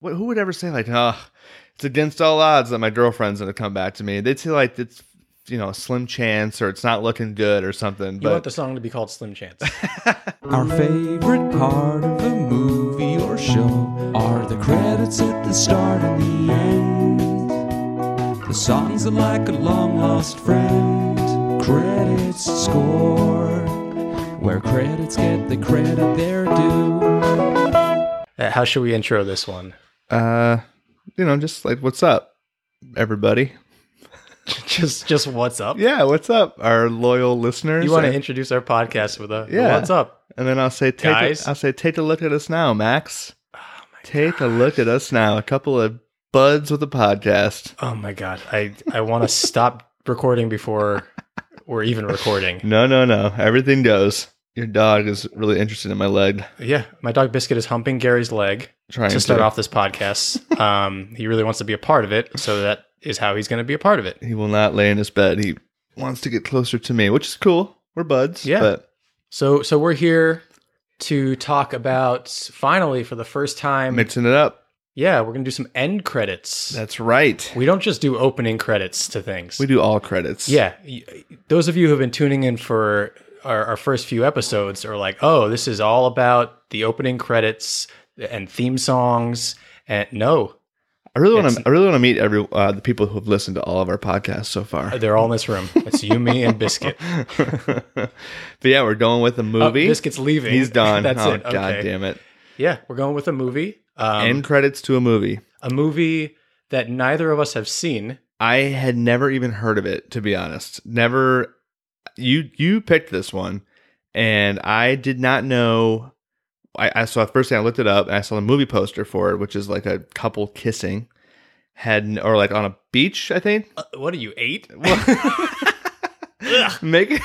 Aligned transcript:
what, 0.00 0.14
who 0.14 0.26
would 0.26 0.38
ever 0.38 0.52
say 0.52 0.70
like, 0.70 0.88
oh, 0.88 1.16
it's 1.74 1.84
against 1.84 2.20
all 2.20 2.40
odds 2.40 2.70
that 2.70 2.78
my 2.78 2.90
girlfriend's 2.90 3.40
gonna 3.40 3.52
come 3.52 3.72
back 3.72 3.94
to 3.94 4.04
me? 4.04 4.20
They'd 4.20 4.38
say 4.38 4.50
like 4.50 4.78
it's 4.78 5.02
you 5.46 5.58
know 5.58 5.68
a 5.68 5.74
slim 5.74 6.06
chance 6.06 6.60
or 6.60 6.68
it's 6.68 6.84
not 6.84 7.02
looking 7.02 7.34
good 7.34 7.64
or 7.64 7.72
something. 7.72 8.14
You 8.14 8.20
but 8.20 8.32
want 8.32 8.44
the 8.44 8.50
song 8.50 8.74
to 8.74 8.80
be 8.80 8.90
called 8.90 9.10
Slim 9.10 9.34
Chance. 9.34 9.62
Our 10.42 10.66
favorite 10.66 11.52
part 11.52 12.04
of 12.04 12.22
a 12.22 12.30
movie 12.30 13.22
or 13.22 13.38
show 13.38 14.12
are 14.14 14.46
the 14.46 14.56
credits 14.56 15.20
at 15.20 15.44
the 15.44 15.52
start 15.52 16.02
and 16.02 16.20
the 16.48 16.52
end. 16.52 17.20
The 18.48 18.54
songs 18.54 19.06
are 19.06 19.10
like 19.10 19.48
a 19.48 19.52
long 19.52 19.98
lost 19.98 20.38
friend. 20.40 21.18
Credits 21.62 22.46
score, 22.64 23.60
where 24.40 24.60
credits 24.60 25.16
get 25.16 25.48
the 25.48 25.56
credit 25.56 26.16
they're 26.16 26.46
due. 26.46 27.00
Uh, 28.40 28.50
How 28.50 28.64
should 28.64 28.80
we 28.80 28.94
intro 28.94 29.22
this 29.22 29.46
one? 29.46 29.74
Uh, 30.10 30.58
you 31.16 31.24
know, 31.24 31.36
just 31.36 31.64
like 31.64 31.80
what's 31.80 32.02
up, 32.02 32.32
everybody? 32.96 33.52
just 34.66 35.06
just 35.06 35.26
what's 35.26 35.60
up? 35.60 35.78
Yeah, 35.78 36.02
what's 36.04 36.30
up, 36.30 36.56
our 36.60 36.88
loyal 36.90 37.38
listeners? 37.38 37.84
You 37.84 37.90
want 37.92 38.06
to 38.06 38.12
introduce 38.12 38.50
our 38.52 38.60
podcast 38.60 39.18
with 39.18 39.30
a 39.30 39.46
Yeah. 39.50 39.74
what's 39.76 39.90
up? 39.90 40.24
And 40.36 40.46
then 40.46 40.58
I'll 40.58 40.70
say, 40.70 40.90
take 40.90 41.12
Guys? 41.12 41.46
A, 41.46 41.50
I'll 41.50 41.54
say, 41.54 41.72
take 41.72 41.98
a 41.98 42.02
look 42.02 42.22
at 42.22 42.32
us 42.32 42.48
now, 42.48 42.72
Max. 42.72 43.34
take 44.04 44.40
a 44.40 44.46
look 44.46 44.78
at 44.78 44.88
us 44.88 45.12
now. 45.12 45.36
A 45.38 45.42
couple 45.42 45.80
of 45.80 45.98
buds 46.32 46.70
with 46.70 46.82
a 46.82 46.86
podcast. 46.86 47.74
Oh 47.80 47.94
my 47.94 48.12
god. 48.12 48.40
I 48.50 48.74
I 48.92 49.00
want 49.02 49.22
to 49.24 49.28
stop 49.48 49.90
recording 50.06 50.48
before 50.48 51.02
we're 51.66 51.82
even 51.82 52.06
recording. 52.06 52.60
No, 52.64 52.86
no, 52.86 53.04
no. 53.04 53.32
Everything 53.38 53.82
goes. 53.82 54.28
Your 54.56 54.66
dog 54.66 55.06
is 55.06 55.28
really 55.34 55.58
interested 55.60 55.90
in 55.92 55.98
my 55.98 56.06
leg. 56.06 56.44
Yeah, 56.58 56.84
my 57.02 57.12
dog 57.12 57.30
Biscuit 57.32 57.56
is 57.56 57.66
humping 57.66 57.98
Gary's 57.98 58.32
leg 58.32 58.68
Trying 58.90 59.10
to 59.10 59.20
start 59.20 59.38
to. 59.38 59.44
off 59.44 59.56
this 59.56 59.68
podcast. 59.68 60.40
Um, 60.60 61.14
he 61.16 61.26
really 61.26 61.42
wants 61.44 61.58
to 61.58 61.64
be 61.64 61.72
a 61.72 61.78
part 61.78 62.04
of 62.04 62.12
it, 62.12 62.38
so 62.38 62.60
that 62.62 62.84
is 63.00 63.16
how 63.16 63.34
he's 63.34 63.48
going 63.48 63.58
to 63.60 63.64
be 63.64 63.72
a 63.72 63.78
part 63.78 63.98
of 63.98 64.04
it. 64.04 64.22
He 64.22 64.34
will 64.34 64.48
not 64.48 64.74
lay 64.74 64.90
in 64.90 64.98
his 64.98 65.08
bed. 65.08 65.42
He 65.42 65.56
wants 65.96 66.20
to 66.22 66.28
get 66.28 66.44
closer 66.44 66.78
to 66.78 66.92
me, 66.92 67.08
which 67.08 67.26
is 67.28 67.36
cool. 67.36 67.78
We're 67.94 68.04
buds. 68.04 68.44
Yeah. 68.44 68.60
But 68.60 68.90
So 69.30 69.62
so 69.62 69.78
we're 69.78 69.94
here 69.94 70.42
to 71.00 71.34
talk 71.36 71.72
about 71.72 72.28
finally 72.28 73.02
for 73.04 73.14
the 73.14 73.24
first 73.24 73.56
time. 73.56 73.94
mixing 73.96 74.26
it 74.26 74.32
up. 74.34 74.64
yeah, 74.94 75.20
we're 75.20 75.32
going 75.32 75.44
to 75.44 75.48
do 75.48 75.50
some 75.50 75.68
end 75.74 76.04
credits. 76.04 76.68
That's 76.70 77.00
right. 77.00 77.50
we 77.56 77.64
don't 77.64 77.80
just 77.80 78.02
do 78.02 78.18
opening 78.18 78.58
credits 78.58 79.08
to 79.08 79.22
things. 79.22 79.58
We 79.58 79.64
do 79.66 79.80
all 79.80 79.98
credits. 79.98 80.46
Yeah, 80.46 80.74
those 81.48 81.68
of 81.68 81.76
you 81.78 81.86
who 81.86 81.92
have 81.92 82.00
been 82.00 82.10
tuning 82.10 82.42
in 82.42 82.58
for 82.58 83.14
our, 83.44 83.64
our 83.64 83.76
first 83.76 84.06
few 84.06 84.24
episodes 84.24 84.84
are 84.84 84.96
like, 84.96 85.18
oh, 85.22 85.48
this 85.48 85.66
is 85.68 85.80
all 85.80 86.06
about 86.06 86.68
the 86.70 86.84
opening 86.84 87.18
credits 87.18 87.86
and 88.18 88.48
theme 88.48 88.78
songs. 88.78 89.54
And 89.88 90.06
no, 90.12 90.56
I 91.16 91.18
really 91.18 91.34
want 91.42 91.54
to. 91.56 91.62
I 91.66 91.70
really 91.70 91.86
want 91.86 91.96
to 91.96 91.98
meet 92.00 92.18
every 92.18 92.46
uh, 92.52 92.70
the 92.72 92.80
people 92.80 93.06
who 93.06 93.14
have 93.14 93.26
listened 93.26 93.56
to 93.56 93.62
all 93.62 93.80
of 93.80 93.88
our 93.88 93.98
podcasts 93.98 94.46
so 94.46 94.62
far. 94.62 94.96
they're 94.98 95.16
all 95.16 95.24
in 95.24 95.30
this 95.32 95.48
room. 95.48 95.68
It's 95.74 96.04
you, 96.04 96.18
me, 96.20 96.44
and 96.44 96.58
Biscuit. 96.58 96.96
but 97.36 98.12
yeah, 98.62 98.82
we're 98.82 98.94
going 98.94 99.22
with 99.22 99.36
a 99.38 99.42
Oh, 99.42 99.44
movie. 99.44 99.86
Biscuit's 99.88 100.18
leaving. 100.18 100.52
He's 100.52 100.70
done. 100.70 101.02
That's 101.04 101.20
oh, 101.20 101.32
it. 101.32 101.42
Okay. 101.44 101.52
God 101.52 101.82
damn 101.82 102.04
it. 102.04 102.20
Yeah, 102.56 102.78
we're 102.88 102.96
going 102.96 103.14
with 103.14 103.26
a 103.26 103.32
movie. 103.32 103.78
Um, 103.96 104.26
End 104.26 104.44
credits 104.44 104.80
to 104.82 104.96
a 104.96 105.00
movie. 105.00 105.40
a 105.62 105.70
movie 105.70 106.36
that 106.70 106.88
neither 106.88 107.30
of 107.32 107.40
us 107.40 107.54
have 107.54 107.68
seen. 107.68 108.18
I 108.38 108.56
had 108.56 108.96
never 108.96 109.30
even 109.30 109.50
heard 109.52 109.76
of 109.78 109.86
it, 109.86 110.10
to 110.12 110.20
be 110.20 110.36
honest. 110.36 110.84
Never. 110.86 111.56
You 112.20 112.50
you 112.56 112.80
picked 112.80 113.10
this 113.10 113.32
one, 113.32 113.62
and 114.14 114.58
I 114.60 114.94
did 114.94 115.20
not 115.20 115.44
know. 115.44 116.12
I, 116.78 116.92
I 116.94 117.04
saw 117.04 117.26
first 117.26 117.48
thing 117.48 117.58
I 117.58 117.62
looked 117.62 117.78
it 117.78 117.86
up, 117.86 118.06
and 118.06 118.16
I 118.16 118.20
saw 118.20 118.36
the 118.36 118.40
movie 118.42 118.66
poster 118.66 119.04
for 119.04 119.30
it, 119.30 119.38
which 119.38 119.56
is 119.56 119.68
like 119.68 119.86
a 119.86 120.00
couple 120.14 120.46
kissing, 120.48 121.08
had 121.74 122.18
or 122.22 122.36
like 122.36 122.52
on 122.52 122.64
a 122.64 122.76
beach, 122.92 123.30
I 123.30 123.40
think. 123.40 123.70
Uh, 123.76 123.84
what 123.96 124.14
are 124.14 124.18
you, 124.18 124.32
eight? 124.36 124.68
Make 126.82 127.20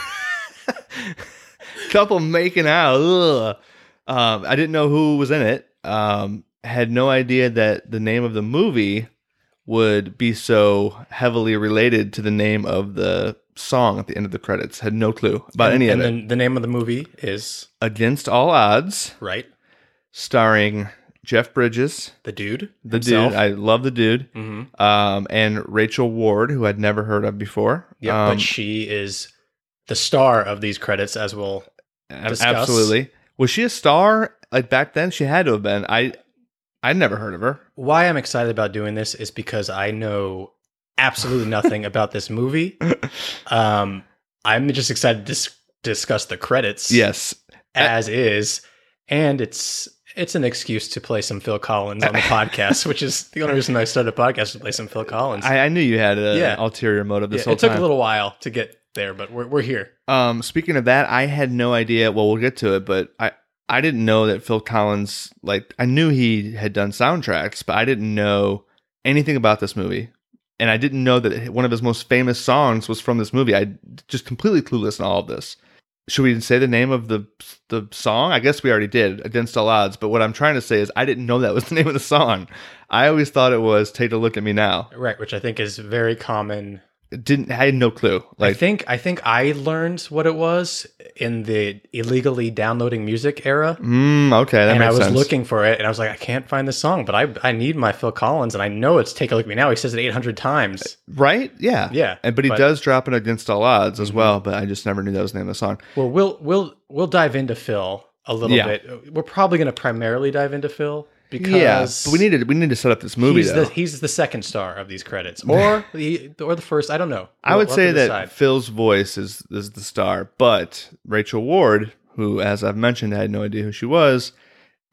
couple 1.90 2.20
making 2.20 2.68
out. 2.68 2.96
Ugh. 2.96 3.56
Um, 4.08 4.46
I 4.46 4.56
didn't 4.56 4.72
know 4.72 4.90
who 4.90 5.18
was 5.18 5.32
in 5.32 5.42
it. 5.42 5.68
Um, 5.84 6.44
had 6.64 6.92
no 6.92 7.10
idea 7.10 7.50
that 7.50 7.90
the 7.90 8.00
name 8.00 8.24
of 8.24 8.34
the 8.34 8.42
movie 8.42 9.08
would 9.66 10.18
be 10.18 10.34
so 10.34 11.06
heavily 11.10 11.56
related 11.56 12.14
to 12.14 12.22
the 12.22 12.32
name 12.32 12.66
of 12.66 12.96
the 12.96 13.36
song 13.56 14.00
at 14.00 14.08
the 14.08 14.16
end 14.18 14.26
of 14.26 14.32
the 14.32 14.40
credits. 14.40 14.80
Had 14.80 14.94
no 14.94 15.12
clue 15.14 15.46
about 15.54 15.72
any 15.72 15.90
and 15.90 16.02
of 16.02 16.06
it. 16.08 16.12
then 16.12 16.28
the 16.28 16.36
name 16.36 16.56
of 16.58 16.62
the 16.62 16.68
movie 16.68 17.08
is, 17.20 17.68
Against 17.82 18.28
All 18.30 18.50
Odds, 18.50 19.14
right? 19.20 19.46
starring 20.12 20.90
Jeff 21.24 21.54
Bridges, 21.54 22.12
The 22.24 22.32
Dude. 22.32 22.70
the 22.84 22.98
himself. 22.98 23.32
dude. 23.32 23.40
I 23.40 23.48
love 23.50 23.84
the 23.84 23.92
dude. 23.92 24.30
hmm 24.34 24.64
Um, 24.80 25.28
and 25.30 25.68
Rachel 25.68 26.12
Ward, 26.12 26.52
who 26.52 26.66
I'd 26.66 26.80
never 26.80 27.04
heard 27.04 27.26
of 27.26 27.38
before. 27.38 27.88
Yeah, 28.00 28.26
Um, 28.28 28.36
but 28.36 28.42
she 28.42 28.84
is 28.90 29.30
the 29.88 29.96
star 29.96 30.42
of 30.42 30.62
these 30.62 30.78
credits, 30.78 31.16
as 31.18 31.36
we'll 31.36 31.64
discuss. 32.10 32.42
Absolutely. 32.42 33.10
Was 33.38 33.50
she 33.50 33.64
a 33.64 33.70
star 33.70 34.36
like 34.52 34.70
back 34.70 34.94
then? 34.94 35.12
She 35.12 35.26
had 35.26 35.46
to 35.48 35.54
have 35.54 35.64
been. 35.64 35.86
I 35.90 36.14
I'd 36.84 36.98
never 36.98 37.18
heard 37.18 37.34
of 37.34 37.42
her. 37.42 37.60
why 37.76 38.08
I'm 38.08 38.16
excited 38.18 38.50
about 38.52 38.72
doing 38.72 38.94
this 38.96 39.16
is 39.16 39.32
because 39.32 39.70
I 39.70 39.90
know 39.92 40.52
absolutely 40.98 41.48
nothing 41.50 41.86
about 41.92 42.12
this 42.12 42.30
movie. 42.30 42.78
Um, 43.48 44.04
I'm 44.44 44.72
just 44.72 44.92
excited 44.92 45.20
to 45.26 45.32
dis- 45.34 45.56
discuss 45.84 46.26
the 46.26 46.38
credits 46.38 46.92
Yes. 46.92 47.36
as 47.74 48.08
is, 48.08 48.62
and 49.08 49.42
it's 49.42 49.88
it's 50.16 50.34
an 50.36 50.46
excuse 50.46 50.88
to 50.90 51.02
play 51.02 51.22
some 51.22 51.42
Phil 51.42 51.60
Collins 51.60 52.04
on 52.04 52.14
the 52.14 52.20
podcast, 52.22 52.86
which 52.86 53.02
is 53.02 53.28
the 53.32 53.42
only 53.42 53.56
reason 53.56 53.76
I 53.76 53.84
started 53.84 54.14
a 54.14 54.16
podcast 54.18 54.54
to 54.54 54.60
play 54.60 54.72
some 54.72 54.88
Phil 54.88 55.04
Collins. 55.04 55.44
I, 55.44 55.66
I 55.66 55.70
knew 55.70 55.82
you 55.82 56.00
had 56.00 56.18
a, 56.18 56.38
Yeah. 56.38 56.56
ulterior 56.58 57.04
motive 57.04 57.32
Yeah, 57.32 57.38
this 57.38 57.46
whole 57.46 57.54
it 57.56 57.60
took 57.60 57.72
time. 57.72 57.80
a 57.80 57.82
little 57.82 57.98
while 57.98 58.36
to 58.42 58.50
get 58.50 58.78
there, 58.94 59.14
but 59.14 59.32
we're 59.32 59.48
we're 59.48 59.62
here. 59.62 59.92
um, 60.08 60.42
speaking 60.42 60.78
of 60.78 60.86
that, 60.86 61.10
I 61.10 61.26
had 61.26 61.52
no 61.52 61.74
idea. 61.74 62.12
Well, 62.12 62.28
we'll 62.28 62.38
get 62.42 62.58
to 62.58 62.76
it, 62.76 62.86
but 62.86 63.14
I 63.20 63.32
I 63.68 63.82
didn't 63.82 64.06
know 64.06 64.28
that 64.28 64.44
Phil 64.44 64.62
Collins. 64.62 65.34
Like, 65.42 65.74
I 65.80 65.86
knew 65.86 66.10
he 66.10 66.54
had 66.54 66.72
done 66.72 66.92
soundtracks, 66.92 67.66
but 67.66 67.76
I 67.76 67.84
didn't 67.84 68.14
know 68.14 68.64
anything 69.04 69.36
about 69.36 69.60
this 69.60 69.76
movie. 69.76 70.10
And 70.60 70.70
I 70.70 70.78
didn't 70.78 71.04
know 71.04 71.20
that 71.20 71.50
one 71.50 71.66
of 71.66 71.72
his 71.72 71.82
most 71.82 72.08
famous 72.08 72.40
songs 72.40 72.88
was 72.88 73.02
from 73.02 73.18
this 73.18 73.34
movie. 73.34 73.56
I 73.56 73.74
just 74.08 74.26
completely 74.26 74.62
clueless 74.62 75.00
in 75.00 75.06
all 75.06 75.20
of 75.20 75.28
this. 75.28 75.58
Should 76.08 76.24
we 76.24 76.40
say 76.40 76.60
the 76.60 76.68
name 76.68 76.92
of 76.92 77.08
the 77.08 77.28
the 77.70 77.88
song? 77.92 78.32
I 78.32 78.40
guess 78.40 78.62
we 78.62 78.70
already 78.70 78.88
did, 78.88 79.26
Against 79.26 79.58
All 79.58 79.68
Odds. 79.68 79.98
But 79.98 80.10
what 80.10 80.22
I'm 80.22 80.34
trying 80.34 80.54
to 80.54 80.62
say 80.62 80.80
is, 80.80 80.92
I 80.96 81.04
didn't 81.04 81.26
know 81.26 81.40
that 81.40 81.56
was 81.56 81.66
the 81.66 81.76
name 81.76 81.88
of 81.88 81.94
the 81.94 82.00
song. 82.00 82.48
I 82.92 83.08
always 83.08 83.32
thought 83.32 83.54
it 83.54 83.62
was 83.62 83.92
"Take 83.92 84.12
a 84.12 84.18
Look 84.18 84.38
at 84.38 84.44
Me 84.44 84.54
Now." 84.54 84.90
Right, 84.96 85.20
which 85.20 85.34
I 85.34 85.40
think 85.40 85.60
is 85.60 85.78
very 85.80 86.16
common 86.16 86.82
Didn't 87.12 87.52
I 87.52 87.66
had 87.66 87.76
no 87.76 87.92
clue. 87.92 88.24
Like 88.38 88.52
I 88.52 88.54
think 88.54 88.84
I 88.88 88.98
think 88.98 89.22
I 89.26 89.52
learned 89.54 90.02
what 90.04 90.26
it 90.26 90.36
was 90.36 90.88
in 91.16 91.44
the 91.44 91.80
illegally 91.94 92.50
downloading 92.52 93.06
music 93.06 93.46
era. 93.46 93.78
mm, 93.80 94.34
okay, 94.42 94.58
that 94.58 94.74
and 94.76 94.84
I 94.84 94.90
was 94.90 94.98
sense. 95.00 95.16
looking 95.16 95.46
for 95.46 95.66
it 95.66 95.78
and 95.78 95.86
I 95.86 95.90
was 95.90 96.00
like, 96.00 96.10
I 96.10 96.16
can't 96.18 96.50
find 96.50 96.68
this 96.68 96.78
song, 96.80 97.06
but 97.06 97.14
I 97.16 97.28
I 97.44 97.52
need 97.52 97.76
my 97.76 97.92
Phil 97.92 98.12
Collins 98.12 98.56
and 98.56 98.62
I 98.62 98.68
know 98.70 98.98
it's 98.98 99.14
Take 99.14 99.32
a 99.32 99.36
Look 99.36 99.46
at 99.46 99.48
Me 99.50 99.56
Now. 99.56 99.70
He 99.70 99.76
says 99.76 99.94
it 99.94 100.00
800 100.00 100.36
times. 100.36 100.98
right? 101.16 101.52
Yeah, 101.60 101.90
Yeah. 101.94 102.18
And 102.24 102.36
but 102.36 102.44
he 102.44 102.50
but- 102.50 102.58
does 102.58 102.82
drop 102.82 103.08
it 103.08 103.14
against 103.14 103.50
all 103.50 103.64
odds 103.64 104.00
as 104.00 104.12
Mhm. 104.12 104.16
well. 104.16 104.40
But 104.40 104.56
I 104.56 104.66
just 104.66 104.86
never 104.86 105.04
knew 105.04 105.12
that 105.12 105.22
was 105.22 105.32
the 105.32 105.38
name 105.38 105.48
of 105.48 105.54
the 105.54 105.58
song. 105.60 105.80
Well, 105.96 106.10
we'll 106.10 106.38
we'll 106.42 106.74
we'll 106.90 107.08
dive 107.08 107.36
into 107.36 107.56
Phil 107.56 108.04
a 108.26 108.34
little 108.34 108.58
Yeah. 108.58 108.66
bit. 108.66 109.14
We're 109.14 109.22
probably 109.24 109.60
going 109.60 109.68
to 109.68 109.72
primarily 109.74 110.32
dive 110.32 110.52
into 110.54 110.68
Phil 110.70 111.08
because 111.30 111.52
yeah, 111.54 111.86
but 112.06 112.12
we 112.12 112.20
need 112.20 112.38
to 112.40 112.44
we 112.46 112.56
need 112.56 112.70
to 112.70 112.76
set 112.76 112.92
up 112.92 113.00
this 113.02 113.18
movie 113.18 113.42
he's 113.42 113.54
though. 113.54 113.66
the 113.66 113.70
he's 113.74 114.00
the 114.02 114.08
second 114.08 114.44
star 114.44 114.76
of 114.76 114.88
these 114.88 115.04
credits 115.04 115.44
or 115.44 115.86
the 115.94 116.32
or 116.42 116.56
the 116.56 116.62
first, 116.62 116.90
I 116.92 116.98
don't 116.98 117.10
know. 117.10 117.30
I 117.44 117.52
We'll- 117.52 117.60
would 117.60 117.68
we'll 117.68 117.76
say 117.76 117.92
that 117.92 118.04
decide. 118.08 118.32
Phil's 118.32 118.68
voice 118.70 119.18
is 119.18 119.44
is 119.52 119.72
the 119.72 119.82
star, 119.82 120.32
but 120.38 120.90
Rachel 121.06 121.42
Ward, 121.44 121.94
who 122.16 122.40
as 122.42 122.64
I've 122.64 122.78
mentioned 122.78 123.14
I 123.14 123.20
had 123.20 123.32
no 123.32 123.44
idea 123.44 123.64
who 123.64 123.72
she 123.72 123.86
was, 123.86 124.32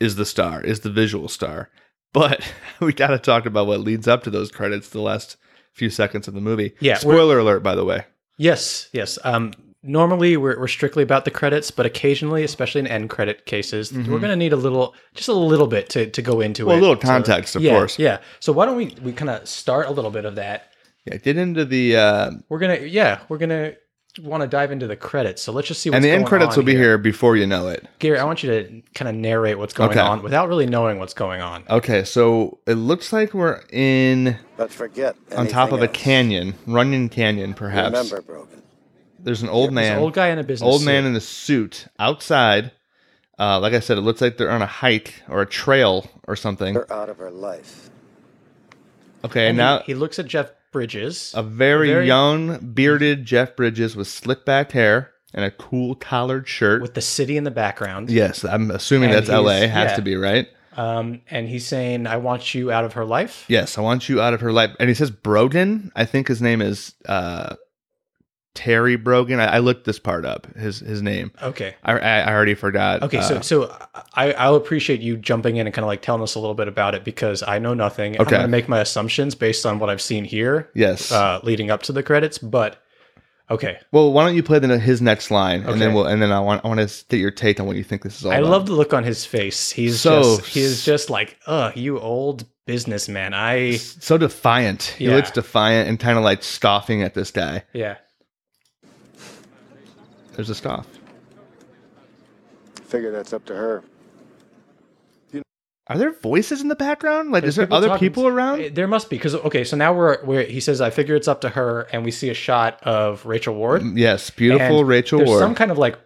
is 0.00 0.16
the 0.16 0.26
star, 0.26 0.60
is 0.62 0.80
the 0.80 0.90
visual 0.90 1.28
star. 1.28 1.70
But 2.12 2.42
we 2.80 2.92
got 2.92 3.08
to 3.08 3.18
talk 3.18 3.46
about 3.46 3.66
what 3.66 3.80
leads 3.80 4.06
up 4.08 4.22
to 4.24 4.30
those 4.30 4.50
credits, 4.50 4.88
the 4.88 5.00
last 5.00 5.36
few 5.72 5.88
seconds 5.90 6.28
of 6.28 6.34
the 6.34 6.40
movie. 6.40 6.74
Yeah, 6.80 6.98
Spoiler 6.98 7.38
alert, 7.38 7.62
by 7.62 7.74
the 7.74 7.84
way. 7.84 8.04
Yes, 8.36 8.88
yes. 8.92 9.18
Um, 9.24 9.52
normally 9.82 10.36
we're, 10.36 10.58
we're 10.58 10.68
strictly 10.68 11.02
about 11.02 11.24
the 11.24 11.30
credits, 11.30 11.70
but 11.70 11.86
occasionally, 11.86 12.44
especially 12.44 12.80
in 12.80 12.86
end 12.86 13.10
credit 13.10 13.46
cases, 13.46 13.92
we're 13.92 14.04
going 14.18 14.22
to 14.30 14.36
need 14.36 14.52
a 14.52 14.56
little, 14.56 14.94
just 15.14 15.28
a 15.28 15.32
little 15.32 15.66
bit 15.66 15.88
to, 15.90 16.06
to 16.10 16.22
go 16.22 16.40
into 16.40 16.62
Mm-hmm. 16.62 16.68
Well, 16.68 16.76
it. 16.76 16.80
a 16.80 16.82
little 16.82 16.96
So- 17.00 17.08
context, 17.08 17.56
of 17.56 17.62
yeah, 17.62 17.72
course. 17.72 17.98
Yeah. 17.98 18.18
So 18.40 18.52
why 18.52 18.66
don't 18.66 18.76
we 18.76 18.94
we 19.02 19.12
kind 19.12 19.30
of 19.30 19.48
start 19.48 19.86
a 19.86 19.90
little 19.90 20.10
bit 20.10 20.24
of 20.24 20.36
that? 20.36 20.72
Yeah, 21.06 21.16
get 21.16 21.36
into 21.36 21.64
the 21.64 21.96
uh, 21.96 22.30
We're 22.48 22.58
gonna 22.60 22.76
yeah 22.80 23.20
we're 23.28 23.38
gonna 23.38 23.72
want 24.20 24.42
to 24.42 24.46
dive 24.46 24.70
into 24.70 24.86
the 24.86 24.94
credits. 24.94 25.42
So 25.42 25.50
let's 25.52 25.66
just 25.66 25.80
see. 25.80 25.88
What's 25.90 25.96
and 25.96 26.04
the 26.04 26.10
end 26.10 26.26
credits 26.26 26.56
will 26.56 26.62
be 26.64 26.76
here 26.76 26.98
before 26.98 27.34
you 27.36 27.46
know 27.46 27.66
it. 27.68 27.88
Gary, 27.98 28.18
I 28.18 28.24
want 28.24 28.42
you 28.44 28.50
to 28.50 28.82
kind 28.94 29.08
of 29.08 29.14
narrate 29.16 29.58
what's 29.58 29.72
going 29.72 29.90
Okay. 29.90 29.98
on 30.00 30.22
without 30.22 30.48
really 30.48 30.66
knowing 30.66 30.98
what's 31.00 31.14
going 31.14 31.40
on. 31.40 31.64
Okay, 31.70 32.04
so 32.04 32.58
it 32.66 32.74
looks 32.74 33.12
like 33.12 33.32
we're 33.34 33.62
in 33.72 34.36
But 34.56 34.70
forget 34.70 35.16
on 35.36 35.48
top 35.48 35.72
of 35.72 35.82
a 35.82 35.88
canyon, 35.88 36.54
Runyon 36.66 37.08
Canyon, 37.08 37.54
perhaps. 37.54 37.96
Remember, 37.96 38.20
Brogan. 38.22 38.62
There's 39.22 39.42
an 39.42 39.48
old 39.48 39.70
There's 39.74 39.86
an 39.88 39.94
man, 39.94 39.98
old 39.98 40.14
guy 40.14 40.28
in 40.28 40.38
a 40.38 40.42
business. 40.44 40.66
old 40.68 40.84
man 40.84 41.04
in 41.04 41.14
a 41.16 41.20
suit 41.20 41.86
outside. 41.98 42.72
Uh, 43.38 43.58
like 43.60 43.72
I 43.72 43.80
said, 43.80 43.98
it 43.98 44.02
looks 44.02 44.20
like 44.20 44.36
they're 44.36 44.50
on 44.50 44.62
a 44.62 44.66
hike 44.66 45.22
or 45.28 45.40
a 45.42 45.46
trail 45.46 46.08
or 46.28 46.36
something. 46.36 46.74
They're 46.74 46.92
out 46.92 47.08
of 47.08 47.18
her 47.18 47.30
life. 47.30 47.90
Okay, 49.24 49.48
And 49.48 49.56
now 49.56 49.78
he, 49.78 49.84
he 49.92 49.94
looks 49.94 50.18
at 50.18 50.26
Jeff 50.26 50.50
Bridges. 50.72 51.32
a 51.36 51.42
very, 51.42 51.88
very- 51.90 52.06
young, 52.06 52.58
bearded 52.74 53.24
Jeff 53.24 53.54
Bridges 53.56 53.94
with 53.96 54.08
slick 54.08 54.44
back 54.44 54.72
hair 54.72 55.10
and 55.32 55.44
a 55.44 55.50
cool 55.50 55.94
collared 55.94 56.46
shirt. 56.48 56.82
with 56.82 56.94
the 56.94 57.00
city 57.00 57.36
in 57.36 57.44
the 57.44 57.50
background. 57.50 58.10
yes, 58.10 58.44
I'm 58.44 58.70
assuming 58.70 59.10
And 59.10 59.18
that's 59.18 59.28
L.A. 59.30 59.66
Has 59.68 59.90
yeah. 59.90 59.96
to 59.96 60.02
be 60.02 60.16
right. 60.16 60.48
Um, 60.74 61.20
and 61.30 61.46
he's 61.48 61.66
saying, 61.66 62.06
"I 62.06 62.16
want 62.16 62.54
you 62.54 62.72
out 62.72 62.84
of 62.86 62.94
her 62.94 63.04
life." 63.04 63.44
Yes, 63.46 63.76
I 63.76 63.82
want 63.82 64.08
you 64.08 64.22
out 64.22 64.32
of 64.32 64.40
her 64.40 64.52
life. 64.52 64.74
And 64.80 64.88
he 64.88 64.94
says 64.94 65.10
Brogan. 65.10 65.92
I 65.94 66.06
think 66.06 66.28
his 66.28 66.40
name 66.40 66.62
is 66.62 66.94
uh, 67.06 67.56
Terry 68.54 68.96
Brogan. 68.96 69.40
I, 69.40 69.46
I 69.46 69.58
looked 69.58 69.84
this 69.86 69.98
part 69.98 70.24
up. 70.24 70.46
His 70.56 70.80
his 70.80 71.00
name. 71.02 71.32
Okay. 71.42 71.74
I, 71.82 71.98
I 71.98 72.32
already 72.32 72.54
forgot. 72.54 73.02
Okay, 73.02 73.18
Uh, 73.18 73.22
so 73.22 73.40
so 73.40 73.76
I 74.14 74.32
I'll 74.34 74.56
appreciate 74.56 75.00
you 75.00 75.16
jumping 75.16 75.56
in 75.56 75.66
and 75.66 75.72
kind 75.74 75.84
of 75.84 75.88
like 75.88 76.02
telling 76.02 76.22
us 76.22 76.34
a 76.34 76.38
little 76.40 76.54
bit 76.54 76.68
about 76.68 76.94
it 76.94 77.02
because 77.04 77.42
I 77.42 77.58
know 77.58 77.74
nothing. 77.74 78.14
I'm 78.16 78.22
Okay. 78.22 78.30
going 78.32 78.42
to 78.42 78.48
make 78.48 78.68
my 78.68 78.80
assumptions 78.80 79.34
based 79.34 79.64
on 79.64 79.78
what 79.78 79.88
I've 79.90 80.02
seen 80.02 80.24
here, 80.24 80.68
yes. 80.74 81.10
uh, 81.10 81.40
leading 81.42 81.70
up 81.70 81.82
to 81.84 81.92
the 81.92 82.02
credits. 82.02 82.36
But 82.38 82.76
okay, 83.50 83.78
well, 83.90 84.12
why 84.12 84.24
don't 84.26 84.34
you 84.36 84.42
play 84.42 84.58
the, 84.58 84.78
his 84.78 85.00
next 85.02 85.30
line, 85.30 85.62
and 85.62 85.80
then 85.80 85.94
we'll 85.94 86.06
and 86.06 86.20
then 86.20 86.32
I 86.32 86.40
want 86.40 86.64
I 86.64 86.68
want 86.68 86.80
to 86.86 87.04
get 87.08 87.18
your 87.20 87.30
take 87.30 87.58
on 87.58 87.66
what 87.66 87.76
you 87.76 87.84
think 87.84 88.02
this 88.02 88.18
is 88.18 88.26
all 88.26 88.32
I 88.32 88.36
about. 88.36 88.50
love 88.50 88.66
the 88.66 88.72
look 88.74 88.92
on 88.92 89.04
his 89.04 89.24
face. 89.24 89.70
He's 89.70 90.00
So- 90.00 90.36
just 90.38 90.46
he 90.48 90.60
is 90.60 90.84
just 90.84 91.08
like, 91.10 91.38
"Ugh, 91.46 91.74
you 91.76 91.98
old 91.98 92.44
businessman." 92.66 93.32
I 93.34 93.76
so 93.76 94.18
defiant. 94.18 94.82
He 94.98 95.08
looks 95.08 95.30
defiant 95.30 95.88
and 95.88 95.98
kind 95.98 96.18
of 96.18 96.24
like 96.24 96.42
scoffing 96.42 97.02
at 97.02 97.14
this 97.14 97.30
guy. 97.30 97.64
yeah. 97.72 97.96
There's 100.34 100.50
a 100.50 100.54
scoff. 100.54 100.86
Figure 102.84 103.10
that's 103.10 103.32
up 103.32 103.44
to 103.46 103.54
her. 103.54 103.82
Are 105.88 105.98
there 105.98 106.12
voices 106.12 106.60
in 106.62 106.68
the 106.68 106.76
background? 106.76 107.32
Like, 107.32 107.42
is 107.44 107.56
There's 107.56 107.68
there 107.68 107.76
other 107.76 107.88
talking- 107.88 108.08
people 108.08 108.26
around? 108.28 108.74
There 108.76 108.86
must 108.86 109.10
be 109.10 109.16
because 109.16 109.34
okay, 109.34 109.64
so 109.64 109.76
now 109.76 109.92
we're 109.92 110.24
where 110.24 110.44
he 110.44 110.60
says, 110.60 110.80
"I 110.80 110.90
figure 110.90 111.16
it's 111.16 111.26
up 111.26 111.40
to 111.40 111.48
her," 111.50 111.82
and 111.92 112.04
we 112.04 112.10
see 112.12 112.30
a 112.30 112.34
shot 112.34 112.78
of 112.84 113.26
Rachel 113.26 113.54
Ward. 113.54 113.82
Mm, 113.82 113.98
yes, 113.98 114.30
beautiful 114.30 114.80
And 114.80 114.88
Rachel 114.88 115.18
there's 115.18 115.28
Ward. 115.28 115.40
some 115.40 115.54
kind 115.56 115.70
of 115.72 115.78
like 115.78 115.98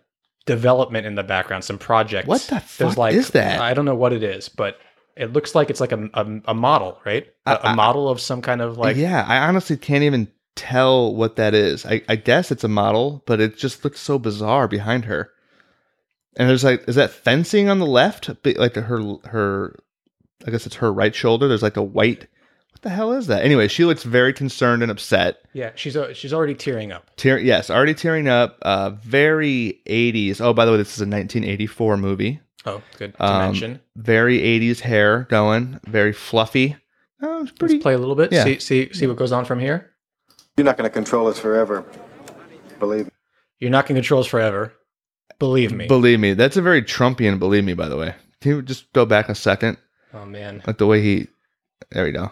development 0.46 1.06
in 1.06 1.14
the 1.14 1.23
background, 1.23 1.62
some 1.62 1.76
projects. 1.78 2.26
What 2.26 2.40
the 2.43 2.55
There's 2.55 2.62
fuck 2.94 2.96
like, 2.96 3.14
is 3.14 3.31
that? 3.31 3.61
I 3.61 3.75
don't 3.75 3.84
know 3.84 3.94
what 3.94 4.12
it 4.14 4.23
is, 4.23 4.49
but 4.49 4.78
it 5.14 5.32
looks 5.34 5.55
like 5.55 5.69
it's 5.70 5.81
like 5.81 5.93
a, 5.93 6.08
a, 6.14 6.26
a 6.46 6.55
model, 6.55 6.99
right? 7.05 7.26
A, 7.44 7.50
I- 7.50 7.73
a 7.73 7.76
model 7.76 8.08
of 8.08 8.19
some 8.20 8.40
kind 8.40 8.62
of 8.62 8.78
like. 8.78 8.96
yeah, 8.96 9.25
I 9.28 9.46
honestly 9.46 9.76
can't 9.76 10.05
even 10.05 10.28
tell 10.56 11.14
what 11.14 11.37
that 11.37 11.55
is. 11.55 11.87
I, 11.87 12.03
I 12.08 12.17
guess 12.17 12.50
it's 12.50 12.64
a 12.64 12.69
model, 12.69 13.23
but 13.26 13.41
it 13.41 13.56
just 13.56 13.85
looks 13.85 14.00
so 14.00 14.19
bizarre 14.19 14.67
behind 14.67 15.05
her. 15.05 15.31
And 16.37 16.49
there's 16.49 16.64
like, 16.64 16.87
is 16.88 16.97
that 16.97 17.11
fencing 17.12 17.69
on 17.69 17.79
the 17.79 17.87
left? 17.87 18.29
Like 18.44 18.75
her, 18.75 19.00
her, 19.26 19.79
I 20.47 20.50
guess 20.50 20.67
it's 20.67 20.76
her 20.76 20.93
right 20.93 21.14
shoulder. 21.14 21.47
There's 21.49 21.62
like 21.62 21.76
a 21.76 21.82
white. 21.82 22.26
What 22.73 22.82
the 22.82 22.91
hell 22.91 23.12
is 23.12 23.26
that? 23.29 23.43
Anyway, 23.43 23.69
she 23.69 23.87
looks 23.87 24.03
very 24.03 24.35
concerned 24.35 24.82
and 24.82 24.91
upset. 24.93 25.38
Yeah, 25.55 25.70
she's 25.76 25.97
al- 25.97 26.12
she's 26.12 26.35
already 26.35 26.55
tearing 26.55 26.93
up. 26.93 27.11
Tear, 27.17 27.38
yes, 27.38 27.70
already 27.70 27.94
tearing 27.94 28.29
up. 28.29 28.59
Uh, 28.61 28.91
very 28.91 29.81
80s. 29.87 30.43
Oh, 30.43 30.52
by 30.52 30.67
the 30.67 30.73
way, 30.73 30.76
this 30.76 30.88
is 30.94 31.00
a 31.00 31.05
1984 31.09 31.97
movie. 31.97 32.41
Oh, 32.67 32.82
good 32.99 33.14
to 33.14 33.25
Um, 33.25 33.38
mention. 33.47 33.81
Very 33.97 34.41
80s 34.41 34.81
hair 34.81 35.26
going. 35.31 35.81
Very 35.87 36.12
fluffy. 36.12 36.76
Oh, 37.23 37.44
it's 37.44 37.52
pretty. 37.52 37.75
Let's 37.76 37.82
play 37.82 37.94
a 37.94 37.99
little 37.99 38.14
bit. 38.14 38.31
yeah. 38.31 38.44
See 38.44 38.59
see 38.59 38.93
see 38.93 39.06
what 39.06 39.17
goes 39.17 39.32
on 39.32 39.47
from 39.47 39.59
here. 39.59 39.91
You're 40.56 40.64
not 40.64 40.76
going 40.79 40.88
to 40.88 40.93
control 40.94 41.26
us 41.29 41.38
forever. 41.38 41.85
Believe 42.79 43.05
me. 43.06 43.11
You're 43.58 43.70
not 43.70 43.87
going 43.87 43.97
to 43.97 44.00
control 44.00 44.20
us 44.20 44.26
forever. 44.26 44.73
Believe 45.38 45.73
me. 45.73 45.87
Believe 45.87 46.19
me, 46.19 46.32
that's 46.32 46.56
a 46.56 46.62
very 46.62 46.81
Trumpian. 46.82 47.38
Believe 47.38 47.64
me, 47.64 47.75
by 47.75 47.88
the 47.88 47.97
way. 47.97 48.14
Can 48.41 48.53
you 48.53 48.62
just 48.62 48.91
go 48.94 49.05
back 49.05 49.29
a 49.29 49.35
second? 49.35 49.76
oh 50.14 50.25
man, 50.25 50.62
Like 50.67 50.79
the 50.79 50.87
way 50.87 51.03
he. 51.03 51.29
There 51.91 52.05
we 52.05 52.12
go. 52.12 52.31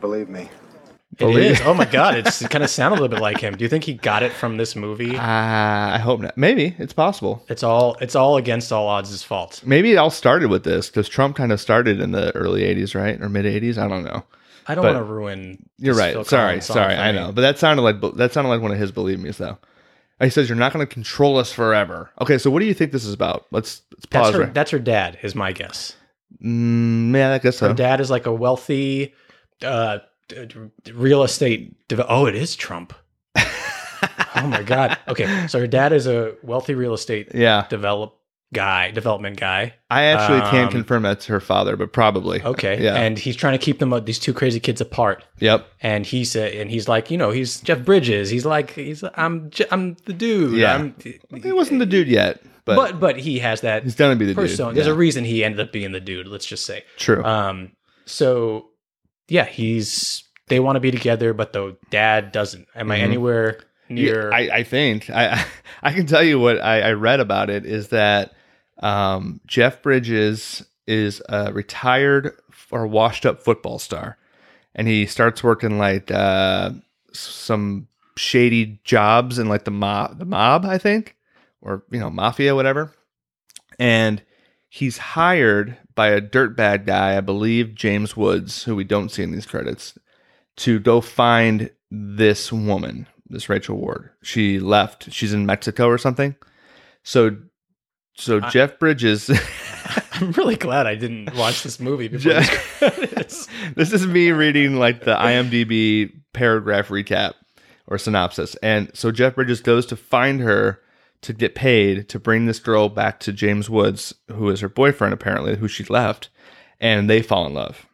Believe 0.00 0.28
me. 0.28 0.42
it 0.42 1.18
Believe- 1.18 1.52
is. 1.52 1.60
Oh 1.64 1.74
my 1.74 1.86
god, 1.86 2.14
it's, 2.18 2.40
it 2.40 2.50
kind 2.50 2.62
of 2.62 2.70
sounded 2.70 2.98
a 2.98 3.02
little 3.02 3.16
bit 3.16 3.20
like 3.20 3.38
him. 3.40 3.56
Do 3.56 3.64
you 3.64 3.68
think 3.68 3.82
he 3.82 3.94
got 3.94 4.22
it 4.22 4.32
from 4.32 4.56
this 4.58 4.76
movie? 4.76 5.14
Ah, 5.16 5.92
I 5.94 5.98
hope 5.98 6.20
not. 6.20 6.36
Maybe 6.38 6.76
it's 6.78 6.92
possible. 6.92 7.44
It's 7.48 7.64
all 7.64 7.96
it's 8.00 8.14
all 8.14 8.36
against 8.36 8.70
all 8.72 8.86
odds' 8.86 9.10
his 9.10 9.24
fault. 9.24 9.60
Maybe 9.66 9.90
it 9.92 9.96
all 9.96 10.10
started 10.10 10.50
with 10.50 10.62
this 10.62 10.88
because 10.88 11.08
Trump 11.08 11.34
kind 11.34 11.50
of 11.50 11.60
started 11.60 12.00
in 12.00 12.12
the 12.12 12.30
early 12.36 12.62
'80s, 12.62 12.94
right, 12.94 13.20
or 13.20 13.28
mid 13.28 13.44
'80s. 13.44 13.76
I 13.76 13.88
don't 13.88 14.04
know. 14.04 14.22
I 14.66 14.74
don't 14.74 14.84
want 14.84 14.96
to 14.98 15.02
ruin. 15.04 15.68
You're 15.78 15.94
right. 15.94 16.24
Sorry, 16.26 16.60
sorry. 16.60 16.94
I 16.94 17.12
know, 17.12 17.32
but 17.32 17.40
that 17.42 17.58
sounded 17.58 17.82
like 17.82 18.00
that 18.16 18.32
sounded 18.32 18.48
like 18.50 18.60
one 18.60 18.70
of 18.72 18.78
his 18.78 18.92
believe 18.92 19.18
me's 19.20 19.38
though. 19.38 19.58
He 20.20 20.30
says 20.30 20.48
you're 20.48 20.56
not 20.58 20.72
going 20.72 20.86
to 20.86 20.92
control 20.92 21.36
us 21.36 21.50
forever. 21.52 22.10
Okay, 22.20 22.38
so 22.38 22.48
what 22.50 22.60
do 22.60 22.66
you 22.66 22.74
think 22.74 22.92
this 22.92 23.04
is 23.04 23.12
about? 23.12 23.46
Let's 23.50 23.82
let's 23.92 24.06
That's 24.10 24.26
pause. 24.28 24.34
her. 24.34 24.40
right. 24.42 24.54
That's 24.54 24.70
her 24.70 24.78
dad. 24.78 25.18
Is 25.22 25.34
my 25.34 25.50
guess. 25.52 25.96
Mm, 26.42 27.12
yeah, 27.14 27.32
I 27.32 27.38
guess 27.38 27.58
Her 27.60 27.68
so. 27.70 27.74
dad 27.74 28.00
is 28.00 28.10
like 28.10 28.26
a 28.26 28.32
wealthy, 28.32 29.14
uh, 29.62 29.98
real 30.92 31.22
estate. 31.24 31.76
Deve- 31.88 32.06
oh, 32.08 32.26
it 32.26 32.34
is 32.34 32.54
Trump. 32.56 32.92
oh 33.36 34.46
my 34.46 34.62
god. 34.62 34.98
Okay, 35.08 35.46
so 35.48 35.58
her 35.58 35.66
dad 35.66 35.92
is 35.92 36.06
a 36.06 36.34
wealthy 36.42 36.74
real 36.74 36.94
estate 36.94 37.34
Yeah, 37.34 37.66
develop 37.68 38.16
guy, 38.52 38.90
development 38.90 39.38
guy. 39.40 39.74
I 39.90 40.04
actually 40.04 40.40
can't 40.50 40.66
Um, 40.66 40.72
confirm 40.72 41.02
that's 41.02 41.26
her 41.26 41.40
father, 41.40 41.76
but 41.76 41.92
probably. 41.92 42.42
Okay, 42.42 42.82
Yeah. 42.82 42.94
and 42.96 43.18
he's 43.18 43.34
trying 43.36 43.58
to 43.58 43.64
keep 43.64 43.78
them 43.78 43.92
uh, 43.92 44.00
these 44.00 44.18
two 44.18 44.32
crazy 44.34 44.60
kids 44.60 44.80
apart. 44.80 45.24
Yep. 45.40 45.66
And 45.80 46.04
he 46.06 46.24
said, 46.24 46.54
and 46.54 46.70
he's 46.70 46.88
like, 46.88 47.10
you 47.10 47.16
know, 47.16 47.30
he's 47.30 47.60
Jeff 47.60 47.84
Bridges. 47.84 48.28
He's 48.30 48.44
like, 48.44 48.72
he's 48.74 49.02
I'm 49.16 49.50
J- 49.50 49.66
I'm 49.70 49.96
the 50.06 50.12
dude. 50.12 50.56
Yeah. 50.58 50.74
I'm, 50.74 50.94
He 51.42 51.52
wasn't 51.52 51.78
the 51.80 51.86
dude 51.86 52.08
yet, 52.08 52.42
but, 52.64 52.76
but 52.76 53.00
but 53.00 53.18
he 53.18 53.38
has 53.40 53.62
that 53.62 53.84
he's 53.84 53.94
gonna 53.94 54.16
be 54.16 54.26
the 54.26 54.34
persona. 54.34 54.70
dude. 54.70 54.76
There's 54.78 54.86
a 54.86 54.94
reason 54.94 55.24
he 55.24 55.42
ended 55.42 55.60
up 55.60 55.72
being 55.72 55.92
the 55.92 56.00
dude. 56.00 56.26
Let's 56.28 56.46
just 56.46 56.66
say. 56.66 56.84
True. 56.98 57.24
Um. 57.24 57.72
So, 58.04 58.66
yeah, 59.28 59.44
he's 59.46 60.24
they 60.48 60.60
want 60.60 60.76
to 60.76 60.80
be 60.80 60.90
together, 60.90 61.32
but 61.32 61.52
the 61.52 61.76
dad 61.90 62.32
doesn't. 62.32 62.66
Am 62.74 62.90
I 62.90 62.98
Mhm. 62.98 63.02
anywhere 63.02 63.60
near? 63.88 64.30
Yeah, 64.30 64.36
I, 64.36 64.56
I 64.58 64.62
think 64.64 65.08
I 65.08 65.44
I 65.82 65.92
can 65.92 66.06
tell 66.06 66.22
you 66.22 66.38
what 66.38 66.60
I, 66.60 66.80
I 66.82 66.92
read 66.92 67.20
about 67.20 67.48
it 67.50 67.64
is 67.64 67.88
that 67.88 68.32
um, 68.82 69.40
Jeff 69.46 69.80
Bridges 69.82 70.64
is 70.86 71.22
a 71.28 71.52
retired 71.52 72.36
or 72.70 72.86
washed 72.86 73.24
up 73.24 73.40
football 73.40 73.78
star, 73.78 74.18
and 74.74 74.88
he 74.88 75.06
starts 75.06 75.42
working 75.42 75.78
like 75.78 76.10
uh, 76.10 76.70
some 77.12 77.88
shady 78.16 78.80
jobs 78.84 79.38
in 79.38 79.48
like 79.48 79.64
the 79.64 79.70
mob, 79.70 80.18
the 80.18 80.24
mob, 80.24 80.64
I 80.64 80.78
think, 80.78 81.16
or 81.60 81.84
you 81.90 82.00
know, 82.00 82.10
mafia, 82.10 82.54
whatever. 82.54 82.92
And 83.78 84.22
he's 84.68 84.98
hired 84.98 85.76
by 85.94 86.08
a 86.08 86.20
dirtbag 86.20 86.86
guy, 86.86 87.16
I 87.16 87.20
believe 87.20 87.74
James 87.74 88.16
Woods, 88.16 88.64
who 88.64 88.74
we 88.74 88.84
don't 88.84 89.10
see 89.10 89.22
in 89.22 89.32
these 89.32 89.46
credits, 89.46 89.98
to 90.56 90.78
go 90.80 91.00
find 91.00 91.70
this 91.90 92.52
woman, 92.52 93.06
this 93.28 93.48
Rachel 93.48 93.76
Ward. 93.76 94.10
She 94.22 94.58
left. 94.58 95.12
She's 95.12 95.32
in 95.32 95.46
Mexico 95.46 95.88
or 95.88 95.98
something. 95.98 96.34
So, 97.02 97.36
so 98.14 98.40
I- 98.42 98.50
Jeff 98.50 98.78
Bridges. 98.78 99.30
I'm 100.12 100.30
really 100.32 100.56
glad 100.56 100.86
I 100.86 100.94
didn't 100.94 101.34
watch 101.34 101.62
this 101.62 101.80
movie 101.80 102.08
before. 102.08 102.32
Je- 102.32 102.38
these 102.40 102.48
credits. 102.78 103.48
this 103.76 103.92
is 103.92 104.06
me 104.06 104.30
reading 104.30 104.76
like 104.76 105.04
the 105.04 105.14
IMDb 105.14 106.12
paragraph 106.32 106.88
recap 106.88 107.32
or 107.86 107.98
synopsis. 107.98 108.54
And 108.62 108.90
so 108.94 109.10
Jeff 109.10 109.34
Bridges 109.34 109.60
goes 109.60 109.84
to 109.86 109.96
find 109.96 110.40
her 110.40 110.80
to 111.22 111.32
get 111.32 111.54
paid 111.54 112.08
to 112.10 112.18
bring 112.20 112.46
this 112.46 112.58
girl 112.58 112.88
back 112.88 113.20
to 113.20 113.32
James 113.32 113.68
Woods, 113.68 114.14
who 114.28 114.48
is 114.50 114.60
her 114.60 114.68
boyfriend 114.68 115.12
apparently, 115.14 115.56
who 115.56 115.68
she 115.68 115.84
left, 115.84 116.28
and 116.80 117.08
they 117.10 117.22
fall 117.22 117.46
in 117.46 117.54
love. 117.54 117.86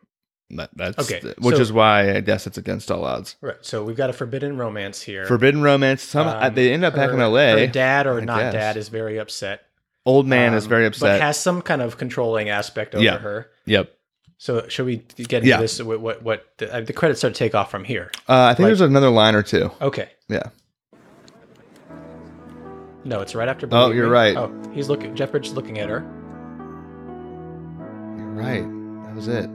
That, 0.50 0.70
that's 0.74 0.98
Okay, 0.98 1.20
the- 1.20 1.34
which 1.38 1.56
so- 1.56 1.62
is 1.62 1.72
why 1.72 2.14
I 2.16 2.20
guess 2.20 2.46
it's 2.46 2.58
against 2.58 2.90
all 2.90 3.04
odds. 3.04 3.36
right. 3.40 3.56
So 3.62 3.82
we've 3.84 3.96
got 3.96 4.10
a 4.10 4.14
forbidden 4.14 4.56
romance 4.58 5.02
here. 5.02 5.24
Forbidden 5.26 5.62
romance. 5.62 6.02
Some 6.02 6.26
Um, 6.28 6.54
they 6.54 6.72
end 6.72 6.84
up 6.84 6.94
back 6.94 7.10
in 7.10 7.20
L.A. 7.20 7.60
Her 7.60 7.66
dad 7.66 8.06
or 8.06 8.20
I 8.20 8.24
not 8.24 8.38
guess. 8.40 8.52
dad 8.52 8.76
is 8.76 8.88
very 8.88 9.18
upset. 9.18 9.62
Old 10.08 10.26
man 10.26 10.54
is 10.54 10.64
very 10.66 10.88
very 10.88 10.94
but 11.00 11.20
has 11.20 11.38
some 11.38 11.60
kind 11.62 11.82
of 11.82 11.98
controlling 11.98 12.48
aspect 12.48 12.94
over 12.94 13.04
Yeah. 13.04 13.18
her. 13.18 13.50
yep. 13.66 13.92
So 14.38 14.66
should 14.68 14.86
we 14.86 14.96
get 15.16 15.38
into 15.38 15.48
Yeah. 15.48 15.60
this? 15.60 15.82
What 15.82 16.00
what, 16.00 16.22
what 16.22 16.46
the, 16.58 16.72
uh, 16.74 16.80
the 16.80 16.92
credits 16.92 17.20
start 17.20 17.34
to 17.34 17.38
take 17.38 17.54
off 17.54 17.70
from 17.70 17.84
here? 17.84 18.10
Uh, 18.28 18.44
I 18.44 18.54
think 18.54 18.60
Like- 18.60 18.68
there's 18.68 18.80
another 18.80 19.10
line 19.10 19.34
or 19.34 19.42
two. 19.42 19.70
Okay. 19.82 20.08
Yeah. 20.28 20.44
No, 23.04 23.20
it's 23.20 23.34
right 23.34 23.48
after. 23.48 23.68
Oh, 23.70 23.90
you're 23.90 24.06
Me. 24.06 24.10
right. 24.12 24.36
Oh, 24.36 24.52
he's 24.72 24.88
looking. 24.88 25.14
Jeff 25.14 25.30
Bridges 25.30 25.54
looking 25.54 25.78
at 25.78 25.88
her. 25.88 26.00
You're 28.16 28.32
right. 28.32 28.64
That 29.06 29.14
was 29.14 29.28
it. 29.28 29.48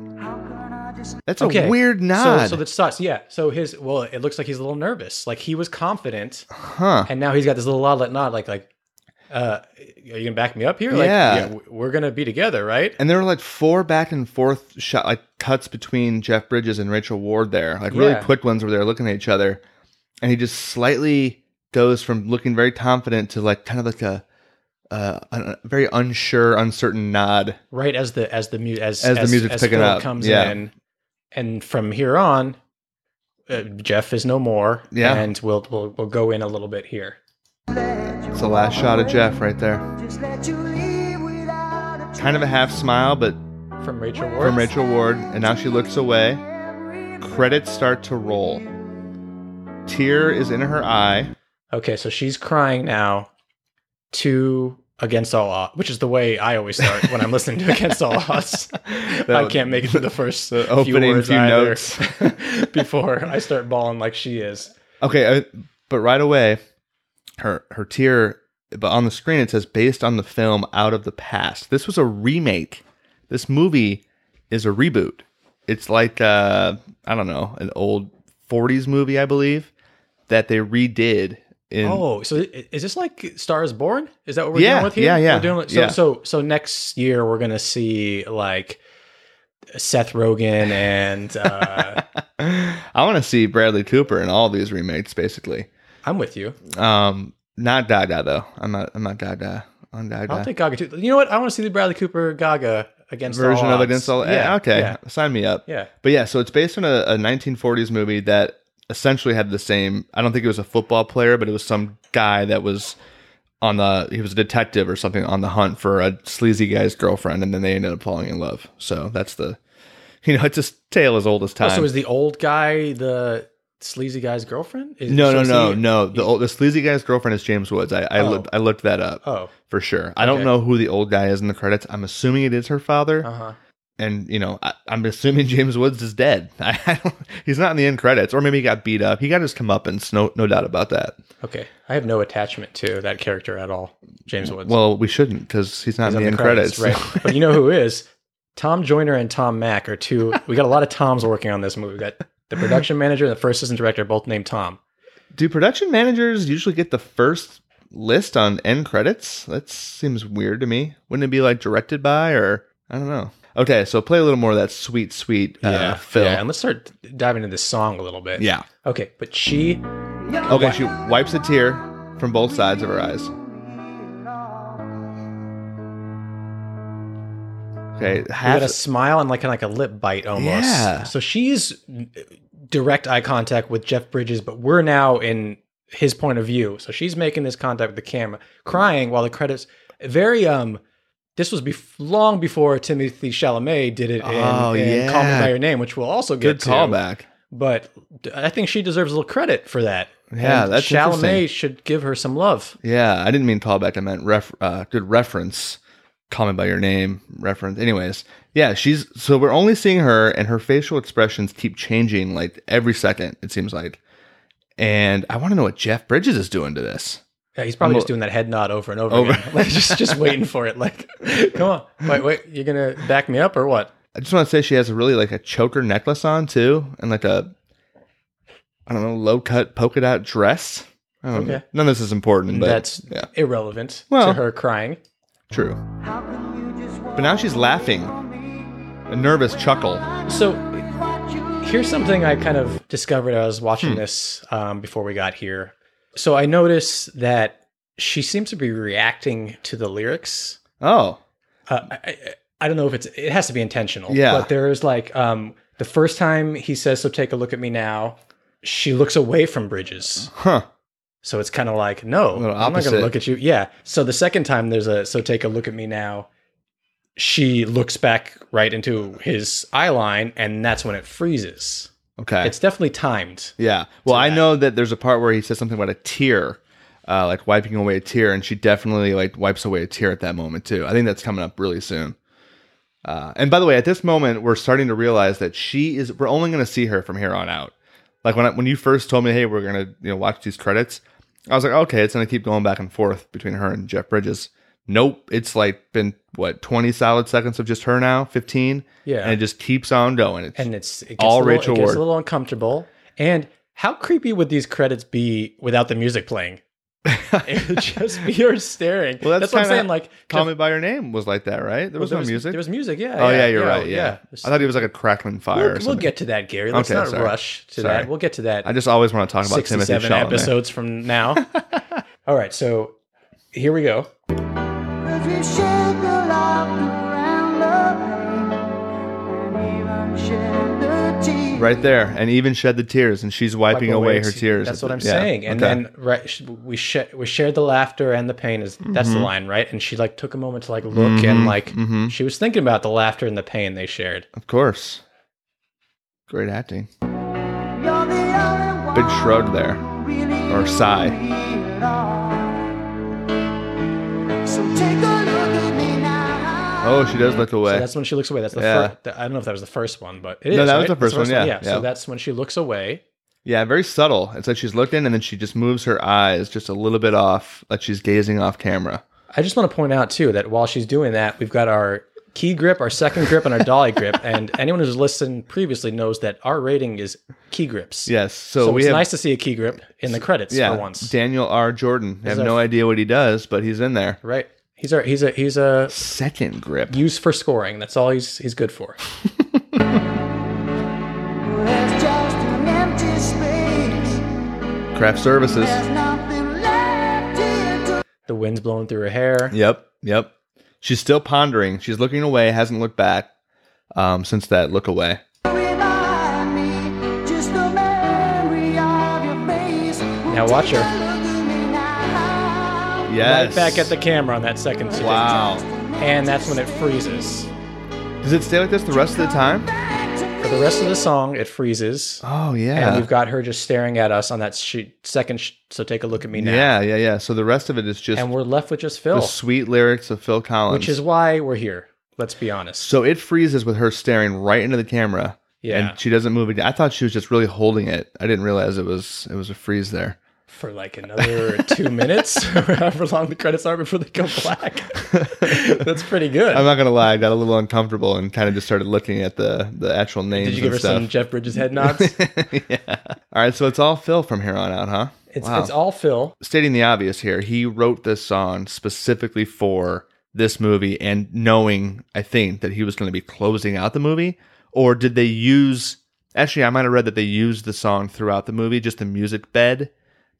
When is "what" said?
84.46-84.54, 101.18-101.30, 215.64-215.76, 223.68-223.94, 296.36-296.62, 309.52-309.64, 334.82-334.92, 382.88-382.98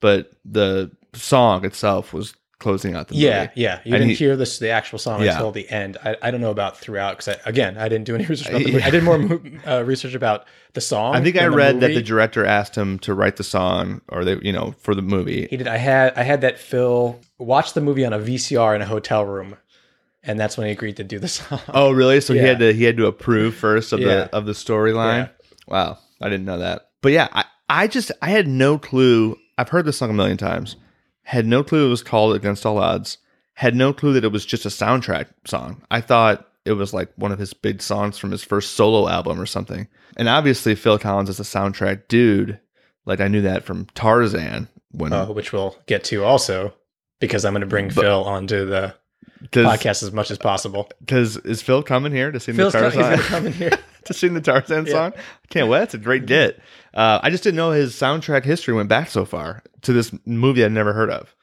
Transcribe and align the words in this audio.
but 0.04 0.32
the 0.46 0.92
song 1.14 1.64
itself 1.66 2.12
was 2.14 2.34
closing 2.60 2.96
out 2.96 3.08
the 3.08 3.16
Yeah, 3.16 3.30
movie. 3.42 3.52
yeah. 3.56 3.72
Yeah. 3.76 3.80
You 3.84 3.94
And 3.96 4.02
didn't 4.02 4.10
he- 4.10 4.16
hear 4.16 4.36
this 4.36 4.60
the 4.60 4.70
actual 4.70 4.98
song 5.00 5.22
Yeah. 5.22 5.32
until 5.32 5.52
the 5.52 5.68
end. 5.70 5.98
I, 6.04 6.16
I 6.22 6.32
don't 6.32 6.40
know 6.42 6.52
about 6.52 6.78
throughout 6.78 7.18
because 7.18 7.38
again 7.46 7.78
I 7.78 7.90
didn't 7.90 8.06
do 8.06 8.16
any 8.16 8.26
research 8.34 8.50
about 8.50 8.64
the 8.64 8.72
movie. 8.72 8.84
I 8.84 8.90
did 8.90 9.04
more 9.04 9.18
mo- 9.18 9.42
uh, 9.68 9.84
research 9.86 10.14
about 10.14 10.46
the 10.74 10.82
song. 10.82 11.16
I 11.16 11.22
think 11.22 11.38
I 11.38 11.46
read 11.48 11.80
that 11.82 11.94
the 11.94 12.02
director 12.02 12.46
asked 12.46 12.76
him 12.76 13.00
to 13.00 13.14
write 13.14 13.36
the 13.38 13.44
song, 13.44 14.02
or 14.10 14.24
they, 14.26 14.38
you 14.42 14.52
know, 14.54 14.74
for 14.80 14.96
the 14.96 15.02
movie. 15.02 15.48
He 15.50 15.58
did. 15.58 15.68
I 15.68 15.78
had 15.78 16.14
I 16.18 16.24
had 16.24 16.42
that 16.42 16.58
Phil 16.60 17.20
watch 17.38 17.74
the 17.74 17.82
movie 17.82 18.06
on 18.06 18.14
a 18.14 18.20
VCR 18.20 18.76
in 18.76 18.82
a 18.82 18.86
hotel 18.86 19.24
room, 19.26 19.56
and 20.24 20.40
that's 20.40 20.58
when 20.58 20.66
he 20.68 20.72
agreed 20.74 20.98
to 20.98 21.04
do 21.04 21.20
the 21.20 21.28
song. 21.40 21.60
Oh, 21.74 21.92
really? 21.92 22.22
So 22.22 22.34
he 22.34 22.40
had 22.40 22.60
to 22.60 22.74
he 22.74 22.84
had 22.86 22.98
to 22.98 23.08
approve 23.08 23.56
first 23.56 23.94
of 23.94 24.00
Yeah. 24.00 24.08
the 24.08 24.36
of 24.36 24.46
the 24.46 24.54
storyline. 24.54 25.26
Yeah. 25.26 25.48
Wow, 25.68 25.98
I 26.22 26.30
didn't 26.30 26.46
know 26.46 26.60
that. 26.60 26.90
But 27.02 27.12
yeah, 27.12 27.28
I 27.34 27.44
I 27.70 27.88
just 27.88 28.12
I 28.22 28.30
had 28.30 28.48
no 28.48 28.78
clue. 28.78 29.38
I've 29.58 29.70
heard 29.70 29.86
this 29.86 29.98
song 29.98 30.10
a 30.10 30.14
million 30.14 30.38
times. 30.38 30.76
Had 31.24 31.46
no 31.46 31.64
clue 31.64 31.88
it 31.88 31.90
was 31.90 32.04
called 32.04 32.36
Against 32.36 32.66
All 32.66 32.78
Odds. 32.78 33.18
Had 33.54 33.76
no 33.76 33.94
clue 33.94 34.14
that 34.14 34.24
it 34.24 34.32
was 34.32 34.46
just 34.46 34.66
a 34.66 34.70
soundtrack 34.70 35.28
song. 35.46 35.84
I 35.92 36.02
thought 36.02 36.48
it 36.66 36.74
was 36.74 36.94
like 36.94 37.12
one 37.16 37.32
of 37.32 37.40
his 37.40 37.54
big 37.54 37.82
songs 37.82 38.18
from 38.18 38.32
his 38.32 38.44
first 38.44 38.72
solo 38.72 39.08
album 39.08 39.40
or 39.40 39.46
something. 39.46 39.88
And 40.18 40.28
obviously 40.28 40.76
Phil 40.76 40.98
Collins 40.98 41.30
is 41.30 41.40
a 41.40 41.44
soundtrack 41.44 42.08
dude. 42.08 42.60
Like 43.06 43.20
I 43.20 43.28
knew 43.28 43.42
that 43.42 43.64
from 43.64 43.86
Tarzan 43.96 44.68
when 44.92 45.14
Uh, 45.14 45.28
which 45.28 45.52
we'll 45.54 45.78
get 45.88 46.04
to 46.06 46.24
also 46.24 46.74
because 47.20 47.46
I'm 47.46 47.54
going 47.54 47.62
to 47.62 47.68
bring 47.68 47.90
Phil 47.90 48.24
onto 48.24 48.66
the 48.66 48.96
podcast 49.52 50.04
as 50.04 50.12
much 50.12 50.32
as 50.32 50.38
possible. 50.38 50.90
Because 51.00 51.38
is 51.38 51.62
Phil 51.62 51.84
coming 51.84 52.12
here 52.14 52.32
to 52.32 52.40
see 52.40 52.54
Phil's 52.54 52.74
the 52.74 52.80
Tarzan? 52.80 53.20
come 53.20 53.48
in 53.48 53.54
here. 53.54 53.72
to 54.06 54.14
sing 54.14 54.34
the 54.34 54.42
Tarzan 54.42 54.88
song. 54.88 55.14
I 55.16 55.48
can't 55.50 55.68
wait. 55.70 55.80
That's 55.80 55.94
a 55.94 55.98
great 56.00 56.26
get. 56.26 56.60
Uh, 56.94 57.20
I 57.24 57.30
just 57.30 57.44
didn't 57.44 57.58
know 57.58 57.72
his 57.72 57.94
soundtrack 57.94 58.44
history 58.46 58.74
went 58.74 58.90
back 58.90 59.10
so 59.10 59.26
far 59.26 59.64
to 59.82 59.94
this 59.94 60.14
movie 60.26 60.64
I'd 60.64 60.72
never 60.72 60.94
heard 60.94 61.10
of. 61.10 61.36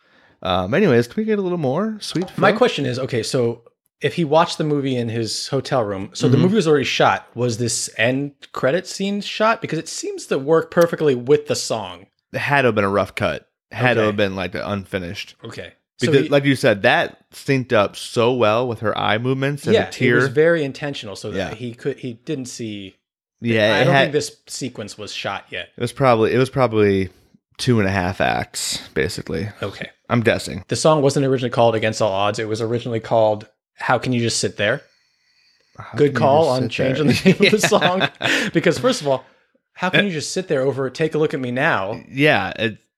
Um, 0.42 0.72
anyways, 0.74 1.06
can 1.08 1.20
we 1.20 1.24
get 1.24 1.38
a 1.38 1.42
little 1.42 1.58
more 1.58 1.98
sweet? 2.00 2.26
My 2.38 2.52
question 2.52 2.86
is, 2.86 2.98
okay, 2.98 3.22
so 3.22 3.64
if 4.00 4.14
he 4.14 4.24
watched 4.24 4.56
the 4.58 4.64
movie 4.64 4.96
in 4.96 5.08
his 5.10 5.48
hotel 5.48 5.84
room, 5.84 6.10
so 6.14 6.28
the 6.28 6.38
Mhm. 6.38 6.40
movie 6.42 6.54
was 6.54 6.66
already 6.68 6.84
shot. 6.84 7.26
Was 7.34 7.58
this 7.58 7.90
end 7.98 8.32
credit 8.52 8.86
scene 8.86 9.20
shot? 9.20 9.60
Because 9.60 9.78
it 9.78 9.88
seems 9.88 10.26
to 10.26 10.38
work 10.38 10.70
perfectly 10.70 11.14
with 11.14 11.46
the 11.48 11.54
song. 11.56 12.06
It 12.32 12.38
had 12.38 12.62
to 12.62 12.68
have 12.68 12.74
been 12.74 12.84
a 12.84 12.88
rough 12.88 13.14
cut. 13.14 13.46
Had 13.72 13.94
to 13.94 14.04
have 14.04 14.16
been 14.16 14.34
like 14.34 14.54
unfinished. 14.54 15.36
Okay. 15.44 15.74
So 16.06 16.12
he- 16.12 16.28
like 16.28 16.44
you 16.44 16.56
said, 16.56 16.82
that 16.82 17.30
synced 17.30 17.72
up 17.72 17.96
so 17.96 18.32
well 18.32 18.66
with 18.66 18.80
her 18.80 18.96
eye 18.96 19.18
movements 19.18 19.64
and 19.66 19.74
yeah, 19.74 19.86
the 19.86 19.92
tear. 19.92 20.18
it 20.18 20.20
was 20.22 20.28
very 20.28 20.64
intentional, 20.64 21.16
so 21.16 21.30
that 21.30 21.36
Yeah. 21.36 21.54
he 21.54 21.74
could 21.74 21.98
he 21.98 22.14
didn't 22.14 22.46
see. 22.46 22.96
yeah, 23.40 23.76
I 23.80 23.84
don't 23.84 23.92
had- 23.94 24.00
think 24.04 24.12
this 24.12 24.36
sequence 24.46 24.96
was 24.98 25.12
shot 25.12 25.46
yet. 25.50 25.68
it 25.76 25.80
was 25.80 25.92
probably 25.92 26.32
it 26.32 26.38
was 26.38 26.50
probably 26.50 27.08
two 27.58 27.78
and 27.78 27.88
a 27.88 27.92
half 27.92 28.20
acts, 28.20 28.80
basically. 28.94 29.48
Okay, 29.62 29.90
I'm 30.08 30.20
guessing. 30.22 30.64
the 30.68 30.76
song 30.76 31.02
wasn't 31.02 31.26
originally 31.26 31.50
called 31.50 31.74
"Against 31.74 32.00
All 32.02 32.10
Odds." 32.12 32.38
It 32.38 32.48
was 32.48 32.60
originally 32.60 33.00
called 33.00 33.46
"How 33.74 33.98
Can 33.98 34.12
You 34.12 34.20
Just 34.20 34.38
Sit 34.40 34.56
There." 34.56 34.82
How 35.78 35.96
Good 35.96 36.14
call 36.14 36.48
on 36.48 36.68
changing 36.68 37.06
the 37.06 37.20
name 37.24 37.54
of 37.54 37.60
the 37.60 37.68
song, 37.68 38.08
because 38.52 38.78
first 38.78 39.00
of 39.00 39.06
all, 39.08 39.24
how 39.72 39.88
can 39.88 40.00
uh, 40.00 40.02
you 40.08 40.10
just 40.12 40.32
sit 40.32 40.48
there 40.48 40.60
over 40.62 40.90
"Take 40.90 41.14
a 41.14 41.18
Look 41.18 41.32
at 41.32 41.40
Me 41.40 41.50
Now"? 41.50 42.00
yeah, 42.10 42.52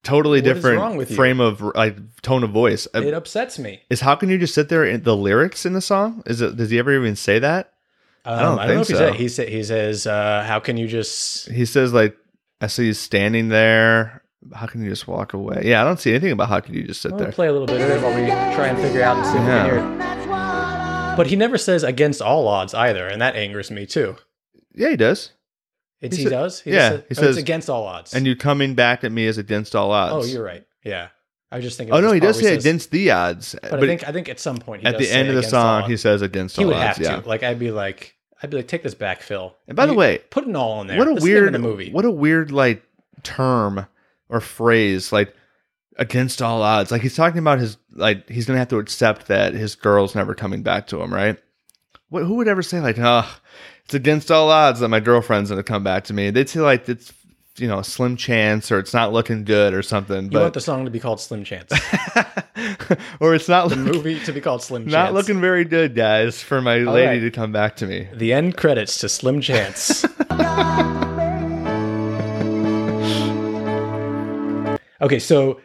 totally 0.05 0.39
What 0.41 0.45
different 0.55 0.79
wrong 0.79 0.97
with 0.97 1.11
you? 1.11 1.17
frame 1.17 1.41
of 1.41 1.61
like 1.61 1.97
tone 2.23 2.43
of 2.45 2.51
voice. 2.51 2.87
Uh, 2.95 3.03
It 3.03 3.15
upsets 3.15 3.59
me. 3.59 3.81
is 3.91 4.01
how 4.01 4.15
can 4.17 4.29
you 4.31 4.39
just 4.39 4.55
sit 4.55 4.69
there 4.69 4.85
in 4.85 5.03
the 5.03 5.17
lyrics 5.17 5.65
in 5.67 5.73
the 5.73 5.81
song? 5.81 6.23
Is 6.27 6.41
it 6.41 6.57
does 6.57 6.71
he 6.71 6.79
ever 6.79 6.93
even 6.95 7.17
say 7.17 7.39
that? 7.39 7.73
Um, 8.25 8.39
don't 8.39 8.59
I 8.61 8.67
don't 8.67 8.75
know 8.77 8.81
if 8.83 8.87
so. 8.89 8.93
he 8.93 8.99
said 8.99 9.15
he, 9.15 9.29
sa- 9.29 9.43
he 9.57 9.65
says, 9.65 10.07
uh, 10.07 10.45
"How 10.47 10.61
can 10.61 10.77
you 10.77 10.87
just?" 10.87 11.49
He 11.51 11.65
says 11.65 11.93
like 11.93 12.17
I 12.61 12.69
see 12.69 12.87
you 12.87 12.93
standing 12.95 13.49
there. 13.49 14.23
How 14.55 14.67
can 14.67 14.83
you 14.83 14.91
just 14.91 15.07
walk 15.09 15.35
away? 15.35 15.63
Yeah, 15.65 15.81
I 15.83 15.85
don't 15.85 15.99
see 16.01 16.11
anything 16.11 16.33
about 16.33 16.49
how 16.49 16.61
can 16.61 16.75
you 16.75 16.83
just 16.85 17.01
sit 17.03 17.17
there. 17.19 17.31
play 17.33 17.47
a 17.49 17.53
little 17.53 17.67
bit 17.67 17.81
of 17.81 17.89
it 17.91 18.03
while 18.03 18.15
we 18.15 18.27
try 18.55 18.69
and 18.69 18.79
figure 18.79 19.03
out 19.03 19.17
and 19.17 19.27
see 19.27 19.35
Yeah. 19.35 19.65
we 19.65 19.71
can 19.71 19.99
hear. 19.99 20.29
What 20.29 20.37
I 20.37 21.15
But 21.17 21.27
he 21.29 21.37
never 21.37 21.59
says 21.59 21.83
"against 21.85 22.23
all 22.23 22.47
odds" 22.49 22.75
either, 22.75 23.07
and 23.09 23.21
that 23.23 23.35
angers 23.37 23.71
me 23.71 23.87
too. 23.87 24.17
Yeah, 24.75 24.91
he 24.91 24.97
does. 24.97 25.33
It's, 26.03 26.17
He 26.17 26.25
he, 26.25 26.29
does. 26.29 26.61
He 26.61 26.73
yeah, 26.73 26.89
said- 26.91 27.05
he 27.09 27.15
oh, 27.19 27.29
it's 27.29 27.39
against 27.39 27.71
all 27.71 27.85
odds. 27.87 28.13
And 28.13 28.27
you 28.27 28.37
coming 28.37 28.75
back 28.75 29.05
at 29.05 29.13
me 29.13 29.25
is 29.25 29.39
against 29.39 29.75
all 29.75 29.91
odds. 29.93 30.27
oh, 30.27 30.29
you're 30.29 30.45
right. 30.45 30.67
Yeah, 30.85 31.09
I 31.51 31.57
was 31.57 31.65
just 31.65 31.79
thinking. 31.79 31.95
Oh 31.95 32.01
no, 32.01 32.13
he 32.13 32.21
does 32.21 32.37
say 32.37 32.43
says- 32.43 32.65
against 32.67 32.91
the 32.91 33.11
odds, 33.13 33.55
But, 33.63 33.71
but, 33.71 33.83
I 33.85 33.87
think 33.87 34.09
I 34.09 34.13
think 34.13 34.29
at 34.29 34.41
some 34.41 34.59
point 34.59 34.83
he 34.83 34.87
at 34.89 34.99
the 34.99 35.09
end 35.11 35.29
of 35.31 35.37
the 35.37 35.43
song 35.45 35.89
he 35.89 35.97
says 35.97 36.21
against 36.21 36.57
he 36.57 36.65
all 36.65 36.69
would 36.71 36.77
odds. 36.77 36.99
have 36.99 37.07
yeah. 37.07 37.21
to. 37.21 37.29
Like 37.29 37.43
I'd 37.43 37.59
be 37.59 37.71
like, 37.71 38.17
I'd 38.43 38.51
be 38.51 38.57
like, 38.59 38.69
take 38.69 38.83
this 38.83 38.95
back, 38.95 39.21
Phil. 39.23 39.55
And 39.69 39.77
by 39.77 39.87
the 39.87 39.95
way, 39.95 40.19
put 40.31 40.45
an 40.47 40.57
all 40.57 40.81
in 40.81 40.89
there. 40.89 40.99
what 40.99 41.07
a 41.09 41.13
That's 41.15 41.25
the 41.25 41.31
name 41.31 41.37
of 41.39 41.43
weird 41.45 41.55
the 41.55 41.59
movie. 41.61 41.91
What 41.93 42.05
a 42.05 42.11
weird 42.11 42.51
like 42.51 42.83
term 43.23 43.87
or 44.29 44.41
phrase. 44.41 45.13
Like 45.13 45.35
against 45.99 46.43
all 46.43 46.63
odds. 46.63 46.91
Like 46.91 47.03
he's 47.03 47.15
talking 47.15 47.39
about 47.39 47.59
his 47.61 47.77
like 47.93 48.29
he's 48.29 48.47
gonna 48.47 48.59
have 48.59 48.69
to 48.69 48.79
accept 48.79 49.29
that 49.29 49.53
his 49.55 49.75
girl's 49.77 50.15
never 50.15 50.35
coming 50.35 50.63
back 50.63 50.89
to 50.89 51.01
him, 51.01 51.13
right? 51.15 51.39
What 52.13 52.25
who 52.25 52.35
would 52.35 52.47
ever 52.47 52.63
say 52.63 52.81
like, 52.81 52.99
oh, 52.99 53.27
it's 53.87 53.95
against 53.95 54.31
all 54.31 54.51
odds 54.51 54.81
that 54.81 54.89
my 54.89 55.01
girlfriend's 55.01 55.49
gonna 55.49 55.63
come 55.63 55.83
back 55.83 56.05
to 56.05 56.13
me? 56.13 56.29
They'd 56.29 56.47
say 56.47 56.61
like 56.61 56.87
it's 56.87 57.11
you 57.57 57.67
know 57.67 57.79
a 57.79 57.85
slim 57.85 58.19
chance 58.19 58.71
or 58.71 58.79
it's 58.79 58.93
not 58.93 59.15
looking 59.15 59.45
good 59.45 59.73
or 59.73 59.83
something. 59.83 60.31
You 60.31 60.39
want 60.39 60.53
the 60.53 60.61
song 60.61 60.85
to 60.85 60.91
be 60.91 61.01
called 61.01 61.23
Slim 61.23 61.43
Chance. 61.43 61.73
or 63.21 63.35
it's 63.35 63.49
not 63.49 63.71
the 63.71 63.77
look- 63.77 63.95
movie 63.95 64.21
to 64.27 64.33
be 64.33 64.43
called 64.43 64.63
Slim 64.63 64.83
Chance. 64.83 64.93
not 64.93 65.15
looking 65.15 65.41
very 65.41 65.65
good, 65.65 65.95
guys, 65.95 66.43
for 66.43 66.61
my 66.61 66.81
lady 66.81 67.07
right. 67.07 67.21
to 67.21 67.31
come 67.31 67.51
back 67.51 67.77
to 67.77 67.87
me. 67.87 68.07
The 68.13 68.35
end 68.35 68.59
credits 68.59 68.99
to 68.99 69.09
Slim 69.09 69.41
Chance. 69.41 70.05
okay, 75.01 75.19
so 75.19 75.63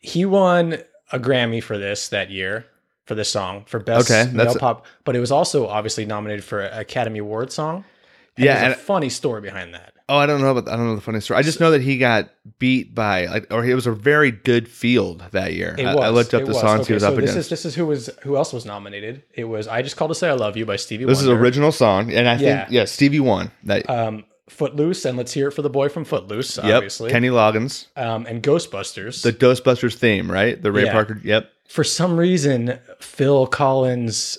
he 0.00 0.24
won 0.24 0.78
a 1.12 1.20
Grammy 1.20 1.62
for 1.62 1.78
this 1.78 2.08
that 2.08 2.32
year 2.32 2.66
for 3.10 3.16
this 3.16 3.28
song 3.28 3.64
for 3.66 3.80
best 3.80 4.08
Okay, 4.08 4.30
male 4.32 4.54
pop, 4.54 4.86
but 5.02 5.16
it 5.16 5.20
was 5.20 5.32
also 5.32 5.66
obviously 5.66 6.06
nominated 6.06 6.44
for 6.44 6.60
Academy 6.62 7.18
Award 7.18 7.50
song. 7.50 7.84
And 8.36 8.44
Yeah, 8.46 8.64
and- 8.64 8.72
a 8.74 8.76
funny 8.76 9.08
story 9.08 9.40
behind 9.40 9.74
that. 9.74 9.94
Oh, 10.08 10.16
I 10.16 10.26
don't 10.26 10.40
know 10.40 10.50
about 10.56 10.72
I 10.72 10.76
don't 10.76 10.86
know 10.86 10.94
the 10.94 11.00
funny 11.00 11.18
story. 11.20 11.38
I 11.38 11.42
just 11.42 11.58
know 11.60 11.72
that 11.72 11.82
he 11.82 11.98
got 11.98 12.30
beat 12.60 12.94
by 12.94 13.26
like 13.26 13.46
or 13.52 13.64
it 13.64 13.74
was 13.74 13.86
a 13.88 13.92
very 13.92 14.30
good 14.30 14.68
field 14.68 15.24
that 15.32 15.54
year. 15.54 15.74
It 15.78 15.86
I, 15.86 15.94
was. 15.96 16.04
I 16.04 16.08
looked 16.10 16.34
up 16.34 16.42
the 16.42 16.48
was. 16.48 16.60
songs 16.60 16.80
Okay, 16.82 16.86
he 16.88 16.92
was 16.94 17.02
so 17.02 17.08
up 17.10 17.14
this 17.16 17.30
against. 17.30 17.38
is 17.38 17.48
this 17.48 17.64
is 17.64 17.74
who 17.74 17.86
was 17.86 18.10
who 18.22 18.36
else 18.36 18.52
was 18.52 18.64
nominated. 18.64 19.22
It 19.34 19.44
was 19.44 19.66
"I 19.68 19.82
Just 19.82 19.96
Called 19.96 20.10
to 20.12 20.14
Say 20.16 20.28
I 20.28 20.32
Love 20.34 20.56
You" 20.56 20.66
by 20.66 20.76
Stevie 20.76 21.04
this 21.04 21.20
is 21.20 21.28
original 21.28 21.72
song, 21.72 22.12
and 22.12 22.28
I 22.28 22.36
think 22.36 22.46
Yeah. 22.48 22.66
yeah, 22.70 22.84
Stevie 22.86 23.18
won 23.20 23.50
that. 23.64 23.90
Um, 23.90 24.24
Footloose 24.50 25.04
and 25.04 25.16
let's 25.16 25.32
hear 25.32 25.48
it 25.48 25.52
for 25.52 25.62
the 25.62 25.70
boy 25.70 25.88
from 25.88 26.04
Footloose. 26.04 26.56
yep, 26.58 26.76
Obviously, 26.76 27.10
Kenny 27.10 27.28
Loggins, 27.28 27.86
um, 27.96 28.26
and 28.26 28.42
Ghostbusters. 28.42 29.22
the 29.22 29.32
Ghostbusters 29.32 29.94
theme, 29.94 30.30
right? 30.30 30.60
The 30.60 30.72
Ray 30.72 30.84
Yeah. 30.84 30.92
Parker. 30.92 31.20
Yep. 31.24 31.50
for 31.68 31.84
some 31.84 32.16
reason 32.16 32.78
Phil 33.00 33.46
Collins 33.46 34.38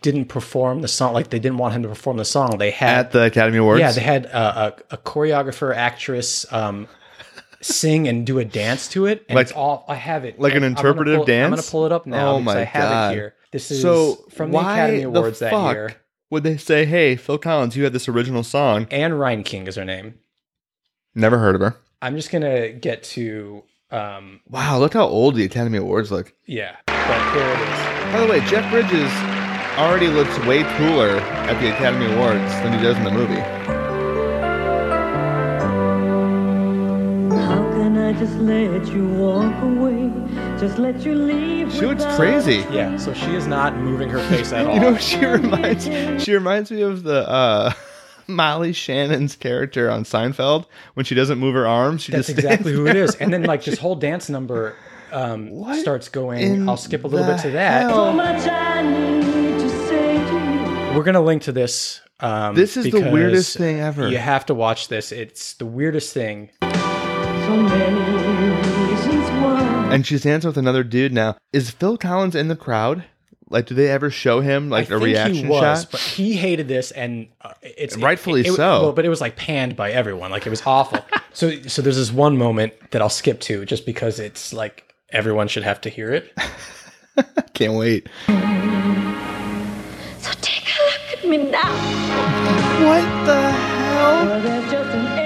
didn't 0.00 0.26
perform 0.26 0.80
the 0.80 0.88
song 0.88 1.12
like 1.12 1.28
they 1.30 1.38
didn't 1.40 1.58
want 1.58 1.74
him 1.74 1.82
to 1.82 1.88
perform 1.88 2.16
the 2.16 2.24
song. 2.24 2.56
They 2.58 2.70
had 2.70 2.98
At 3.06 3.12
the 3.12 3.24
Academy 3.24 3.58
Awards. 3.58 3.80
yeah, 3.80 3.92
they 3.92 4.00
had 4.00 4.26
a, 4.26 4.38
a, 4.66 4.74
a 4.92 4.96
choreographer 4.96 5.74
actress 5.74 6.50
um, 6.52 6.86
sing 7.60 8.06
and 8.08 8.24
do 8.24 8.38
a 8.38 8.44
dance 8.44 8.88
to 8.88 9.06
it, 9.06 9.24
and 9.28 9.34
Like- 9.36 9.48
it's 9.48 9.52
all 9.56 9.84
I 9.88 9.96
have 9.96 10.24
it 10.24 10.38
like 10.40 10.54
an 10.54 10.58
I'm 10.64 10.70
interpretive 10.70 11.16
pull- 11.26 11.34
I'm 11.34 11.50
gonna 11.50 11.62
pull 11.62 11.84
it 11.86 11.92
up 11.92 12.06
now 12.06 12.34
Oh 12.34 12.38
because 12.38 12.54
my 12.54 12.60
I 12.60 12.64
have 12.64 12.82
God. 12.90 13.12
it 13.12 13.14
here. 13.16 13.34
This 13.50 13.70
is 13.70 13.82
so 13.82 14.14
from 14.30 14.52
the 14.52 14.58
Academy 14.58 14.98
the 15.00 15.04
Awards 15.08 15.38
that 15.40 15.52
year. 15.52 15.94
Would 16.30 16.42
they 16.42 16.56
say, 16.56 16.84
"Hey, 16.84 17.16
Phil 17.16 17.38
Collins, 17.38 17.76
you 17.76 17.84
had 17.84 17.92
this 17.92 18.08
original 18.08 18.42
song"? 18.42 18.86
Ann 18.90 19.12
Reinking 19.12 19.66
is 19.66 19.76
her 19.76 19.84
name. 19.84 20.14
Never 21.14 21.38
heard 21.38 21.54
of 21.54 21.60
her. 21.62 21.76
I'm 22.02 22.14
just 22.16 22.30
gonna 22.30 22.68
get 22.70 23.02
to 23.04 23.64
um, 23.90 24.40
Wow, 24.48 24.78
look 24.78 24.92
how 24.94 25.06
old 25.06 25.34
the 25.34 25.44
Academy 25.44 25.78
Awards 25.78 26.10
look. 26.12 26.32
yeah, 26.46 26.76
but 26.86 27.32
here 27.32 27.42
it 27.48 27.60
is. 27.60 28.12
By 28.12 28.20
the 28.20 28.26
way, 28.30 28.40
Jeff 28.46 28.70
Bridges 28.70 29.10
already 29.78 30.08
looks 30.08 30.36
way 30.46 30.62
cooler 30.76 31.18
at 31.20 31.58
the 31.60 31.72
Academy 31.74 32.12
Awards 32.12 32.52
than 32.62 32.72
he 32.76 32.82
does 32.82 32.96
in 32.98 33.04
the 33.04 33.10
movie. 33.10 33.77
Just 38.18 38.34
let 38.36 38.86
you 38.88 39.06
walk 39.08 39.54
away? 39.62 40.10
Just 40.58 40.78
let 40.78 41.00
you 41.00 41.14
leave. 41.14 41.72
She 41.72 41.86
looks 41.86 42.04
crazy. 42.16 42.64
Yeah, 42.70 42.96
so 42.96 43.12
she 43.14 43.34
is 43.34 43.46
not 43.46 43.76
moving 43.76 44.08
her 44.08 44.18
face 44.28 44.52
at 44.52 44.66
all. 44.66 44.74
You 44.78 44.80
know, 44.80 44.92
what 44.92 45.02
she 45.02 45.24
reminds 45.24 45.84
she 46.24 46.32
reminds 46.32 46.70
me 46.70 46.82
of 46.82 47.02
the 47.04 47.28
uh, 47.28 47.72
Molly 48.26 48.72
Shannon's 48.72 49.36
character 49.36 49.90
on 49.90 50.04
Seinfeld 50.04 50.66
when 50.94 51.04
she 51.04 51.14
doesn't 51.14 51.38
move 51.38 51.54
her 51.54 51.66
arms. 51.66 52.02
She 52.02 52.12
That's 52.12 52.26
just 52.28 52.38
exactly 52.38 52.72
stands 52.72 52.78
who 52.78 52.86
it 52.86 52.94
there. 52.94 53.04
is. 53.04 53.14
And 53.16 53.32
then 53.32 53.44
like 53.44 53.64
this 53.64 53.78
whole 53.78 53.94
dance 53.96 54.28
number 54.28 54.74
um, 55.12 55.50
What 55.58 55.80
starts 55.80 56.08
going. 56.08 56.68
I'll 56.68 56.76
skip 56.76 57.04
a 57.04 57.06
little 57.06 57.26
bit 57.26 57.40
to 57.42 57.50
that. 57.50 57.90
So 57.90 58.12
much 58.12 58.46
I 58.48 58.82
need 58.82 59.58
to 59.60 59.68
say 59.86 60.16
to 60.16 60.90
you. 60.90 60.96
We're 60.96 61.04
gonna 61.04 61.20
link 61.22 61.42
to 61.42 61.52
this. 61.52 62.00
Um, 62.20 62.56
This 62.56 62.76
is 62.76 62.90
the 62.90 63.10
weirdest 63.12 63.56
thing 63.56 63.78
ever. 63.78 64.08
You 64.08 64.18
have 64.18 64.44
to 64.46 64.54
watch 64.54 64.88
this. 64.88 65.12
It's 65.12 65.54
the 65.54 65.66
weirdest 65.66 66.12
thing. 66.12 66.50
And 69.90 70.06
she's 70.06 70.22
dancing 70.22 70.48
with 70.48 70.58
another 70.58 70.84
dude 70.84 71.12
now. 71.12 71.36
Is 71.52 71.70
Phil 71.70 71.96
Collins 71.96 72.34
in 72.34 72.48
the 72.48 72.56
crowd? 72.56 73.04
Like, 73.50 73.64
do 73.66 73.74
they 73.74 73.88
ever 73.88 74.10
show 74.10 74.40
him 74.40 74.68
like 74.68 74.90
I 74.90 74.96
a 74.96 74.98
think 74.98 75.02
reaction 75.04 75.34
he 75.46 75.46
was, 75.46 75.82
shot? 75.82 75.90
but 75.90 76.00
he 76.00 76.34
hated 76.34 76.68
this, 76.68 76.90
and 76.90 77.28
uh, 77.40 77.54
it's 77.62 77.96
Rightfully 77.96 78.42
it- 78.42 78.48
it- 78.48 78.52
so. 78.54 78.82
Well, 78.82 78.92
but 78.92 79.06
it 79.06 79.08
was 79.08 79.22
like 79.22 79.36
panned 79.36 79.74
by 79.74 79.90
everyone. 79.90 80.30
Like 80.30 80.46
it 80.46 80.50
was 80.50 80.62
awful. 80.66 81.02
so, 81.32 81.52
so 81.62 81.80
there's 81.80 81.96
this 81.96 82.12
one 82.12 82.36
moment 82.36 82.74
that 82.90 83.00
I'll 83.00 83.08
skip 83.08 83.40
to 83.40 83.64
just 83.64 83.86
because 83.86 84.20
it's 84.20 84.52
like 84.52 84.94
everyone 85.10 85.48
should 85.48 85.62
have 85.62 85.80
to 85.80 85.88
hear 85.88 86.12
it. 86.12 86.30
Can't 87.54 87.72
wait. 87.72 88.06
So 88.26 88.34
take 90.42 90.66
a 90.66 90.82
look 90.84 91.18
at 91.18 91.24
me 91.26 91.38
now. 91.50 91.72
What 92.84 93.26
the 93.26 93.50
hell? 93.50 95.17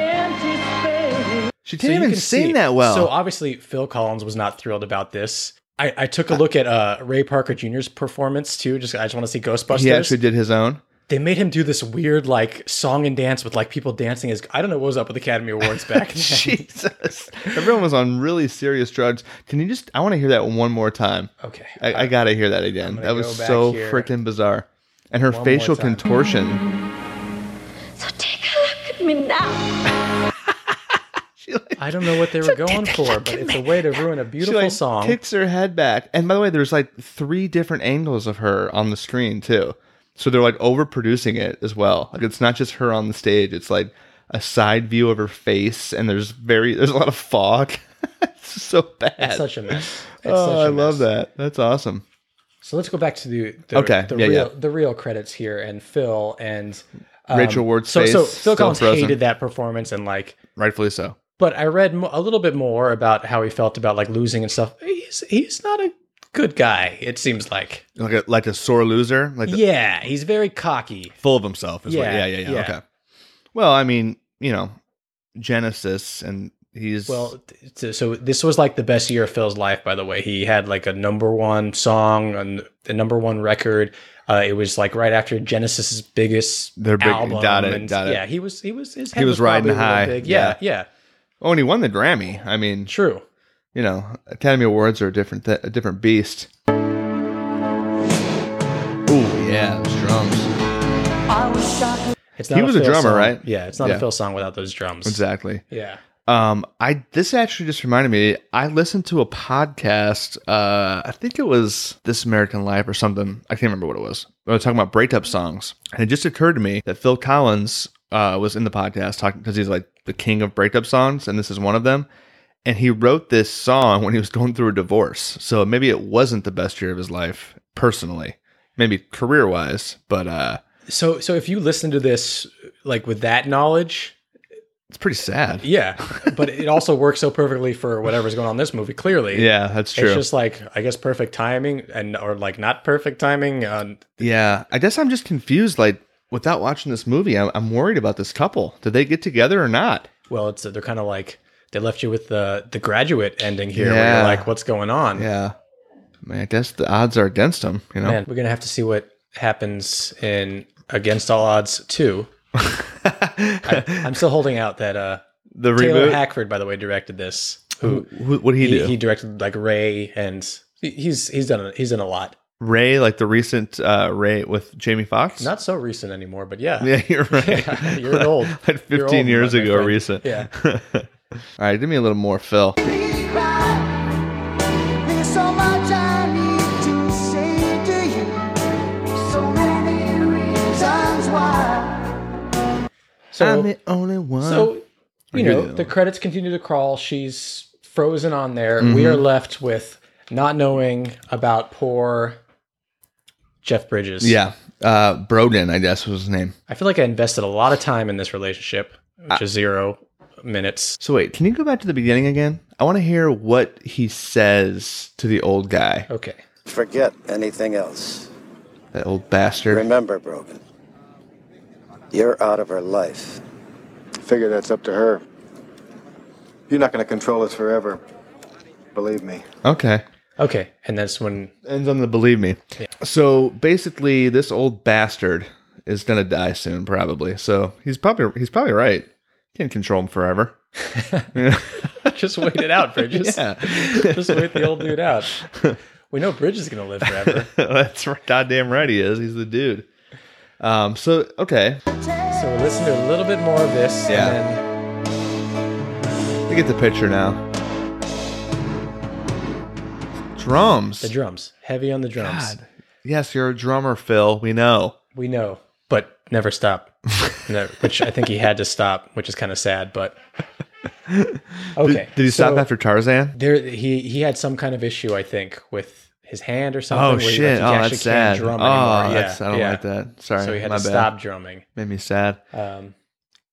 She 1.65 1.77
didn't 1.77 2.03
you 2.03 2.09
even 2.09 2.17
sing 2.19 2.47
see- 2.49 2.53
that 2.55 2.75
well. 2.75 2.95
So 2.95 3.07
obviously 3.09 3.55
Phil 3.55 3.87
Collins 3.87 4.25
was 4.25 4.37
not 4.37 4.59
thrilled 4.59 4.83
about 4.85 5.13
this. 5.13 5.53
I, 5.79 5.93
I 5.97 6.07
took 6.07 6.31
a 6.31 6.35
look 6.35 6.55
at 6.55 6.67
uh, 6.67 6.99
Ray 7.03 7.25
Parker 7.25 7.55
Jr.'s 7.55 7.89
performance 7.89 8.57
too. 8.57 8.79
Just 8.79 8.95
I 8.95 9.05
just 9.05 9.15
want 9.15 9.25
to 9.25 9.31
see 9.33 9.41
Ghostbusters. 9.41 9.81
he 9.81 9.91
actually 9.93 10.19
did 10.19 10.35
his 10.35 10.51
own. 10.51 10.81
they 11.09 11.19
made 11.19 11.37
him 11.39 11.51
do 11.51 11.63
this 11.63 11.83
weird 11.83 12.27
like 12.27 12.69
song 12.69 13.07
and 13.07 13.17
dance 13.17 13.43
with 13.45 13.57
like 13.57 13.71
people 13.71 13.93
dancing 13.93 14.31
as 14.31 14.43
I 14.51 14.61
don't 14.61 14.71
know 14.71 14.79
what 14.79 14.87
was 14.87 14.97
up 14.97 15.09
with 15.09 15.17
Academy 15.17 15.51
Awards 15.53 15.85
back 15.85 16.09
then. 16.13 16.17
Jesus. 16.17 17.31
Everyone 17.47 17.83
was 17.83 17.95
on 17.95 18.21
really 18.21 18.49
serious 18.49 18.91
drugs. 18.91 19.25
Can 19.47 19.59
you 19.61 19.67
just, 19.67 19.91
I 19.95 20.01
want 20.01 20.13
to 20.13 20.19
hear 20.19 20.29
that 20.29 20.47
one 20.47 20.71
more 20.73 20.91
time. 20.91 21.31
Okay. 21.43 21.67
I, 21.81 21.95
I 21.95 22.07
got 22.07 22.25
to 22.25 22.35
hear 22.35 22.51
that 22.51 22.65
again. 22.65 22.97
That 22.97 23.13
was 23.13 23.35
so 23.37 23.73
freaking 23.73 24.25
bizarre. 24.25 24.69
And 25.11 25.23
her 25.23 25.31
One 25.33 25.45
facial 25.45 25.75
contortion. 25.77 26.47
So 27.97 28.09
take 28.19 28.41
a 28.43 28.61
look 28.61 28.95
at 29.01 29.05
me 29.05 29.15
now. 29.27 30.02
She 31.45 31.53
like, 31.55 31.77
I 31.81 31.91
don't 31.91 32.05
know 32.05 32.21
what 32.21 32.31
they 32.31 32.41
were 32.41 32.55
going 32.55 32.87
for, 32.87 33.19
but 33.19 33.31
it's 33.35 33.55
a 33.55 33.61
way 33.61 33.83
to 33.83 33.91
ruin 34.01 34.21
a 34.21 34.25
she 34.25 34.31
beautiful 34.31 34.61
like 34.61 34.71
song. 34.71 35.07
kicks 35.07 35.33
her 35.33 35.49
head 35.49 35.75
back. 35.75 36.09
And 36.13 36.29
by 36.29 36.35
the 36.35 36.41
way, 36.41 36.51
there's 36.51 36.71
like 36.71 36.95
three 37.01 37.49
different 37.49 37.83
angles 37.83 38.29
of 38.29 38.37
her 38.37 38.73
on 38.73 38.91
the 38.91 38.97
screen 38.97 39.41
too. 39.41 39.75
So 40.15 40.31
they're 40.31 40.41
like 40.41 40.57
overproducing 40.59 41.37
it 41.37 41.59
as 41.61 41.75
well. 41.75 42.11
Like 42.13 42.23
it's 42.23 42.41
not 42.41 42.55
just 42.55 42.75
her 42.75 42.93
on 42.93 43.09
the 43.09 43.15
stage. 43.15 43.53
It's 43.53 43.71
like 43.71 43.93
a 44.31 44.41
side 44.41 44.89
view 44.89 45.11
of 45.11 45.19
her 45.19 45.27
face, 45.27 45.93
and 45.93 46.09
there's 46.09 46.31
very 46.31 46.75
there's 46.77 46.91
a 46.91 46.97
lot 46.97 47.09
of 47.09 47.17
fog. 47.17 47.73
it's 48.23 48.63
so 48.63 48.83
bad. 49.01 49.15
It's 49.19 49.37
such 49.37 49.57
a 49.57 49.63
mess. 49.63 50.05
It's 50.19 50.27
oh, 50.27 50.61
a 50.61 50.67
I 50.67 50.69
love 50.69 50.99
that. 50.99 51.37
That's 51.37 51.59
awesome. 51.59 52.07
So 52.61 52.77
let's 52.77 52.89
go 52.89 52.99
back 52.99 53.17
to 53.17 53.29
the, 53.29 53.57
the 53.67 53.79
Okay, 53.79 54.07
the 54.09 54.17
yeah, 54.17 54.27
real 54.27 54.49
yeah. 54.49 54.49
the 54.61 54.71
real 54.71 54.95
credits 54.95 55.33
here 55.33 55.59
and 55.59 55.83
Phil 55.83 56.37
and 56.39 56.81
um, 57.29 57.39
Rachel 57.39 57.65
Ward's 57.65 57.89
so 57.91 58.03
face 58.03 58.13
so 58.13 58.25
Phil 58.25 58.55
Collins 58.55 58.79
frozen. 58.79 59.01
hated 59.03 59.21
that 59.21 59.41
performance 59.41 59.91
and 59.91 60.05
like 60.05 60.37
Rightfully 60.57 60.91
so. 60.91 61.17
But 61.43 61.53
I 61.59 61.65
read 61.81 61.93
mo- 61.95 62.11
a 62.13 62.21
little 62.21 62.39
bit 62.39 62.55
more 62.55 62.93
about 62.93 63.27
how 63.27 63.43
he 63.43 63.51
felt 63.51 63.75
about 63.77 63.97
like 63.97 64.09
losing 64.09 64.43
and 64.45 64.51
stuff. 64.51 64.71
He's 64.81 65.25
he's 65.29 65.63
not 65.65 65.79
a 65.81 65.91
good 66.33 66.55
guy. 66.57 66.97
It 67.01 67.19
seems 67.19 67.51
like 67.51 67.85
Like 67.97 68.13
a 68.13 68.25
like 68.27 68.47
a 68.47 68.55
sore 68.55 68.85
loser, 68.85 69.33
like 69.37 69.51
the- 69.51 69.57
yeah, 69.59 70.01
he's 70.03 70.23
very 70.23 70.49
cocky. 70.49 71.13
full 71.17 71.37
of 71.37 71.43
himself. 71.43 71.85
Is 71.87 71.97
what, 71.97 72.05
Yeah, 72.07 72.19
yeah, 72.21 72.27
yeah, 72.27 72.39
yeah, 72.39 72.51
yeah. 72.53 72.61
Okay. 72.63 72.81
Well, 73.55 73.73
I 73.73 73.85
mean, 73.85 74.17
you 74.41 74.53
know, 74.53 74.71
Genesis, 75.39 76.23
and 76.23 76.51
he's 76.73 77.09
Well, 77.09 77.43
so 77.75 78.15
this 78.15 78.45
was 78.45 78.59
like 78.59 78.77
the 78.77 78.83
best 78.83 79.11
year 79.11 79.25
of 79.25 79.31
Phil's 79.31 79.57
life. 79.59 79.83
By 79.85 79.95
the 79.95 80.05
way, 80.05 80.23
he 80.23 80.45
had 80.45 80.69
like 80.69 80.87
a 80.87 80.93
number 80.93 81.33
one 81.33 81.73
song 81.73 82.35
and 82.35 82.63
the 82.85 82.93
number 82.95 83.19
one 83.19 83.41
record. 83.41 83.95
Uh, 84.29 84.43
it 84.47 84.53
was 84.55 84.79
like 84.79 84.95
right 84.95 85.13
after 85.13 85.41
Genesis's 85.41 86.01
biggest 86.01 86.81
Their 86.83 86.97
big- 86.97 87.09
album. 87.09 87.43
got 87.43 87.65
it, 87.65 87.75
it. 87.83 87.91
Yeah, 87.91 88.27
he 88.27 88.39
was 88.39 88.61
he 88.63 88.73
was 88.73 88.95
his 88.95 89.13
head 89.13 89.21
He 89.21 89.25
was 89.27 89.41
riding 89.41 89.75
probably 89.75 89.85
a 89.85 89.89
little 89.89 89.97
high, 89.97 90.07
Big. 90.07 90.27
Yeah, 90.27 90.57
yeah. 90.61 90.71
yeah, 90.73 90.85
oh, 91.43 91.51
and 91.51 91.59
he 91.59 91.63
won 91.65 91.81
the 91.81 91.89
Grammy. 91.91 92.45
I 92.47 92.57
mean, 92.57 92.85
true. 92.87 93.21
you 93.75 93.83
know, 93.83 94.05
Academy 94.27 94.65
Awards 94.65 95.01
are 95.03 95.09
a 95.09 95.13
different 95.13 95.45
th- 95.45 95.61
a 95.63 95.71
different 95.71 96.01
beast. 96.01 96.49
Ooh, 96.69 96.73
yeah, 99.51 99.81
those 99.83 99.95
drums. 100.01 100.39
It's 102.39 102.49
not 102.51 102.57
He 102.57 102.63
was 102.63 102.75
a 102.77 102.83
drummer, 102.85 103.03
song. 103.03 103.17
right? 103.17 103.41
Yeah, 103.45 103.67
it's 103.67 103.79
not 103.79 103.89
Yeah. 103.91 103.97
a 103.97 103.99
Phil 103.99 104.11
song 104.11 104.33
without 104.35 104.55
those 104.55 104.73
drums. 104.73 105.07
Exactly. 105.07 105.63
Yeah. 105.71 105.99
Um, 106.29 106.65
I 106.81 107.05
this 107.13 107.35
actually 107.35 107.67
just 107.67 107.83
reminded 107.85 108.11
me. 108.11 108.37
I 108.53 108.69
listened 108.69 109.07
to 109.07 109.21
a 109.21 109.27
podcast. 109.27 110.39
Uh, 110.49 111.03
I 111.05 111.13
think 111.13 111.39
it 111.39 111.47
was 111.47 111.97
This 112.05 112.25
American 112.25 112.65
Life 112.65 112.87
or 112.89 112.95
something. 112.95 113.43
I 113.51 113.55
can't 113.55 113.65
remember 113.73 113.87
what 113.87 113.97
it 113.97 114.03
was. 114.03 114.27
They 114.47 114.53
were 114.53 114.59
talking 114.59 114.79
about 114.79 114.93
breakup 114.93 115.27
songs, 115.27 115.75
and 115.93 116.03
it 116.03 116.07
just 116.07 116.25
occurred 116.25 116.55
to 116.55 116.61
me 116.61 116.81
that 116.85 116.97
Phil 116.99 117.17
Collins 117.17 117.89
uh, 118.13 118.39
was 118.39 118.55
in 118.57 118.65
the 118.65 118.71
podcast 118.71 119.19
talking 119.19 119.41
because 119.41 119.57
he's 119.57 119.69
like 119.69 119.89
the 120.05 120.13
king 120.13 120.43
of 120.43 120.55
breakup 120.55 120.87
songs, 120.87 121.27
and 121.29 121.39
this 121.39 121.51
is 121.51 121.59
one 121.59 121.75
of 121.75 121.85
them. 121.85 122.07
And 122.65 122.77
he 122.77 122.91
wrote 122.91 123.29
this 123.31 123.51
song 123.51 124.05
when 124.05 124.15
he 124.15 124.21
was 124.21 124.31
going 124.31 124.55
through 124.55 124.69
a 124.69 124.75
divorce. 124.75 125.37
So 125.41 125.65
maybe 125.65 125.89
it 125.89 126.01
wasn't 126.01 126.45
the 126.45 126.53
best 126.53 126.81
year 126.81 126.93
of 126.93 126.99
his 126.99 127.11
life 127.11 127.59
personally, 127.75 128.37
maybe 128.77 128.99
career 128.99 129.49
wise, 129.49 129.97
but 130.09 130.27
uh, 130.29 130.59
So 130.89 131.19
so 131.19 131.35
if 131.35 131.49
you 131.49 131.59
listen 131.59 131.91
to 131.91 131.99
this 132.01 132.47
like 132.85 133.07
with 133.07 133.21
that 133.23 133.49
knowledge, 133.49 134.17
It's 134.89 134.99
pretty 134.99 135.17
sad. 135.17 135.65
Yeah, 135.65 135.97
but 136.37 136.51
it 136.51 136.69
also 136.69 136.95
works 136.95 137.19
so 137.19 137.31
perfectly 137.31 137.73
for 137.73 138.01
whatever's 138.01 138.35
going 138.37 138.47
on 138.47 138.53
in 138.53 138.57
this 138.59 138.75
movie. 138.75 138.93
Clearly, 138.95 139.43
Yeah, 139.45 139.67
that's 139.69 139.93
true. 139.93 140.05
It's 140.07 140.15
just 140.15 140.33
like 140.33 140.63
I 140.77 140.83
guess 140.83 140.97
perfect 140.97 141.33
timing 141.35 141.83
and 141.93 142.17
or 142.17 142.37
like 142.37 142.59
not 142.59 142.85
perfect 142.85 143.19
timing. 143.19 143.65
Uh, 143.65 143.95
yeah, 144.19 144.65
I 144.71 144.79
guess 144.79 144.99
I'm 144.99 145.11
just 145.11 145.25
confused. 145.25 145.79
Like, 145.79 146.01
without 146.33 146.61
watching 146.61 146.91
this 146.91 147.07
movie, 147.07 147.39
I'm, 147.39 147.51
I'm 147.55 147.71
worried 147.71 147.99
about 147.99 148.17
this 148.17 148.33
couple. 148.33 148.75
Did 148.81 148.93
they 148.95 149.05
get 149.05 149.23
together 149.23 149.63
or 149.63 149.69
not? 149.69 150.09
well, 150.31 150.49
it's 150.49 150.63
they're 150.63 150.83
kind 150.83 150.99
of 150.99 151.07
like 151.07 151.39
they 151.73 151.79
left 151.79 152.03
you 152.03 152.11
with 152.11 152.27
the 152.29 152.67
the 152.73 152.79
graduate 152.81 153.41
ending 153.43 153.71
here. 153.71 153.87
Where 153.87 153.95
Yeah. 153.95 154.17
you're 154.19 154.27
like, 154.37 154.47
what's 154.47 154.63
going 154.65 154.91
on? 154.91 155.23
Yeah. 155.23 155.53
I, 155.95 156.31
mean, 156.31 156.41
I 156.41 156.45
guess 156.47 156.73
the 156.73 156.89
odds 156.91 157.17
are 157.17 157.27
against 157.27 157.63
them. 157.63 157.83
You 157.95 158.01
know. 158.01 158.09
Man, 158.11 158.25
we're 158.27 158.35
gonna 158.35 158.49
have 158.49 158.61
to 158.61 158.69
see 158.69 158.83
what 158.83 159.09
happens 159.35 160.13
in 160.23 160.67
Against 160.91 161.31
All 161.31 161.45
Odds 161.45 161.85
two. 161.87 162.27
I, 162.55 163.85
I'm 164.05 164.15
still 164.15 164.31
holding 164.31 164.59
out 164.59 164.79
that 164.79 164.97
uh, 164.97 165.19
the 165.55 165.75
Taylor 165.77 166.09
reboot. 166.09 166.13
Hackford, 166.13 166.49
by 166.49 166.59
the 166.59 166.67
way, 166.67 166.77
directed 166.77 167.17
this. 167.19 167.59
Who 167.81 168.03
Who, 168.25 168.39
what 168.39 168.53
did 168.53 168.59
he, 168.61 168.69
he, 168.69 168.79
do? 168.79 168.87
he 168.87 168.97
directed 168.97 169.41
like 169.41 169.57
Ray 169.57 170.13
and 170.15 170.47
he's 170.81 171.29
he's 171.29 171.47
done 171.49 171.61
a, 171.67 171.73
he's 171.73 171.91
done 171.91 172.01
a 172.01 172.07
lot. 172.07 172.37
Ray, 172.63 173.01
like 173.01 173.17
the 173.19 173.27
recent 173.27 173.81
uh, 173.81 174.11
Ray 174.13 174.45
with 174.45 174.77
Jamie 174.79 175.05
Foxx. 175.05 175.43
Not 175.43 175.61
so 175.61 175.75
recent 175.75 176.13
anymore, 176.13 176.47
but 176.47 176.61
yeah. 176.61 176.83
Yeah, 176.85 177.03
you're 177.09 177.25
right. 177.25 177.49
Yeah, 177.67 177.97
you're 177.99 178.25
old. 178.25 178.47
like 178.69 178.79
15 178.81 178.99
You're 178.99 179.07
old, 179.17 179.27
years 179.27 179.53
my- 179.53 179.59
my 179.59 179.65
ago, 179.65 179.75
friend. 179.75 179.87
recent. 179.89 180.25
Yeah. 180.25 180.47
All 180.95 181.03
right, 181.59 181.77
give 181.81 181.89
me 181.89 181.97
a 181.97 182.01
little 182.01 182.17
more, 182.17 182.39
Phil. 182.39 182.73
Please 182.75 183.29
cry. 183.31 184.55
There's 185.09 185.27
so 185.29 185.41
I 185.41 186.27
need 186.33 186.85
to 186.85 187.11
say 187.13 187.85
to 187.85 188.07
you. 188.07 188.27
So 189.33 189.51
many 189.53 190.25
reasons 190.25 191.29
why. 191.29 192.89
So 193.33 193.77
only 193.87 194.19
one. 194.19 194.43
so 194.43 194.83
you 195.33 195.43
know 195.43 195.63
the 195.67 195.73
the 195.73 195.85
credits 195.85 196.19
continue 196.19 196.51
to 196.53 196.59
crawl. 196.59 196.97
She's 196.97 197.69
frozen 197.83 198.33
on 198.33 198.55
there. 198.55 198.81
Mm-hmm. 198.83 198.95
We 198.95 199.07
are 199.07 199.17
left 199.17 199.61
with 199.63 199.99
not 200.31 200.55
knowing 200.57 201.13
about 201.31 201.73
poor 201.73 202.35
Jeff 203.63 203.89
Bridges. 203.89 204.29
yeah, 204.29 204.53
uh, 204.83 205.25
Broden, 205.27 205.71
I 205.71 205.79
guess 205.79 206.07
was 206.07 206.23
his 206.23 206.29
name. 206.29 206.53
I 206.69 206.75
feel 206.75 206.87
like 206.87 206.99
I 206.99 207.05
invested 207.05 207.45
a 207.45 207.47
lot 207.47 207.73
of 207.73 207.81
time 207.81 208.11
in 208.11 208.17
this 208.17 208.35
relationship, 208.35 208.93
which 209.29 209.43
is 209.43 209.51
zero 209.51 209.99
minutes. 210.43 210.97
So 211.01 211.15
wait, 211.15 211.33
can 211.33 211.47
you 211.47 211.53
go 211.53 211.65
back 211.65 211.81
to 211.81 211.87
the 211.87 211.95
beginning 211.95 212.27
again? 212.27 212.59
I 212.81 212.85
want 212.85 212.97
to 212.97 213.03
hear 213.03 213.31
what 213.31 213.79
he 213.85 214.09
says 214.09 215.13
to 215.19 215.29
the 215.29 215.41
old 215.43 215.69
guy, 215.71 216.07
Okay. 216.11 216.35
Forget 216.65 217.13
anything 217.29 217.75
else. 217.75 218.29
that 218.93 219.07
old 219.07 219.29
bastard. 219.31 219.77
Remember, 219.77 220.19
Brogan, 220.19 220.61
you're 222.11 222.41
out 222.43 222.61
of 222.61 222.69
her 222.69 222.81
life. 222.81 223.41
Figure 224.21 224.49
that's 224.49 224.71
up 224.71 224.83
to 224.85 224.93
her. 224.93 225.21
You're 226.69 226.81
not 226.81 226.93
going 226.93 227.05
to 227.05 227.09
control 227.09 227.43
us 227.43 227.53
forever. 227.55 228.01
Believe 228.95 229.23
me. 229.23 229.43
Okay. 229.65 230.03
Okay. 230.39 230.71
And 230.87 230.97
that's 230.99 231.21
when 231.21 231.51
Ends 231.69 231.89
on 231.89 231.99
the 231.99 232.07
believe 232.07 232.41
me. 232.41 232.57
So 233.03 233.51
basically, 233.51 234.29
this 234.29 234.51
old 234.51 234.83
bastard 234.85 235.47
is 235.87 236.05
gonna 236.05 236.25
die 236.25 236.53
soon, 236.55 236.85
probably. 236.85 237.37
So 237.37 237.73
he's 237.85 237.99
probably 237.99 238.39
he's 238.41 238.51
probably 238.51 238.73
right. 238.73 239.07
Can't 239.57 239.71
control 239.71 240.01
him 240.01 240.09
forever. 240.09 240.55
just 242.15 242.39
wait 242.39 242.57
it 242.57 242.71
out, 242.71 242.95
Bridges. 242.95 243.37
Yeah. 243.37 243.55
just 244.15 244.31
wait 244.31 244.53
the 244.55 244.67
old 244.67 244.81
dude 244.81 244.99
out. 245.01 245.25
We 246.11 246.21
know 246.21 246.33
Bridges 246.33 246.63
is 246.63 246.69
gonna 246.71 246.89
live 246.89 247.03
forever. 247.03 247.47
That's 247.57 248.07
right. 248.07 248.25
Goddamn 248.27 248.71
right 248.71 248.89
he 248.89 249.01
is. 249.01 249.19
He's 249.19 249.35
the 249.35 249.45
dude. 249.45 249.85
Um. 250.61 250.97
So 250.97 251.29
okay, 251.39 251.79
So 251.85 252.49
we'll 252.49 252.61
listen 252.61 252.85
to 252.87 253.05
a 253.05 253.09
little 253.09 253.25
bit 253.27 253.41
more 253.41 253.61
of 253.61 253.71
this 253.73 254.09
Yeah. 254.09 254.31
and 255.07 255.07
then 256.49 256.57
get 256.57 256.67
the 256.69 256.79
picture 256.81 257.09
now. 257.09 257.52
Drums. 260.43 261.01
the 261.01 261.09
drums. 261.09 261.53
Heavy 261.63 261.93
on 261.93 262.01
the 262.01 262.09
drums. 262.09 262.55
God. 262.57 262.67
Yes, 263.05 263.35
you're 263.35 263.49
a 263.51 263.57
drummer, 263.57 263.97
Phil. 263.97 264.39
We 264.41 264.53
know. 264.53 264.97
We 265.17 265.29
know, 265.29 265.59
but 265.89 266.19
never 266.31 266.51
stop. 266.51 266.91
No, 267.49 267.67
which 267.81 268.01
I 268.01 268.11
think 268.11 268.29
he 268.29 268.39
had 268.39 268.57
to 268.59 268.65
stop, 268.65 269.11
which 269.15 269.29
is 269.29 269.35
kind 269.35 269.51
of 269.53 269.59
sad, 269.59 269.93
but 269.93 270.17
okay. 271.77 272.09
Did 272.15 272.25
he 272.25 272.31
stop 272.31 272.55
so 272.55 272.59
after 272.59 272.77
Tarzan? 272.77 273.33
There, 273.37 273.61
he 273.61 274.01
he 274.01 274.21
had 274.21 274.39
some 274.39 274.57
kind 274.57 274.75
of 274.75 274.85
issue, 274.85 275.15
I 275.15 275.23
think, 275.23 275.61
with 275.71 276.09
his 276.23 276.41
hand 276.41 276.77
or 276.77 276.81
something. 276.81 277.05
Oh 277.05 277.11
where 277.11 277.19
he- 277.21 277.27
like, 277.27 277.35
shit! 277.37 277.59
he 277.59 277.65
Oh, 277.65 277.73
that's 277.73 278.01
sad. 278.01 278.41
Oh, 278.41 278.49
anymore. 278.49 279.15
that's, 279.15 279.41
I 279.41 279.51
don't 279.51 279.59
yeah. 279.59 279.71
like 279.73 279.83
that. 279.83 280.23
Sorry, 280.23 280.45
So 280.45 280.53
he 280.55 280.61
had 280.61 280.69
to 280.69 280.75
bad. 280.75 280.81
stop 280.83 281.21
drumming. 281.21 281.65
Made 281.77 281.89
me 281.89 281.99
sad. 281.99 282.41
Um, 282.53 282.95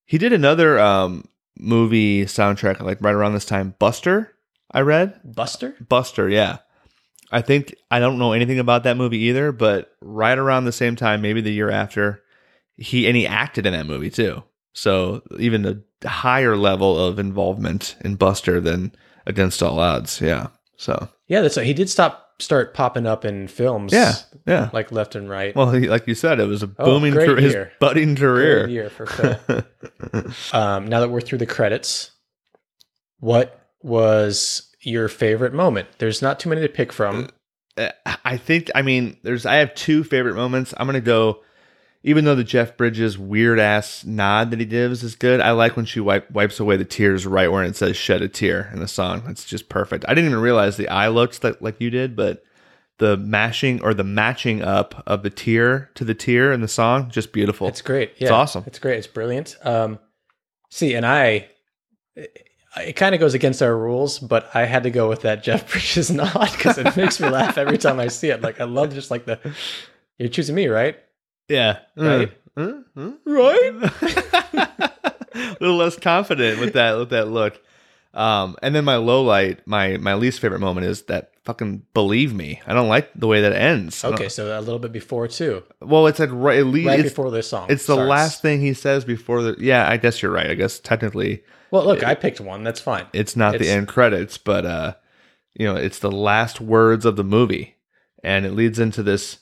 He 0.05 0.17
did 0.17 0.31
another 0.33 0.79
um 0.79 1.25
movie 1.57 2.25
soundtrack 2.25 2.79
like 2.81 3.01
right 3.01 3.15
around 3.15 3.33
this 3.33 3.45
time. 3.45 3.75
Buster, 3.79 4.31
I 4.71 4.81
read. 4.81 5.19
Buster. 5.25 5.75
Buster, 5.89 6.29
yeah. 6.29 6.59
I 7.31 7.41
think 7.41 7.75
I 7.91 7.99
don't 7.99 8.17
know 8.19 8.33
anything 8.33 8.59
about 8.59 8.83
that 8.83 8.97
movie 8.97 9.19
either, 9.19 9.51
but 9.51 9.95
right 10.01 10.37
around 10.37 10.65
the 10.65 10.71
same 10.71 10.95
time, 10.95 11.21
maybe 11.21 11.41
the 11.41 11.53
year 11.53 11.69
after, 11.69 12.23
he 12.77 13.07
and 13.07 13.15
he 13.15 13.27
acted 13.27 13.65
in 13.65 13.73
that 13.73 13.85
movie 13.85 14.09
too. 14.09 14.43
So 14.73 15.21
even 15.37 15.65
a 16.03 16.07
higher 16.07 16.55
level 16.55 16.97
of 17.03 17.19
involvement 17.19 17.95
in 18.01 18.15
Buster 18.15 18.59
than 18.59 18.93
Against 19.25 19.61
All 19.61 19.79
Odds. 19.79 20.21
Yeah. 20.21 20.47
So 20.77 21.09
Yeah, 21.27 21.41
that's 21.41 21.55
he 21.55 21.73
did 21.73 21.89
stop 21.89 22.25
start 22.41 22.73
popping 22.73 23.05
up 23.05 23.25
in 23.25 23.47
films. 23.49 23.91
yeah, 23.91 24.13
yeah. 24.47 24.69
like 24.71 24.91
left 24.93 25.13
and 25.15 25.29
right. 25.29 25.53
Well, 25.55 25.71
he, 25.71 25.89
like 25.89 26.07
you 26.07 26.15
said, 26.15 26.39
it 26.39 26.45
was 26.47 26.63
a 26.63 26.71
Oh, 26.79 26.85
booming 26.85 27.11
great 27.13 27.27
career, 27.27 27.41
his 27.41 27.55
budding 27.81 28.15
Great 28.15 28.19
career. 28.21 28.67
year 28.69 28.89
for 28.89 29.05
Phil. 29.05 29.63
um, 30.53 30.87
now 30.87 31.01
that 31.01 31.09
we're 31.09 31.19
through 31.21 31.39
the 31.39 31.45
credits, 31.45 32.11
what 33.19 33.67
was 33.81 34.68
your 34.81 35.07
favorite 35.07 35.53
moment? 35.53 35.87
There's 35.97 36.21
not 36.21 36.39
too 36.39 36.49
many 36.49 36.61
to 36.61 36.69
pick 36.69 36.91
from. 36.91 37.29
Uh, 37.77 37.89
I 38.25 38.37
think 38.37 38.69
I 38.75 38.81
mean 38.81 39.17
there's 39.23 39.45
I 39.45 39.55
have 39.55 39.73
two 39.75 40.03
favorite 40.03 40.35
moments. 40.35 40.73
I'm 40.77 40.87
gonna 40.87 41.01
go 41.01 41.41
even 42.01 42.23
though 42.23 42.35
the 42.35 42.43
Jeff 42.43 42.77
Bridges 42.77 43.17
weird 43.17 43.59
ass 43.59 44.05
nod 44.05 44.51
that 44.51 44.59
he 44.59 44.65
gives 44.65 45.03
is 45.03 45.15
good, 45.15 45.41
I 45.41 45.51
like 45.51 45.75
when 45.75 45.85
she 45.85 45.99
wipe, 45.99 46.31
wipes 46.31 46.59
away 46.59 46.77
the 46.77 46.85
tears 46.85 47.25
right 47.25 47.51
where 47.51 47.63
it 47.63 47.75
says 47.75 47.97
shed 47.97 48.21
a 48.21 48.29
tear 48.29 48.69
in 48.73 48.79
the 48.79 48.87
song. 48.87 49.23
It's 49.27 49.43
just 49.43 49.67
perfect. 49.67 50.05
I 50.07 50.13
didn't 50.13 50.29
even 50.29 50.41
realize 50.41 50.77
the 50.77 50.87
eye 50.87 51.09
looks 51.09 51.43
like, 51.43 51.59
like 51.59 51.81
you 51.81 51.89
did, 51.89 52.15
but 52.15 52.41
the 52.99 53.17
mashing 53.17 53.81
or 53.81 53.93
the 53.93 54.05
matching 54.05 54.61
up 54.61 55.03
of 55.05 55.23
the 55.23 55.29
tear 55.29 55.89
to 55.95 56.05
the 56.05 56.13
tear 56.13 56.53
in 56.53 56.61
the 56.61 56.67
song, 56.69 57.09
just 57.09 57.33
beautiful. 57.33 57.67
It's 57.67 57.81
great. 57.81 58.13
Yeah, 58.17 58.27
It's 58.27 58.31
awesome. 58.31 58.63
It's 58.65 58.79
great. 58.79 58.97
It's 58.97 59.07
brilliant. 59.07 59.57
Um, 59.63 59.99
see, 60.69 60.93
and 60.93 61.05
I, 61.05 61.49
it, 62.77 62.93
kind 62.93 63.15
of 63.15 63.19
goes 63.19 63.33
against 63.33 63.61
our 63.61 63.75
rules, 63.75 64.19
but 64.19 64.49
I 64.53 64.65
had 64.65 64.83
to 64.83 64.91
go 64.91 65.09
with 65.09 65.21
that 65.21 65.43
Jeff 65.43 65.71
Bridges 65.71 66.11
nod 66.11 66.51
because 66.51 66.77
it 66.77 66.95
makes 66.95 67.19
me 67.19 67.29
laugh 67.29 67.57
every 67.57 67.77
time 67.77 67.99
I 67.99 68.07
see 68.07 68.29
it. 68.29 68.41
Like 68.41 68.59
I 68.59 68.65
love 68.65 68.93
just 68.93 69.11
like 69.11 69.25
the 69.25 69.39
you're 70.17 70.29
choosing 70.29 70.55
me, 70.55 70.67
right? 70.67 70.97
yeah. 71.47 71.79
Right? 71.95 72.31
Uh, 72.57 72.73
right? 73.25 73.71
a 75.33 75.57
little 75.59 75.77
less 75.77 75.97
confident 75.97 76.59
with 76.59 76.73
that 76.73 76.97
with 76.97 77.09
that 77.11 77.29
look. 77.29 77.61
Um, 78.13 78.57
and 78.63 78.73
then 78.73 78.85
my 78.85 78.95
low 78.97 79.23
light, 79.23 79.65
my 79.65 79.97
my 79.97 80.15
least 80.15 80.39
favorite 80.39 80.59
moment 80.59 80.87
is 80.87 81.03
that 81.03 81.31
fucking 81.43 81.83
believe 81.93 82.33
me. 82.33 82.61
I 82.67 82.73
don't 82.73 82.89
like 82.89 83.11
the 83.15 83.27
way 83.27 83.41
that 83.41 83.53
ends. 83.53 84.03
Okay, 84.03 84.29
so 84.29 84.57
a 84.57 84.61
little 84.61 84.79
bit 84.79 84.91
before 84.91 85.27
too, 85.27 85.63
Well, 85.79 86.07
it's 86.07 86.19
like 86.19 86.29
right, 86.31 86.59
at 86.59 86.65
least 86.65 86.87
right 86.87 87.03
before 87.03 87.31
this 87.31 87.49
song. 87.49 87.67
it's 87.69 87.85
the 87.85 87.95
last 87.95 88.41
thing 88.41 88.61
he 88.61 88.73
says 88.73 89.05
before 89.05 89.41
the. 89.41 89.55
Yeah, 89.59 89.87
I 89.87 89.97
guess 89.97 90.21
you're 90.21 90.31
right. 90.31 90.49
I 90.49 90.55
guess 90.55 90.79
technically 90.79 91.43
Well, 91.71 91.85
look, 91.85 92.03
I 92.03 92.15
picked 92.15 92.39
one. 92.41 92.63
That's 92.63 92.79
fine. 92.81 93.05
it's 93.13 93.35
not 93.35 93.57
the 93.59 93.69
end 93.69 93.87
credits, 93.87 94.37
but 94.37 94.65
uh, 94.65 94.93
you 95.53 95.65
know, 95.65 95.75
it's 95.75 95.99
the 95.99 96.11
last 96.11 96.59
words 96.61 97.05
of 97.05 97.15
the 97.15 97.23
movie, 97.23 97.75
and 98.23 98.45
it 98.45 98.51
leads 98.53 98.79
into 98.79 99.03
this, 99.03 99.39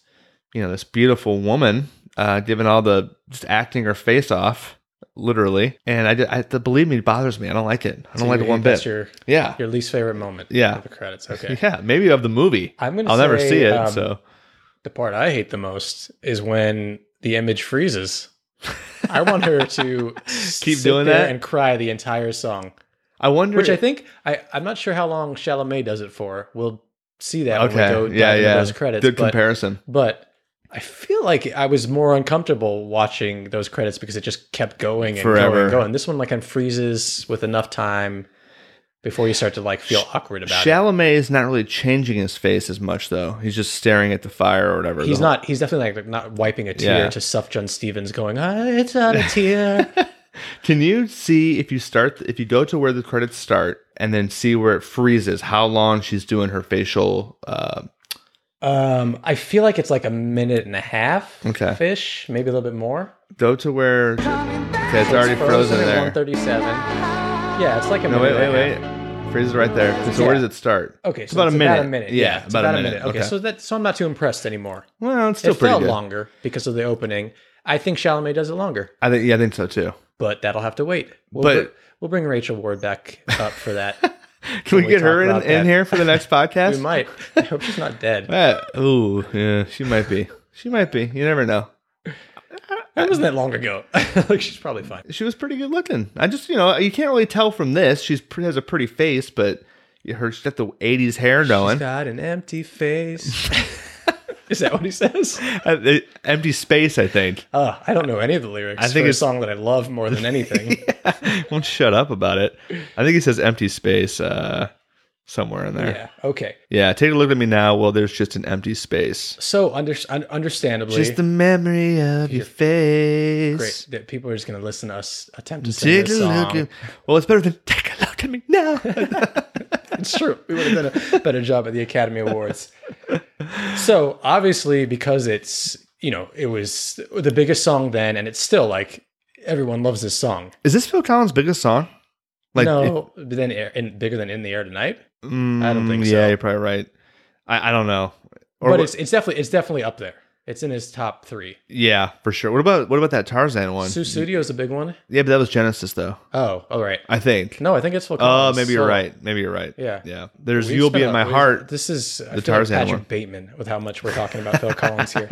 you 0.54 0.62
know, 0.62 0.70
this 0.72 0.84
beautiful 0.84 1.40
woman 1.40 1.90
uh, 2.18 2.40
giving 2.42 2.66
all 2.68 2.82
the 2.82 3.16
just 3.30 3.46
acting 3.46 3.84
her 3.86 3.94
face 3.94 4.32
off, 4.32 4.78
literally. 5.16 5.78
And 5.86 6.08
I, 6.08 6.14
did- 6.16 6.28
I 6.28 6.42
the 6.42 6.60
believe 6.60 6.88
me 6.88 7.00
bothers 7.00 7.40
me. 7.40 7.50
I 7.50 7.54
don't 7.54 7.66
like 7.66 7.86
it. 7.86 8.00
I 8.14 8.18
don't 8.18 8.26
So 8.26 8.26
like 8.28 8.42
it 8.42 8.48
one 8.48 8.62
that's 8.62 8.82
bit. 8.82 8.90
Your 8.90 9.10
yeah, 9.28 9.56
your 9.60 9.68
least 9.68 9.92
favorite 9.92 10.16
moment. 10.16 10.50
Yeah. 10.52 10.78
of 10.78 10.84
the 10.84 10.90
credits. 10.90 11.30
Okay. 11.32 11.58
yeah, 11.62 11.82
maybe 11.84 12.08
of 12.10 12.24
the 12.24 12.30
movie. 12.30 12.76
I'm 12.80 12.96
gonna 12.96 13.10
I'll 13.12 13.18
never 13.18 13.38
see 13.40 13.62
it. 13.64 13.74
um, 13.74 13.92
so 13.92 14.20
The 14.84 14.90
part 14.90 15.14
I 15.14 15.32
hate 15.32 15.50
the 15.50 15.58
most 15.58 16.12
is 16.24 16.42
when 16.42 17.00
the 17.22 17.36
image 17.36 17.64
freezes. 17.64 18.30
I 19.10 19.22
want 19.22 19.46
her 19.46 19.66
to 19.66 20.16
Keep 20.26 20.78
sit 20.78 20.84
doing 20.84 21.06
there 21.06 21.20
that? 21.20 21.32
and 21.32 21.42
cry 21.42 21.78
the 21.78 21.90
entire 21.90 22.32
song. 22.32 22.74
I 23.20 23.30
wonder. 23.30 23.58
Which 23.58 23.70
I 23.70 23.76
think 23.76 24.06
I 24.26 24.42
I'm 24.54 24.64
not 24.64 24.78
sure 24.78 24.94
how 24.94 25.08
long 25.08 25.36
Chalamet 25.36 25.86
does 25.86 26.02
it 26.02 26.12
for. 26.12 26.50
We'll 26.54 26.84
see 27.20 27.44
that 27.44 27.60
when 27.62 27.70
we 27.70 27.76
go 27.76 28.06
yeah, 28.06 28.36
yeah. 28.36 28.56
those 28.56 28.72
credits. 28.72 29.02
Good 29.02 29.16
but, 29.16 29.32
comparison. 29.32 29.80
But 29.88 30.34
I 30.70 30.80
feel 30.80 31.24
like 31.24 31.48
I 31.54 31.66
was 31.66 31.88
more 31.88 32.16
uncomfortable 32.16 32.88
watching 32.88 33.46
those 33.46 33.70
credits 33.70 33.98
because 33.98 34.16
it 34.16 34.22
just 34.22 34.52
kept 34.52 34.80
going 34.80 35.16
and 35.16 35.24
Forever. 35.24 35.50
going 35.50 35.62
and 35.64 35.72
going. 35.72 35.92
This 35.94 36.08
one 36.08 36.18
like 36.18 36.30
kind 36.30 36.42
of 36.44 36.48
freezes 36.48 37.26
with 37.30 37.44
enough 37.44 37.70
time 37.70 38.28
before 39.10 39.28
you 39.28 39.34
start 39.34 39.54
to 39.54 39.62
like 39.62 39.80
feel 39.80 40.04
awkward 40.14 40.44
about 40.44 40.66
it. 40.66 40.70
Chalamet 40.70 41.14
is 41.14 41.30
not 41.32 41.46
really 41.46 41.64
changing 41.64 42.18
his 42.18 42.36
face 42.36 42.70
as 42.70 42.80
much, 42.82 43.08
though. 43.10 43.34
He's 43.42 43.56
just 43.56 43.74
staring 43.74 44.12
at 44.12 44.22
the 44.22 44.30
fire 44.30 44.72
or 44.74 44.76
whatever. 44.78 45.04
He's 45.04 45.20
not. 45.22 45.46
He's 45.46 45.60
definitely 45.60 45.94
like 45.94 46.08
not 46.08 46.34
wiping 46.34 46.68
a 46.68 46.74
tear 46.74 47.04
Yeah. 47.06 47.10
to 47.12 47.20
Sufjan 47.20 47.70
Stevens 47.70 48.12
going, 48.12 48.38
ah, 48.38 48.66
"It's 48.66 48.94
not 48.94 49.16
a 49.16 49.24
tear." 49.24 49.88
Can 50.64 50.82
you 50.82 51.08
see 51.08 51.58
if 51.60 51.72
you 51.72 51.80
start 51.80 52.22
if 52.24 52.38
you 52.40 52.46
go 52.46 52.66
to 52.66 52.78
where 52.78 52.92
the 52.94 53.02
credits 53.02 53.38
start 53.38 53.80
and 53.96 54.14
then 54.14 54.30
see 54.30 54.56
where 54.56 54.76
it 54.76 54.84
freezes 54.84 55.42
how 55.42 55.66
long 55.66 56.02
she's 56.02 56.26
doing 56.26 56.50
her 56.50 56.62
facial 56.62 57.38
uh 57.48 57.82
Um, 58.62 59.20
I 59.24 59.36
feel 59.36 59.64
like 59.64 59.80
it's 59.80 59.90
like 59.90 60.06
a 60.06 60.10
minute 60.12 60.66
and 60.66 60.76
a 60.76 60.82
half. 60.82 61.44
Okay. 61.46 61.74
Fish, 61.76 62.28
maybe 62.30 62.50
a 62.50 62.54
little 62.54 62.70
bit 62.70 62.78
more. 62.78 63.14
go 63.38 63.56
to 63.56 63.72
where 63.72 64.14
okay, 64.14 65.02
it's 65.02 65.12
already 65.12 65.36
frozen 65.36 65.80
at 65.80 65.86
there. 65.86 66.02
137. 66.02 66.62
Yeah, 67.62 67.78
it's 67.80 67.90
like 67.90 68.04
a 68.04 68.08
No, 68.08 68.20
minute. 68.20 68.36
wait, 68.38 68.44
and 68.46 68.54
wait, 68.54 68.72
a 68.72 68.76
half. 68.76 68.82
wait. 68.92 68.97
Freezes 69.32 69.54
right 69.54 69.74
there. 69.76 69.94
So 70.14 70.22
Yeah. 70.22 70.26
where 70.28 70.36
does 70.36 70.44
it 70.44 70.54
start? 70.54 71.00
Okay, 71.06 71.24
it's 71.24 71.34
so 71.34 71.38
about 71.38 71.48
it's 71.48 71.56
a 71.56 71.58
minute. 71.60 71.74
About 71.74 71.86
a 71.86 71.90
minute. 71.90 72.12
Yeah, 72.12 72.44
it's 72.44 72.54
about, 72.54 72.66
a 72.66 72.72
minute. 72.82 73.04
Okay, 73.04 73.22
so 73.22 73.38
that 73.40 73.62
so 73.62 73.76
I'm 73.76 73.84
not 73.84 73.96
too 73.96 74.06
impressed 74.06 74.46
anymore. 74.46 74.86
well, 75.00 75.30
it's 75.30 75.40
still 75.40 75.52
it 75.54 75.60
pretty 75.60 75.72
felt 75.74 75.82
good. 75.84 75.90
longer 75.90 76.30
because 76.42 76.66
of 76.66 76.74
the 76.76 76.84
opening. 76.84 77.32
I 77.66 77.78
think 77.78 77.98
Chalamet 77.98 78.34
does 78.34 78.50
it 78.50 78.54
longer, 78.56 78.92
I 79.02 79.10
think 79.10 79.26
yeah, 79.26 79.36
I 79.36 79.38
think 79.38 79.54
so 79.54 79.68
too. 79.68 79.94
but 80.18 80.42
that'll 80.42 80.62
have 80.62 80.76
to 80.76 80.86
wait. 80.86 81.10
We'll 81.32 81.44
But- 81.44 81.64
br- 81.66 81.72
we'll 82.00 82.10
bring 82.10 82.24
Rachel 82.24 82.56
Ward 82.56 82.80
back 82.82 83.20
up 83.40 83.52
for 83.52 83.74
that. 83.74 83.98
Can 84.66 84.78
we, 84.78 84.84
we 84.86 84.90
get 84.90 85.02
her 85.02 85.22
in, 85.24 85.42
in 85.44 85.66
here 85.66 85.84
for 85.84 85.98
the 85.98 86.06
next 86.06 86.30
podcast? 86.32 86.76
we 86.76 86.82
might. 86.82 87.08
I 87.36 87.42
hope 87.42 87.62
she's 87.62 87.78
not 87.78 88.00
dead. 88.00 88.34
Uh, 88.34 88.62
ooh, 88.80 89.26
yeah, 89.34 89.66
she 89.66 89.84
might 89.84 90.08
be. 90.10 90.30
She 90.54 90.70
might 90.70 90.92
be. 90.92 91.04
You 91.14 91.26
never 91.26 91.46
know. 91.46 91.68
That 92.98 93.10
wasn't 93.10 93.26
that 93.26 93.36
long 93.36 93.54
ago. 93.54 93.84
like 94.28 94.42
she's 94.42 94.58
probably 94.58 94.82
fine. 94.82 95.04
She 95.12 95.24
was 95.24 95.36
pretty 95.36 95.56
good 95.56 95.70
looking. 95.70 96.10
I 96.18 96.26
just, 96.26 96.50
you 96.50 96.56
know, 96.56 96.76
you 96.78 96.92
can't 96.92 97.10
really 97.10 97.28
tell 97.28 97.52
from 97.52 97.74
this. 97.74 98.02
She's 98.02 98.22
has 98.38 98.58
a 98.58 98.62
pretty 98.62 98.88
face, 98.88 99.30
but 99.30 99.62
her 100.12 100.32
she's 100.32 100.44
got 100.44 100.56
the 100.56 100.66
'80s 100.68 101.18
hair 101.18 101.44
She's 101.44 101.50
going. 101.50 101.78
got 101.78 102.08
an 102.08 102.20
empty 102.20 102.64
face. 102.64 103.50
Is 104.50 104.60
that 104.60 104.74
what 104.74 104.84
he 104.84 104.92
says? 104.92 105.40
Uh, 105.66 106.00
empty 106.24 106.54
space, 106.54 106.98
I 106.98 107.08
think. 107.08 107.46
Uh, 107.54 107.78
I 107.86 107.94
don't 107.94 108.08
know 108.08 108.20
any 108.20 108.36
of 108.36 108.42
the 108.42 108.48
lyrics. 108.48 108.82
I 108.84 108.88
think 108.88 109.06
for 109.06 109.10
a 109.10 109.14
song 109.14 109.42
that 109.42 109.50
I 109.50 109.54
love 109.54 109.90
more 109.90 110.10
than 110.10 110.26
anything. 110.26 110.78
Won't 111.52 111.66
shut 111.66 111.94
up 111.94 112.10
about 112.10 112.38
it. 112.38 112.58
I 112.96 113.04
think 113.04 113.14
he 113.16 113.20
says 113.20 113.38
empty 113.38 113.68
space 113.68 114.22
uh, 114.22 114.70
somewhere 115.28 115.66
in 115.66 115.76
there. 115.76 115.88
yeah. 115.88 116.10
Okay. 116.30 116.56
Yeah, 116.72 116.92
take 116.94 117.12
a 117.12 117.16
look 117.16 117.30
at 117.30 117.38
me 117.38 117.46
now. 117.46 117.76
Well, 117.76 117.92
there's 117.92 118.12
just 118.14 118.36
an 118.36 118.46
empty 118.46 118.74
space. 118.74 119.38
So 119.40 119.74
under, 119.76 119.94
un- 120.10 120.26
understandably, 120.32 120.96
Just 120.96 121.18
the 121.18 121.24
memory 121.24 122.00
of 122.02 122.32
your 122.32 122.46
face. 122.46 123.58
great 123.58 123.86
that 123.92 124.08
people 124.08 124.32
are 124.32 124.36
just 124.36 124.48
going 124.48 124.60
to 124.60 124.66
listen 124.66 124.90
to 124.90 124.96
us 124.96 125.30
attempt 125.36 125.66
to 125.68 125.74
sing 125.74 125.90
Take 125.90 126.06
a 126.06 126.08
this 126.10 126.20
look 126.20 126.50
song. 126.52 126.58
at. 126.58 126.70
Well, 127.06 127.18
it's 127.18 127.26
better 127.28 127.42
than 127.42 127.60
take 127.66 127.92
a 127.96 128.00
look 128.06 128.24
at 128.24 128.30
me 128.30 128.42
now. 128.48 128.82
It's 130.00 130.16
true. 130.16 130.38
We 130.48 130.54
would 130.54 130.68
have 130.68 130.94
done 130.94 131.02
a 131.14 131.20
better 131.24 131.42
job 131.42 131.66
at 131.66 131.74
the 131.74 131.82
Academy 131.82 132.20
Awards. 132.20 132.72
So 133.78 134.20
obviously, 134.24 134.86
because 134.86 135.26
it's 135.26 135.76
you 136.02 136.12
know 136.12 136.30
it 136.36 136.46
was 136.48 137.00
the 137.16 137.32
biggest 137.32 137.64
song 137.64 137.90
then, 137.92 138.16
and 138.16 138.28
it's 138.28 138.40
still 138.40 138.68
like 138.68 139.04
everyone 139.46 139.82
loves 139.82 140.02
this 140.02 140.16
song. 140.16 140.52
Is 140.64 140.74
this 140.74 140.86
Phil 140.86 141.02
Collins' 141.02 141.32
biggest 141.32 141.62
song? 141.62 141.88
Like, 142.58 142.66
no, 142.66 143.12
but 143.16 143.30
then 143.30 143.52
air, 143.52 143.70
in, 143.70 143.98
bigger 143.98 144.18
than 144.18 144.30
in 144.30 144.44
the 144.44 144.52
air 144.54 144.64
tonight. 144.64 145.00
Mm, 145.24 145.64
I 145.64 145.74
don't 145.74 145.88
think 145.88 146.06
so. 146.06 146.12
Yeah, 146.12 146.28
you're 146.28 146.38
probably 146.38 146.60
right. 146.62 146.88
I, 147.48 147.70
I 147.70 147.72
don't 147.72 147.88
know. 147.88 148.14
Or 148.60 148.72
but 148.72 148.80
what- 148.80 148.80
it's 148.82 148.96
it's 148.96 149.12
definitely 149.12 149.40
it's 149.42 149.50
definitely 149.50 149.84
up 149.84 149.98
there. 149.98 150.16
It's 150.48 150.64
in 150.64 150.72
his 150.72 150.92
top 150.94 151.26
three. 151.26 151.58
yeah, 151.68 152.12
for 152.24 152.32
sure. 152.32 152.54
What 152.54 152.62
about 152.62 152.88
what 152.88 152.98
about 152.98 153.12
that 153.12 153.28
Tarzan 153.28 153.74
one? 153.74 153.90
Sussudio's 153.90 154.50
a 154.50 154.54
big 154.54 154.70
one. 154.70 154.96
yeah, 155.10 155.22
but 155.24 155.28
that 155.30 155.40
was 155.40 155.50
Genesis 155.50 155.92
though. 155.92 156.16
Oh, 156.34 156.66
all 156.70 156.82
right. 156.82 157.00
I 157.10 157.20
think. 157.20 157.60
No, 157.60 157.76
I 157.76 157.82
think 157.82 157.96
it's 157.96 158.08
Phil 158.08 158.16
Oh, 158.16 158.20
Collins. 158.20 158.56
maybe 158.56 158.72
you're 158.72 158.86
So, 158.86 158.90
right. 158.90 159.22
Maybe 159.22 159.42
you're 159.42 159.52
right. 159.52 159.74
Yeah. 159.78 160.02
yeah. 160.06 160.28
There's 160.40 160.70
we've 160.70 160.78
"You'll 160.78 160.90
Be 160.90 161.04
in 161.04 161.12
My 161.12 161.26
Heart." 161.26 161.68
This 161.68 161.90
is 161.90 162.20
the 162.20 162.42
Tarzan 162.42 162.78
like 162.78 162.86
Patrick 162.86 163.00
one. 163.02 163.06
Bateman 163.10 163.52
with 163.58 163.68
how 163.68 163.78
much 163.80 164.04
we're 164.06 164.14
talking 164.14 164.40
about 164.40 164.62
Phil 164.62 164.74
Collins 164.74 165.12
here. 165.12 165.28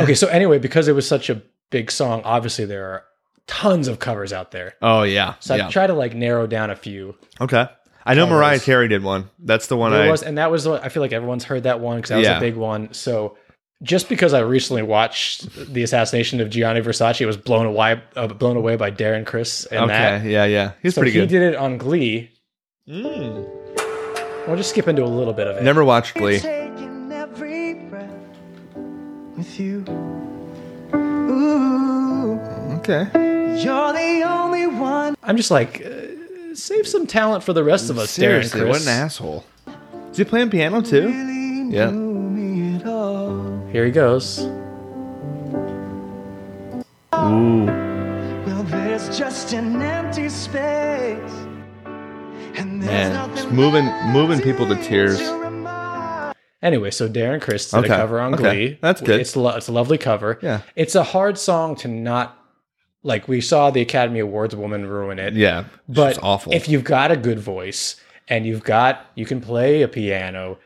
Okay, 0.00 0.14
so 0.14 0.28
anyway, 0.28 0.58
because 0.58 0.88
it 0.88 0.94
was 0.94 1.06
such 1.06 1.28
a 1.28 1.42
big 1.68 1.90
song, 1.90 2.22
obviously 2.24 2.64
there 2.64 2.86
are 2.86 3.04
tons 3.46 3.88
of 3.88 3.98
covers 3.98 4.32
out 4.32 4.50
there. 4.50 4.74
Oh 4.82 5.02
yeah, 5.02 5.34
So 5.40 5.54
yeah. 5.54 5.66
I 5.68 5.70
try 5.70 5.86
to 5.86 5.94
like 5.94 6.14
narrow 6.14 6.46
down 6.46 6.70
a 6.70 6.76
few. 6.76 7.16
okay. 7.40 7.66
I 8.06 8.12
know 8.14 8.24
Covers. 8.26 8.36
Mariah 8.36 8.60
Carey 8.60 8.88
did 8.88 9.02
one. 9.02 9.30
That's 9.38 9.66
the 9.68 9.78
one 9.78 9.92
There 9.92 10.02
I. 10.02 10.10
was, 10.10 10.22
and 10.22 10.36
that 10.36 10.50
was 10.50 10.64
the- 10.64 10.72
I 10.82 10.90
feel 10.90 11.02
like 11.02 11.12
everyone's 11.14 11.44
heard 11.44 11.62
that 11.62 11.80
one 11.80 11.96
because 11.96 12.10
that 12.10 12.16
was 12.18 12.26
Yeah. 12.26 12.36
a 12.36 12.40
big 12.40 12.54
one. 12.54 12.92
So 12.92 13.38
just 13.82 14.10
because 14.10 14.34
I 14.34 14.40
recently 14.40 14.82
watched 14.82 15.48
the 15.72 15.82
assassination 15.82 16.40
of 16.42 16.50
Gianni 16.50 16.82
Versace, 16.82 17.22
I 17.22 17.26
was 17.26 17.38
blown 17.38 17.64
away, 17.64 18.02
uh, 18.14 18.26
blown 18.26 18.58
away 18.58 18.76
by 18.76 18.90
Darren 18.90 19.24
Criss 19.24 19.64
and 19.66 19.84
okay, 19.84 19.92
that. 19.92 20.24
yeah, 20.24 20.44
yeah. 20.44 20.72
He's 20.82 20.94
so 20.94 21.00
pretty 21.00 21.18
he 21.18 21.26
did 21.26 21.40
it 21.42 21.56
on 21.56 21.78
Glee. 21.78 22.30
Mm. 22.86 23.48
We'll 24.46 24.56
just 24.56 24.68
skip 24.70 24.86
into 24.86 25.02
a 25.02 25.06
little 25.06 25.32
bit 25.32 25.46
of 25.46 25.56
it. 25.56 25.62
Never 25.62 25.82
watched 25.82 26.14
Glee. 26.14 26.38
Taking 26.40 27.10
every 27.10 27.72
breath 27.88 28.10
with 29.34 29.58
you. 29.58 29.82
Ooh, 30.94 32.38
Okay. 32.80 33.06
You're 33.62 33.92
the 33.92 34.22
only 34.26 34.66
one. 34.66 35.14
I'm 35.22 35.36
just 35.36 35.50
like, 35.50 35.84
uh, 35.84 36.54
save 36.54 36.86
some 36.86 37.06
talent 37.06 37.42
for 37.44 37.52
the 37.52 37.64
rest 37.64 37.90
of 37.90 37.98
us, 37.98 38.10
Seriously, 38.10 38.60
Darren 38.60 38.68
what 38.68 38.82
an 38.82 38.88
asshole. 38.88 39.44
Is 40.10 40.18
he 40.18 40.24
playing 40.24 40.50
piano 40.50 40.80
too? 40.82 41.06
Really 41.08 41.74
Yeah. 41.74 41.90
knew 41.90 42.30
me 42.30 42.76
at 42.76 42.86
all. 42.86 43.66
Here 43.72 43.84
he 43.84 43.90
goes. 43.90 44.40
Ooh. 47.14 47.64
Well, 48.46 48.62
there's 48.64 49.16
just 49.16 49.52
an 49.52 49.80
empty 49.80 50.28
space. 50.28 51.18
And 52.56 52.82
there's 52.82 52.90
Man, 52.90 53.12
nothing 53.12 53.36
just 53.36 53.50
moving- 53.50 53.90
moving 54.12 54.40
people 54.40 54.66
to 54.68 54.76
tears. 54.76 55.20
Anyway, 56.62 56.90
so 56.90 57.08
Darren 57.08 57.40
Criss 57.42 57.70
did 57.70 57.84
Okay, 57.84 57.92
a 57.92 57.96
cover 57.96 58.20
on 58.20 58.34
okay. 58.34 58.42
Glee. 58.42 58.78
That's 58.80 59.00
good. 59.00 59.20
It's 59.20 59.36
lo- 59.36 59.54
it's 59.56 59.68
a 59.68 59.72
lovely 59.72 59.98
cover. 59.98 60.38
Yeah. 60.40 60.60
It's 60.76 60.94
a 60.94 61.02
hard 61.02 61.36
song 61.38 61.76
to 61.76 61.88
not 61.88 62.38
like. 63.04 63.28
We 63.28 63.40
saw 63.40 63.70
the 63.70 63.80
Academy 63.80 64.18
Awards 64.18 64.56
woman 64.56 64.86
ruin 64.86 65.20
it. 65.20 65.34
Yeah. 65.34 65.64
but 65.88 66.10
It's 66.16 66.18
awful. 66.22 66.52
if 66.52 66.68
you've 66.68 66.84
got 66.84 67.12
a 67.12 67.16
good 67.16 67.38
voice 67.38 67.94
and 68.26 68.44
you've 68.46 68.64
got 68.64 69.06
you 69.14 69.24
can 69.26 69.40
play 69.40 69.82
a 69.82 69.88
piano, 69.88 70.58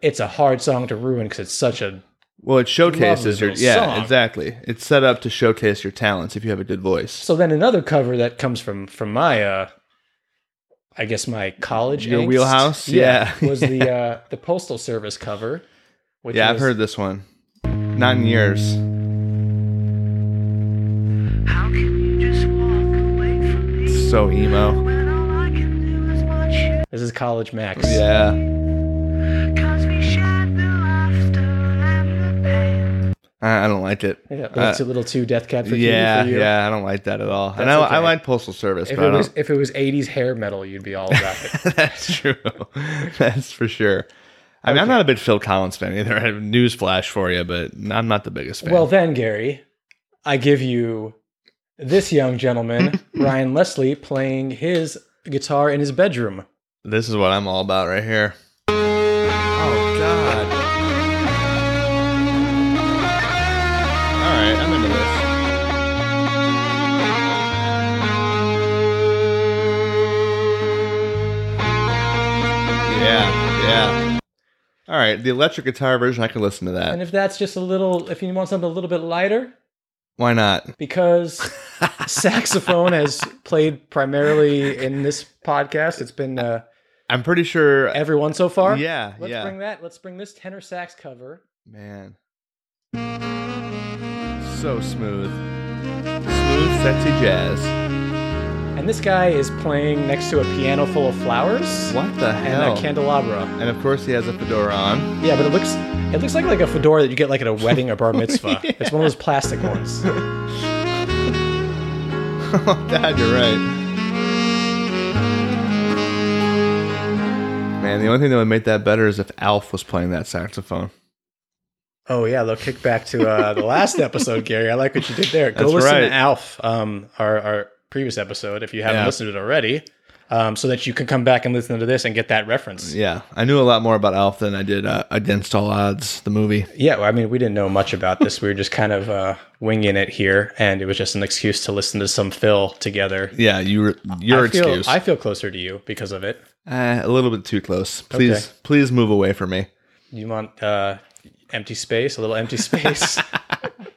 it's 0.00 0.20
a 0.20 0.26
hard 0.28 0.62
song 0.62 0.86
to 0.88 0.96
ruin 0.96 1.24
because 1.26 1.40
it's 1.40 1.52
such 1.52 1.82
a 1.82 2.02
well, 2.40 2.58
it 2.58 2.68
showcases 2.68 3.40
your 3.40 3.52
yeah, 3.52 3.76
song. 3.76 4.02
exactly. 4.02 4.56
It's 4.64 4.84
set 4.86 5.02
up 5.02 5.22
to 5.22 5.30
showcase 5.30 5.82
your 5.82 5.90
talents 5.92 6.36
if 6.36 6.44
you 6.44 6.50
have 6.50 6.60
a 6.60 6.64
good 6.64 6.80
voice. 6.82 7.10
So 7.10 7.36
then 7.36 7.50
another 7.50 7.80
cover 7.80 8.16
that 8.18 8.36
comes 8.38 8.60
from 8.60 8.86
from 8.86 9.12
my 9.12 9.42
uh 9.42 9.68
I 10.96 11.06
guess 11.06 11.26
my 11.26 11.50
college 11.60 12.06
Your 12.06 12.20
angst, 12.20 12.26
wheelhouse? 12.28 12.88
Yeah. 12.88 13.32
was 13.42 13.60
the 13.60 13.90
uh 13.94 14.20
the 14.30 14.36
postal 14.36 14.76
service 14.78 15.16
cover. 15.16 15.62
Which 16.22 16.36
Yeah, 16.36 16.50
I've 16.50 16.58
heard 16.60 16.76
this 16.78 16.96
one. 16.98 17.24
Not 17.64 18.16
in 18.16 18.26
years. 18.26 18.76
So 24.14 24.30
emo. 24.30 24.80
when 24.80 25.08
all 25.08 25.40
I 25.40 25.50
can 25.50 25.80
do 26.06 26.12
is 26.12 26.22
watch 26.22 26.52
you? 26.52 26.84
This 26.92 27.00
is 27.00 27.10
College 27.10 27.52
Max. 27.52 27.82
Yeah. 27.84 28.30
Cause 29.56 29.86
we 29.86 30.00
shared 30.02 30.56
the 30.56 30.62
laughter 30.62 31.40
and 31.40 32.44
the 32.44 32.48
pain. 32.48 33.14
I, 33.42 33.64
I 33.64 33.66
don't 33.66 33.82
like 33.82 34.04
it. 34.04 34.24
Yeah, 34.30 34.36
a 34.36 34.38
little, 34.46 34.62
Uh, 34.62 34.74
too, 34.74 34.84
little 34.84 35.02
too 35.02 35.26
Death 35.26 35.48
Cab 35.48 35.66
for 35.66 35.74
yeah, 35.74 36.18
Cutie 36.22 36.30
for 36.30 36.34
you. 36.36 36.40
yeah, 36.44 36.64
I 36.64 36.70
don't 36.70 36.84
like 36.84 37.02
that 37.04 37.20
at 37.20 37.28
all. 37.28 37.54
and 37.58 37.68
I, 37.68 37.74
okay. 37.86 37.94
I 37.96 37.98
like 37.98 38.22
Postal 38.22 38.52
Service, 38.52 38.88
If 38.88 38.98
but 38.98 39.06
I 39.06 39.08
it 39.08 39.10
was 39.16 39.28
don't. 39.30 39.38
if 39.38 39.50
it 39.50 39.56
was 39.56 39.72
80s 39.72 40.06
hair 40.06 40.36
metal, 40.36 40.64
you'd 40.64 40.84
be 40.84 40.94
all 40.94 41.08
about 41.08 41.36
it. 41.44 41.74
That's 41.76 42.14
true. 42.14 42.36
That's 43.18 43.50
for 43.50 43.66
sure. 43.66 44.06
I 44.62 44.72
mean, 44.74 44.80
I'm 44.80 44.86
not 44.86 45.00
a 45.00 45.04
big 45.04 45.18
Phil 45.18 45.40
Collins 45.40 45.76
fan 45.76 45.92
either. 45.92 46.14
I 46.16 46.20
have 46.20 46.40
news 46.40 46.72
flash 46.72 47.10
for 47.10 47.32
you, 47.32 47.42
but 47.42 47.72
I'm 47.90 48.06
not 48.06 48.22
the 48.22 48.30
biggest 48.30 48.62
fan. 48.62 48.72
well 48.72 48.86
then, 48.86 49.12
Gary, 49.12 49.64
I 50.24 50.36
give 50.36 50.62
you 50.62 51.14
this 51.78 52.12
young 52.12 52.38
gentleman, 52.38 53.00
Ryan 53.14 53.54
Leslie, 53.54 53.94
playing 53.94 54.52
his 54.52 54.98
guitar 55.24 55.70
in 55.70 55.80
his 55.80 55.92
bedroom. 55.92 56.44
this 56.84 57.08
is 57.08 57.16
what 57.16 57.32
I'm 57.32 57.46
all 57.46 57.60
about 57.60 57.88
right 57.88 58.04
here. 58.04 58.34
Oh 58.68 58.74
God! 59.98 60.46
All 64.22 64.30
right, 64.30 64.56
I'm 64.58 64.72
into 64.72 64.88
this. 64.88 66.14
Yeah, 73.00 73.30
yeah. 73.66 74.18
All 74.88 74.96
right, 74.96 75.22
the 75.22 75.30
electric 75.30 75.66
guitar 75.66 75.98
version, 75.98 76.22
I 76.22 76.28
can 76.28 76.40
listen 76.42 76.66
to 76.66 76.72
that. 76.72 76.92
And 76.92 77.02
if 77.02 77.10
that's 77.10 77.38
just 77.38 77.56
a 77.56 77.60
little, 77.60 78.08
if 78.10 78.22
you 78.22 78.32
want 78.32 78.48
something 78.48 78.68
a 78.68 78.72
little 78.72 78.88
bit 78.88 79.00
lighter, 79.00 79.52
Why 80.16 80.32
not? 80.32 80.78
because 80.78 81.38
saxophone 82.06 82.92
has 82.92 83.20
played 83.42 83.90
primarily 83.90 84.78
in 84.78 85.02
this 85.02 85.24
podcast. 85.44 86.00
It's 86.00 86.12
been 86.12 86.38
uh, 86.38 86.62
I'm 87.10 87.22
pretty 87.22 87.42
sure. 87.44 87.88
everyone 87.88 88.32
so 88.34 88.48
far. 88.48 88.76
Yeah, 88.76 89.14
Let's 89.18 89.30
yeah. 89.30 89.42
bring 89.42 89.58
that. 89.58 89.82
Let's 89.82 89.98
bring 89.98 90.16
this 90.16 90.32
tenor 90.34 90.60
sax 90.60 90.94
cover. 90.94 91.42
Man. 91.66 92.16
So 92.94 94.80
smooth. 94.80 95.30
Smooth, 96.02 96.82
sexy 96.82 97.10
jazz. 97.20 98.03
And 98.76 98.88
this 98.88 99.00
guy 99.00 99.28
is 99.28 99.50
playing 99.62 100.06
next 100.06 100.30
to 100.30 100.40
a 100.40 100.44
piano 100.44 100.84
full 100.86 101.08
of 101.08 101.14
flowers 101.16 101.92
What 101.92 102.14
the 102.18 102.32
hell? 102.32 102.62
and 102.70 102.78
a 102.78 102.80
candelabra. 102.82 103.44
and 103.60 103.68
of 103.70 103.80
course, 103.82 104.04
he 104.04 104.12
has 104.12 104.26
a 104.28 104.32
fedora 104.38 104.74
on. 104.74 105.24
Yeah, 105.24 105.36
but 105.36 105.46
it 105.46 105.52
looks 105.52 105.74
it 106.14 106.20
looks 106.20 106.34
like 106.34 106.44
like 106.44 106.60
a 106.60 106.66
fedora 106.66 107.02
that 107.02 107.08
you 107.08 107.16
get 107.16 107.30
like 107.30 107.40
at 107.40 107.46
a 107.46 107.52
wedding 107.54 107.88
or 107.90 107.96
bar 107.96 108.12
mitzvah. 108.12 108.60
It's 108.64 108.90
one 108.92 109.00
of 109.02 109.04
those 109.06 109.14
plastic 109.16 109.62
ones. 109.62 110.02
oh 112.56 112.86
God, 112.90 113.18
you're 113.18 113.32
right. 113.32 113.58
Man, 117.82 118.00
the 118.00 118.06
only 118.08 118.18
thing 118.18 118.30
that 118.30 118.36
would 118.36 118.46
make 118.46 118.64
that 118.64 118.84
better 118.84 119.06
is 119.06 119.18
if 119.18 119.30
Alf 119.38 119.70
was 119.72 119.82
playing 119.82 120.10
that 120.10 120.26
saxophone. 120.26 120.90
Oh 122.08 122.24
yeah, 122.26 122.42
they'll 122.42 122.56
kick 122.56 122.82
back 122.82 123.06
to 123.06 123.28
uh, 123.28 123.54
the 123.54 123.64
last 123.64 123.98
episode, 123.98 124.44
Gary. 124.44 124.70
I 124.70 124.74
like 124.74 124.94
what 124.94 125.08
you 125.08 125.14
did 125.16 125.26
there. 125.26 125.50
Go 125.52 125.60
That's 125.60 125.72
listen 125.72 125.90
right. 125.92 126.00
to 126.00 126.12
Alf, 126.12 126.60
um, 126.62 127.06
our 127.18 127.40
our 127.40 127.68
previous 127.94 128.18
episode, 128.18 128.64
if 128.64 128.74
you 128.74 128.82
haven't 128.82 129.02
Yeah. 129.02 129.06
listened 129.06 129.32
to 129.32 129.38
it 129.38 129.40
already, 129.40 129.80
um, 130.28 130.56
so 130.56 130.66
that 130.66 130.84
you 130.84 130.92
can 130.92 131.06
come 131.06 131.22
back 131.22 131.44
and 131.44 131.54
listen 131.54 131.78
to 131.78 131.86
this 131.86 132.04
and 132.04 132.12
get 132.12 132.26
that 132.26 132.44
reference. 132.48 132.92
Yeah, 132.92 133.20
I 133.36 133.44
knew 133.44 133.60
a 133.60 133.62
lot 133.62 133.82
more 133.82 133.94
about 133.94 134.14
Alf 134.14 134.40
than 134.40 134.52
I 134.52 134.64
did 134.64 134.84
uh, 134.84 135.04
Against 135.12 135.54
All 135.54 135.70
Odds, 135.70 136.20
the 136.22 136.30
movie. 136.30 136.66
Yeah, 136.74 136.96
well, 136.96 137.04
I 137.04 137.12
mean, 137.12 137.30
we 137.30 137.38
didn't 137.38 137.54
know 137.54 137.68
much 137.68 137.92
about 137.94 138.18
this. 138.18 138.42
We 138.42 138.48
were 138.48 138.54
just 138.54 138.72
kind 138.72 138.92
of 138.92 139.08
uh, 139.08 139.36
winging 139.60 139.96
it 139.96 140.08
here, 140.08 140.52
and 140.58 140.82
it 140.82 140.86
was 140.86 140.98
just 140.98 141.14
an 141.14 141.22
excuse 141.22 141.64
to 141.66 141.70
listen 141.72 142.00
to 142.00 142.08
some 142.08 142.32
Phil 142.32 142.70
together. 142.80 143.30
Yeah, 143.36 143.60
you 143.60 143.80
were, 143.80 143.96
your 144.18 144.46
I 144.46 144.48
feel, 144.48 144.64
excuse. 144.64 144.88
I 144.88 144.98
feel 144.98 145.16
closer 145.16 145.52
to 145.52 145.58
you 145.58 145.82
because 145.86 146.10
of 146.10 146.24
it. 146.24 146.42
Eh, 146.66 147.00
a 147.00 147.06
little 147.06 147.30
bit 147.30 147.44
too 147.44 147.60
close. 147.60 148.02
Please, 148.02 148.32
Okay. 148.32 148.46
please 148.64 148.90
move 148.90 149.10
away 149.10 149.32
from 149.34 149.50
me. 149.50 149.68
You 150.10 150.26
want 150.26 150.60
uh, 150.60 150.96
empty 151.52 151.74
space, 151.74 152.16
a 152.18 152.20
little 152.22 152.34
empty 152.34 152.56
space. 152.56 153.20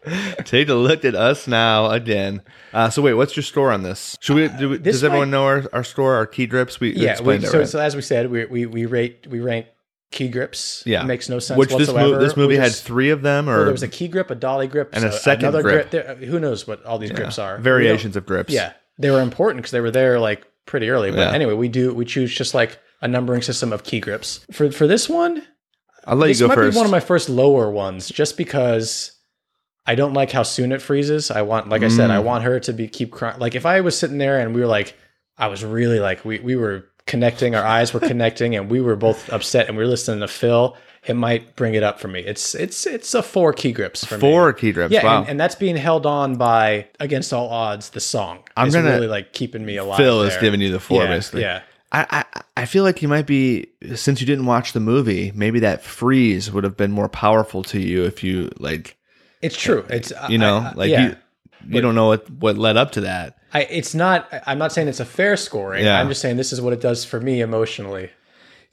Take 0.46 0.70
a 0.70 0.74
look 0.76 1.06
at 1.06 1.16
us 1.16 1.48
now 1.48 1.92
again. 1.92 2.42
Uh, 2.74 2.90
so 2.90 3.02
wait, 3.02 3.14
what's 3.14 3.36
your 3.36 3.44
score 3.44 3.72
on 3.72 3.84
this? 3.84 4.18
Should 4.22 4.36
we? 4.36 4.48
Do 4.48 4.70
we 4.70 4.78
this 4.78 4.96
does 4.96 5.04
everyone 5.04 5.30
might- 5.30 5.38
know 5.38 5.46
our, 5.46 5.64
our 5.74 5.84
store, 5.84 6.16
our 6.16 6.26
key 6.28 6.46
grips? 6.48 6.80
We 6.80 6.94
yeah. 6.94 7.22
We, 7.22 7.40
so, 7.42 7.60
right? 7.60 7.68
so 7.68 7.80
as 7.80 7.96
we 7.96 8.02
said, 8.02 8.30
we 8.32 8.46
we, 8.46 8.66
we 8.66 8.86
rate 8.86 9.28
we 9.30 9.40
rank 9.40 9.68
key 10.12 10.30
grips. 10.30 10.84
yeah, 10.86 11.02
it 11.04 11.06
makes 11.06 11.28
no 11.30 11.38
sense 11.40 11.58
Which 11.58 11.70
this, 11.70 11.80
whatsoever. 11.90 12.14
mo- 12.14 12.20
this 12.20 12.38
movie 12.38 12.56
We 12.56 12.58
had 12.58 12.72
three 12.74 13.10
of 13.10 13.22
them, 13.22 13.50
or 13.50 13.56
Well, 13.58 13.64
there 13.66 13.72
was 13.74 13.84
a 13.84 13.88
key 13.90 14.08
grip, 14.08 14.32
a 14.32 14.36
dolly 14.36 14.68
grip, 14.68 14.90
And 14.94 15.04
a 15.04 15.12
second 15.12 15.46
another 15.50 15.62
grip. 15.64 15.90
There, 15.92 16.16
who 16.16 16.40
knows 16.40 16.66
what 16.66 16.86
all 16.86 16.98
these 16.98 17.12
grips 17.12 17.38
are? 17.38 17.58
Variations 17.58 18.16
of 18.16 18.26
grips. 18.26 18.54
Yeah, 18.54 18.74
they 18.98 19.12
were 19.12 19.22
important 19.22 19.58
because 19.64 19.72
they 19.72 19.82
were 19.82 19.92
there 19.92 20.20
like 20.20 20.46
pretty 20.66 20.90
early. 20.90 21.12
But 21.12 21.20
Yeah. 21.20 21.32
anyway, 21.34 21.54
we 21.54 21.68
do 21.68 21.94
we 21.94 22.06
choose 22.06 22.34
just 22.34 22.54
like 22.54 22.80
a 23.02 23.08
numbering 23.08 23.42
system 23.42 23.72
of 23.74 23.84
key 23.84 24.00
grips 24.00 24.46
for 24.52 24.72
for 24.72 24.88
this 24.88 25.10
one. 25.10 25.44
I'll 26.06 26.16
let 26.16 26.28
this 26.28 26.40
you 26.40 26.46
go 26.46 26.48
might 26.48 26.56
first. 26.56 26.74
be 26.76 26.78
one 26.78 26.86
of 26.86 26.92
my 26.92 27.02
first 27.02 27.28
lower 27.28 27.70
ones, 27.70 28.08
just 28.08 28.38
because 28.38 29.12
I 29.88 29.96
don't 29.96 30.14
like 30.14 30.32
how 30.32 30.44
soon 30.44 30.72
it 30.74 30.82
freezes. 30.82 31.32
I 31.32 31.42
want, 31.44 31.70
like 31.70 31.82
I 31.84 31.88
said, 31.88 32.10
Mm. 32.10 32.14
I 32.14 32.20
want 32.20 32.44
her 32.44 32.60
to 32.60 32.74
be 32.74 32.88
keep 32.88 33.12
crying. 33.12 33.40
Like 33.40 33.56
if 33.56 33.66
I 33.66 33.82
was 33.82 33.98
sitting 33.98 34.18
there 34.18 34.40
and 34.40 34.54
we 34.54 34.62
were 34.62 34.68
like, 34.68 34.96
I 35.38 35.48
was 35.48 35.64
really 35.64 36.00
like 36.00 36.26
we 36.26 36.40
we 36.40 36.56
were 36.56 36.86
connecting, 37.06 37.56
our 37.56 37.64
eyes 37.66 37.94
were 37.94 38.00
connecting, 38.02 38.56
and 38.56 38.70
we 38.70 38.82
were 38.82 38.96
both 38.98 39.32
upset, 39.32 39.68
and 39.70 39.78
we 39.78 39.84
were 39.84 39.90
listening 39.90 40.20
to 40.20 40.28
Phil. 40.28 40.76
It 41.06 41.14
might 41.16 41.56
bring 41.56 41.74
it 41.76 41.84
up 41.84 42.02
for 42.02 42.10
me. 42.10 42.20
It's 42.20 42.54
it's 42.54 42.86
it's 42.86 43.14
a 43.14 43.24
four 43.24 43.54
key 43.54 43.72
grips 43.72 44.04
for 44.04 44.16
me. 44.16 44.20
Four 44.22 44.52
key 44.52 44.74
grips. 44.74 44.92
Yeah, 44.94 45.06
wow. 45.06 45.20
and, 45.22 45.30
and 45.30 45.40
that's 45.40 45.56
being 45.56 45.78
held 45.78 46.06
on 46.06 46.36
by 46.36 46.88
Against 47.00 47.32
All 47.32 47.48
Odds, 47.50 47.92
the 47.92 48.02
song. 48.02 48.40
I'm 48.58 48.70
gonna- 48.72 48.90
really 48.92 49.08
like 49.08 49.32
keeping 49.32 49.66
me 49.66 49.78
alive. 49.78 49.98
Phil 49.98 50.24
is 50.24 50.36
giving 50.38 50.60
you 50.60 50.70
the 50.72 50.82
four, 50.82 51.04
yeah, 51.04 51.08
basically. 51.08 51.42
Yeah. 51.42 51.62
I, 51.94 52.06
I 52.36 52.42
I 52.58 52.66
feel 52.66 52.84
like 52.84 53.02
you 53.02 53.08
might 53.08 53.26
be 53.26 53.68
since 53.96 54.20
you 54.20 54.28
didn't 54.28 54.48
watch 54.48 54.74
the 54.74 54.82
movie. 54.82 55.32
Maybe 55.34 55.60
that 55.62 55.82
freeze 55.84 56.52
would 56.52 56.66
have 56.66 56.76
been 56.76 56.92
more 56.92 57.08
powerful 57.08 57.64
to 57.64 57.80
you 57.80 58.04
if 58.04 58.22
you 58.26 58.50
like 58.60 58.98
It's 59.42 59.58
true. 59.58 59.86
It's 59.90 60.12
you 60.30 60.38
know 60.38 60.58
I- 60.58 60.70
I- 60.70 60.74
like 60.74 60.90
yeah. 60.92 61.08
you 61.10 61.16
you 61.70 61.82
don't 61.82 61.96
know 61.96 62.08
what 62.08 62.30
what 62.30 62.58
led 62.58 62.78
up 62.78 62.92
to 62.94 63.02
that. 63.02 63.38
I, 63.54 63.64
it's 63.64 63.96
not. 63.96 64.28
I'm 64.46 64.58
not 64.58 64.72
saying 64.72 64.88
it's 64.88 65.00
a 65.00 65.06
fair 65.06 65.38
scoring. 65.38 65.84
Yeah. 65.86 66.00
I'm 66.00 66.10
just 66.10 66.22
saying 66.22 66.38
this 66.38 66.52
is 66.54 66.60
what 66.62 66.74
it 66.74 66.82
does 66.82 67.06
for 67.06 67.20
me 67.20 67.42
emotionally. 67.42 68.10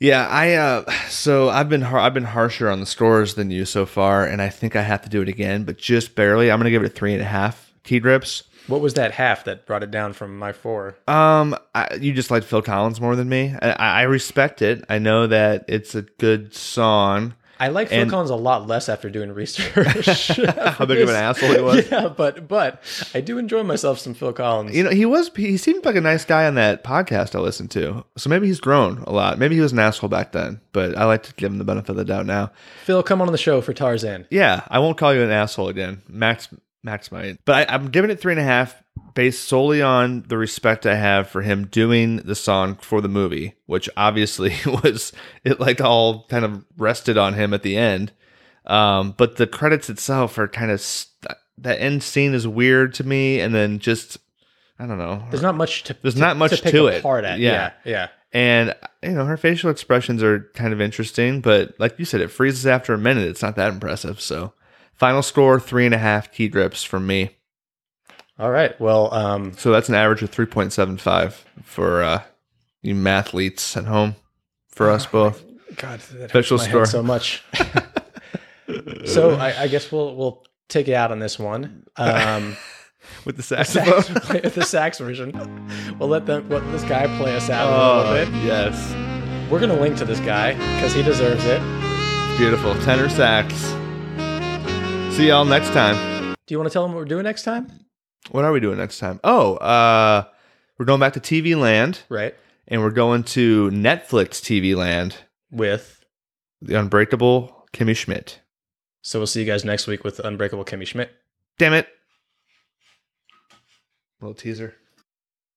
Yeah, 0.01 0.27
I 0.29 0.55
uh 0.55 0.91
so 1.09 1.49
I've 1.49 1.69
been 1.69 1.83
har- 1.83 2.01
I've 2.01 2.15
been 2.15 2.25
harsher 2.25 2.69
on 2.69 2.81
the 2.81 2.87
scores 2.87 3.35
than 3.35 3.51
you 3.51 3.65
so 3.65 3.87
far, 3.87 4.27
and 4.27 4.43
I 4.43 4.49
think 4.49 4.75
I 4.77 4.83
have 4.83 5.03
to 5.03 5.09
do 5.09 5.23
it 5.23 5.29
again, 5.29 5.65
but 5.65 5.79
just 5.79 6.15
barely. 6.15 6.51
I'm 6.51 6.59
gonna 6.59 6.71
give 6.71 6.83
it 6.83 6.87
a 6.87 6.91
three 6.91 7.13
and 7.13 7.23
a 7.23 7.27
half 7.27 7.73
key 7.85 8.01
grips. 8.01 8.43
What 8.67 8.81
was 8.81 8.95
that 8.95 9.13
half 9.13 9.45
that 9.45 9.67
brought 9.67 9.83
it 9.83 9.91
down 9.91 10.13
from 10.15 10.39
my 10.39 10.53
four? 10.53 10.97
Um, 11.07 11.55
I, 11.75 11.95
you 12.01 12.13
just 12.13 12.31
like 12.31 12.43
Phil 12.45 12.63
Collins 12.63 12.99
more 13.01 13.15
than 13.15 13.29
me. 13.29 13.55
I, 13.61 13.71
I 13.73 14.03
respect 14.03 14.63
it. 14.63 14.83
I 14.89 14.99
know 14.99 15.27
that 15.27 15.67
it's 15.69 15.95
a 15.95 16.03
good 16.03 16.55
song. 16.55 17.35
I 17.61 17.69
like 17.69 17.89
Phil 17.89 18.01
And- 18.03 18.11
Collins 18.11 18.31
a 18.31 18.37
lot 18.37 18.67
less 18.67 18.89
after 18.89 19.09
doing 19.11 19.33
research. 19.33 20.29
How 20.39 20.85
big 20.87 21.01
of 21.01 21.09
an 21.09 21.15
asshole 21.15 21.53
he 21.53 21.61
was. 21.61 21.91
Yeah, 21.91 22.09
but 22.09 22.49
but 22.49 22.83
I 23.15 23.21
do 23.21 23.39
enjoy 23.39 23.63
myself 23.63 23.99
some 23.99 24.15
Phil 24.15 24.33
Collins. 24.33 24.75
You 24.77 24.83
know, 24.85 24.91
he 24.91 25.07
was 25.07 25.31
he 25.37 25.57
seemed 25.57 25.85
like 25.85 25.97
a 25.97 26.01
nice 26.01 26.25
guy 26.25 26.47
on 26.47 26.55
that 26.57 26.85
podcast 26.85 27.35
I 27.35 27.39
listened 27.41 27.71
to. 27.73 28.05
So 28.17 28.29
maybe 28.31 28.47
he's 28.47 28.61
grown 28.61 28.99
a 29.07 29.13
lot. 29.13 29.39
Maybe 29.39 29.55
he 29.55 29.61
was 29.61 29.73
an 29.73 29.79
asshole 29.79 30.09
back 30.11 30.33
then, 30.33 30.61
but 30.73 30.97
I 30.97 31.05
like 31.05 31.23
to 31.25 31.33
give 31.35 31.51
him 31.53 31.59
the 31.59 31.65
benefit 31.65 31.91
of 31.91 31.97
the 31.97 32.05
doubt 32.05 32.27
now. 32.27 32.51
Phil, 32.85 33.03
come 33.03 33.21
on 33.23 33.31
the 33.33 33.39
show 33.39 33.61
for 33.61 33.73
Tarzan. 33.73 34.27
Yeah, 34.31 34.63
I 34.69 34.79
won't 34.79 34.99
call 34.99 35.15
you 35.15 35.23
an 35.23 35.31
asshole 35.31 35.69
again. 35.69 36.03
Max 36.09 36.49
Max 36.83 37.11
might. 37.11 37.39
But 37.47 37.71
I, 37.71 37.75
I'm 37.75 37.89
giving 37.91 38.11
it 38.11 38.21
three 38.21 38.33
and 38.35 38.41
a 38.41 38.45
half 38.45 38.83
based 39.15 39.45
solely 39.45 39.81
on 39.81 40.25
the 40.29 40.37
respect 40.37 40.87
I 40.87 40.97
have 40.97 41.29
for 41.29 41.43
him 41.43 41.67
doing 41.67 42.17
the 42.17 42.35
song 42.35 42.77
for 42.77 43.01
the 43.01 43.09
movie, 43.09 43.55
which 43.67 43.89
obviously 43.97 44.55
was 44.67 45.13
it 45.45 45.61
like 45.61 45.81
all 45.81 46.27
kind 46.27 46.45
of 46.45 46.65
rested 46.77 47.17
on 47.17 47.35
him 47.35 47.55
at 47.55 47.63
the 47.63 47.77
end. 47.77 48.13
Um, 48.67 49.15
but 49.17 49.37
the 49.37 49.47
credits 49.47 49.91
itself 49.91 50.39
are 50.39 50.49
kind 50.49 50.71
of 50.71 50.81
st- 50.81 51.37
that 51.59 51.81
end 51.81 52.03
scene 52.03 52.35
is 52.35 52.49
weird 52.49 52.95
to 52.95 53.05
me, 53.05 53.41
and 53.41 53.55
then 53.55 53.79
just 53.79 54.19
I 54.79 54.87
don't 54.87 54.99
know. 54.99 55.23
There's 55.31 55.43
not 55.43 55.55
much 55.55 55.85
to. 55.85 55.97
There's 56.03 56.15
to- 56.15 56.21
not 56.21 56.37
much 56.37 56.61
to, 56.61 56.71
to 56.71 56.87
it. 56.89 57.05
At. 57.05 57.39
Yeah. 57.39 57.53
Yeah, 57.53 57.73
yeah. 57.85 58.09
And 58.33 58.75
you 59.03 59.13
know, 59.13 59.27
her 59.27 59.37
facial 59.37 59.71
expressions 59.71 60.23
are 60.23 60.51
kind 60.55 60.73
of 60.73 60.81
interesting, 60.81 61.41
but 61.41 61.79
like 61.79 61.99
you 61.99 62.05
said, 62.05 62.21
it 62.21 62.29
freezes 62.29 62.67
after 62.67 62.93
a 62.93 62.99
minute. 62.99 63.29
It's 63.29 63.43
not 63.43 63.55
that 63.57 63.73
impressive. 63.73 64.21
So, 64.21 64.55
final 64.93 65.23
score 65.23 65.61
three 65.61 65.85
and 65.87 65.95
a 65.95 65.99
half 65.99 66.33
key 66.33 66.49
grips 66.49 66.83
from 66.83 67.07
me. 67.07 67.37
All 68.39 68.51
right. 68.51 68.79
Well, 68.81 69.13
um, 69.15 69.53
So 69.57 69.71
that's 69.71 69.89
an 69.89 69.95
average 69.95 70.23
of 70.23 70.31
three 70.31 70.47
point 70.47 70.73
seven 70.73 70.97
five 70.99 71.45
for 71.63 72.03
uh, 72.03 72.23
you 72.83 72.95
mathletes 72.95 73.77
at 73.77 73.85
home. 73.85 74.17
For 74.69 74.91
us 74.91 75.07
both, 75.07 75.45
God, 75.77 76.01
that 76.01 76.31
Special 76.31 76.59
hurts 76.59 76.67
my 76.67 76.71
store. 76.71 76.81
head 76.81 76.89
so 76.89 77.03
much. 77.03 77.45
so 79.07 79.31
I, 79.37 79.63
I 79.63 79.69
guess 79.69 79.93
we'll 79.93 80.17
we'll 80.17 80.45
take 80.69 80.89
it 80.89 80.95
out 80.95 81.13
on 81.13 81.19
this 81.21 81.39
one. 81.39 81.85
Um, 81.97 82.57
with 83.25 83.37
the 83.37 83.43
sax, 83.45 83.71
saxophone. 83.71 84.17
play 84.23 84.41
with 84.43 84.55
the 84.57 84.65
sax 84.65 84.99
version. 84.99 85.31
We'll 86.01 86.09
let 86.09 86.27
the 86.27 86.41
let 86.49 86.65
this 86.73 86.83
guy 86.85 87.07
play 87.19 87.37
us 87.37 87.51
out 87.51 87.69
a 87.69 87.77
oh 87.77 88.11
little 88.13 88.33
bit. 88.33 88.43
yes, 88.45 89.51
We're 89.51 89.61
gonna 89.61 89.79
link 89.81 89.97
to 89.99 90.05
this 90.05 90.21
guy 90.21 90.55
because 90.55 90.93
he 90.93 91.03
deserves 91.05 91.45
it. 91.45 91.61
beautiful 92.37 92.75
tenor 92.83 93.09
sax. 93.09 93.55
See 95.17 95.29
y'all 95.29 95.45
next 95.45 95.69
time. 95.71 96.35
Do 96.47 96.53
you 96.55 96.59
want 96.59 96.69
to 96.69 96.73
tell 96.73 96.85
him 96.85 96.93
what 96.93 96.99
we're 96.99 97.05
doing 97.05 97.23
next 97.25 97.45
time? 97.45 97.69
What 98.31 98.45
are 98.45 98.53
we 98.53 98.61
doing 98.61 98.79
next 98.79 98.99
time? 98.99 99.21
Oh, 99.23 99.57
uh, 99.57 100.25
we're 100.79 100.87
going 100.87 101.01
back 101.01 101.13
to 101.15 101.21
TV 101.21 101.57
Land, 101.57 102.01
Right. 102.09 102.35
and 102.69 102.81
we're 102.81 102.91
going 102.91 103.23
to 103.25 103.71
Netflix 103.71 104.41
TV 104.41 104.75
Land. 104.77 105.17
With 105.51 106.05
The 106.63 106.79
Unbreakable 106.79 107.67
Kimmy 107.73 107.97
Schmidt. 107.97 108.41
so 109.03 109.19
we'll 109.21 109.27
see 109.27 109.41
you 109.41 109.47
guys 109.47 109.65
next 109.65 109.87
week 109.87 110.03
with 110.05 110.19
Unbreakable 110.21 110.65
Kimmy 110.65 110.87
Schmidt. 110.87 111.11
Damn 111.59 111.75
it. 111.75 111.87
Little 114.21 114.35
teaser. 114.35 114.75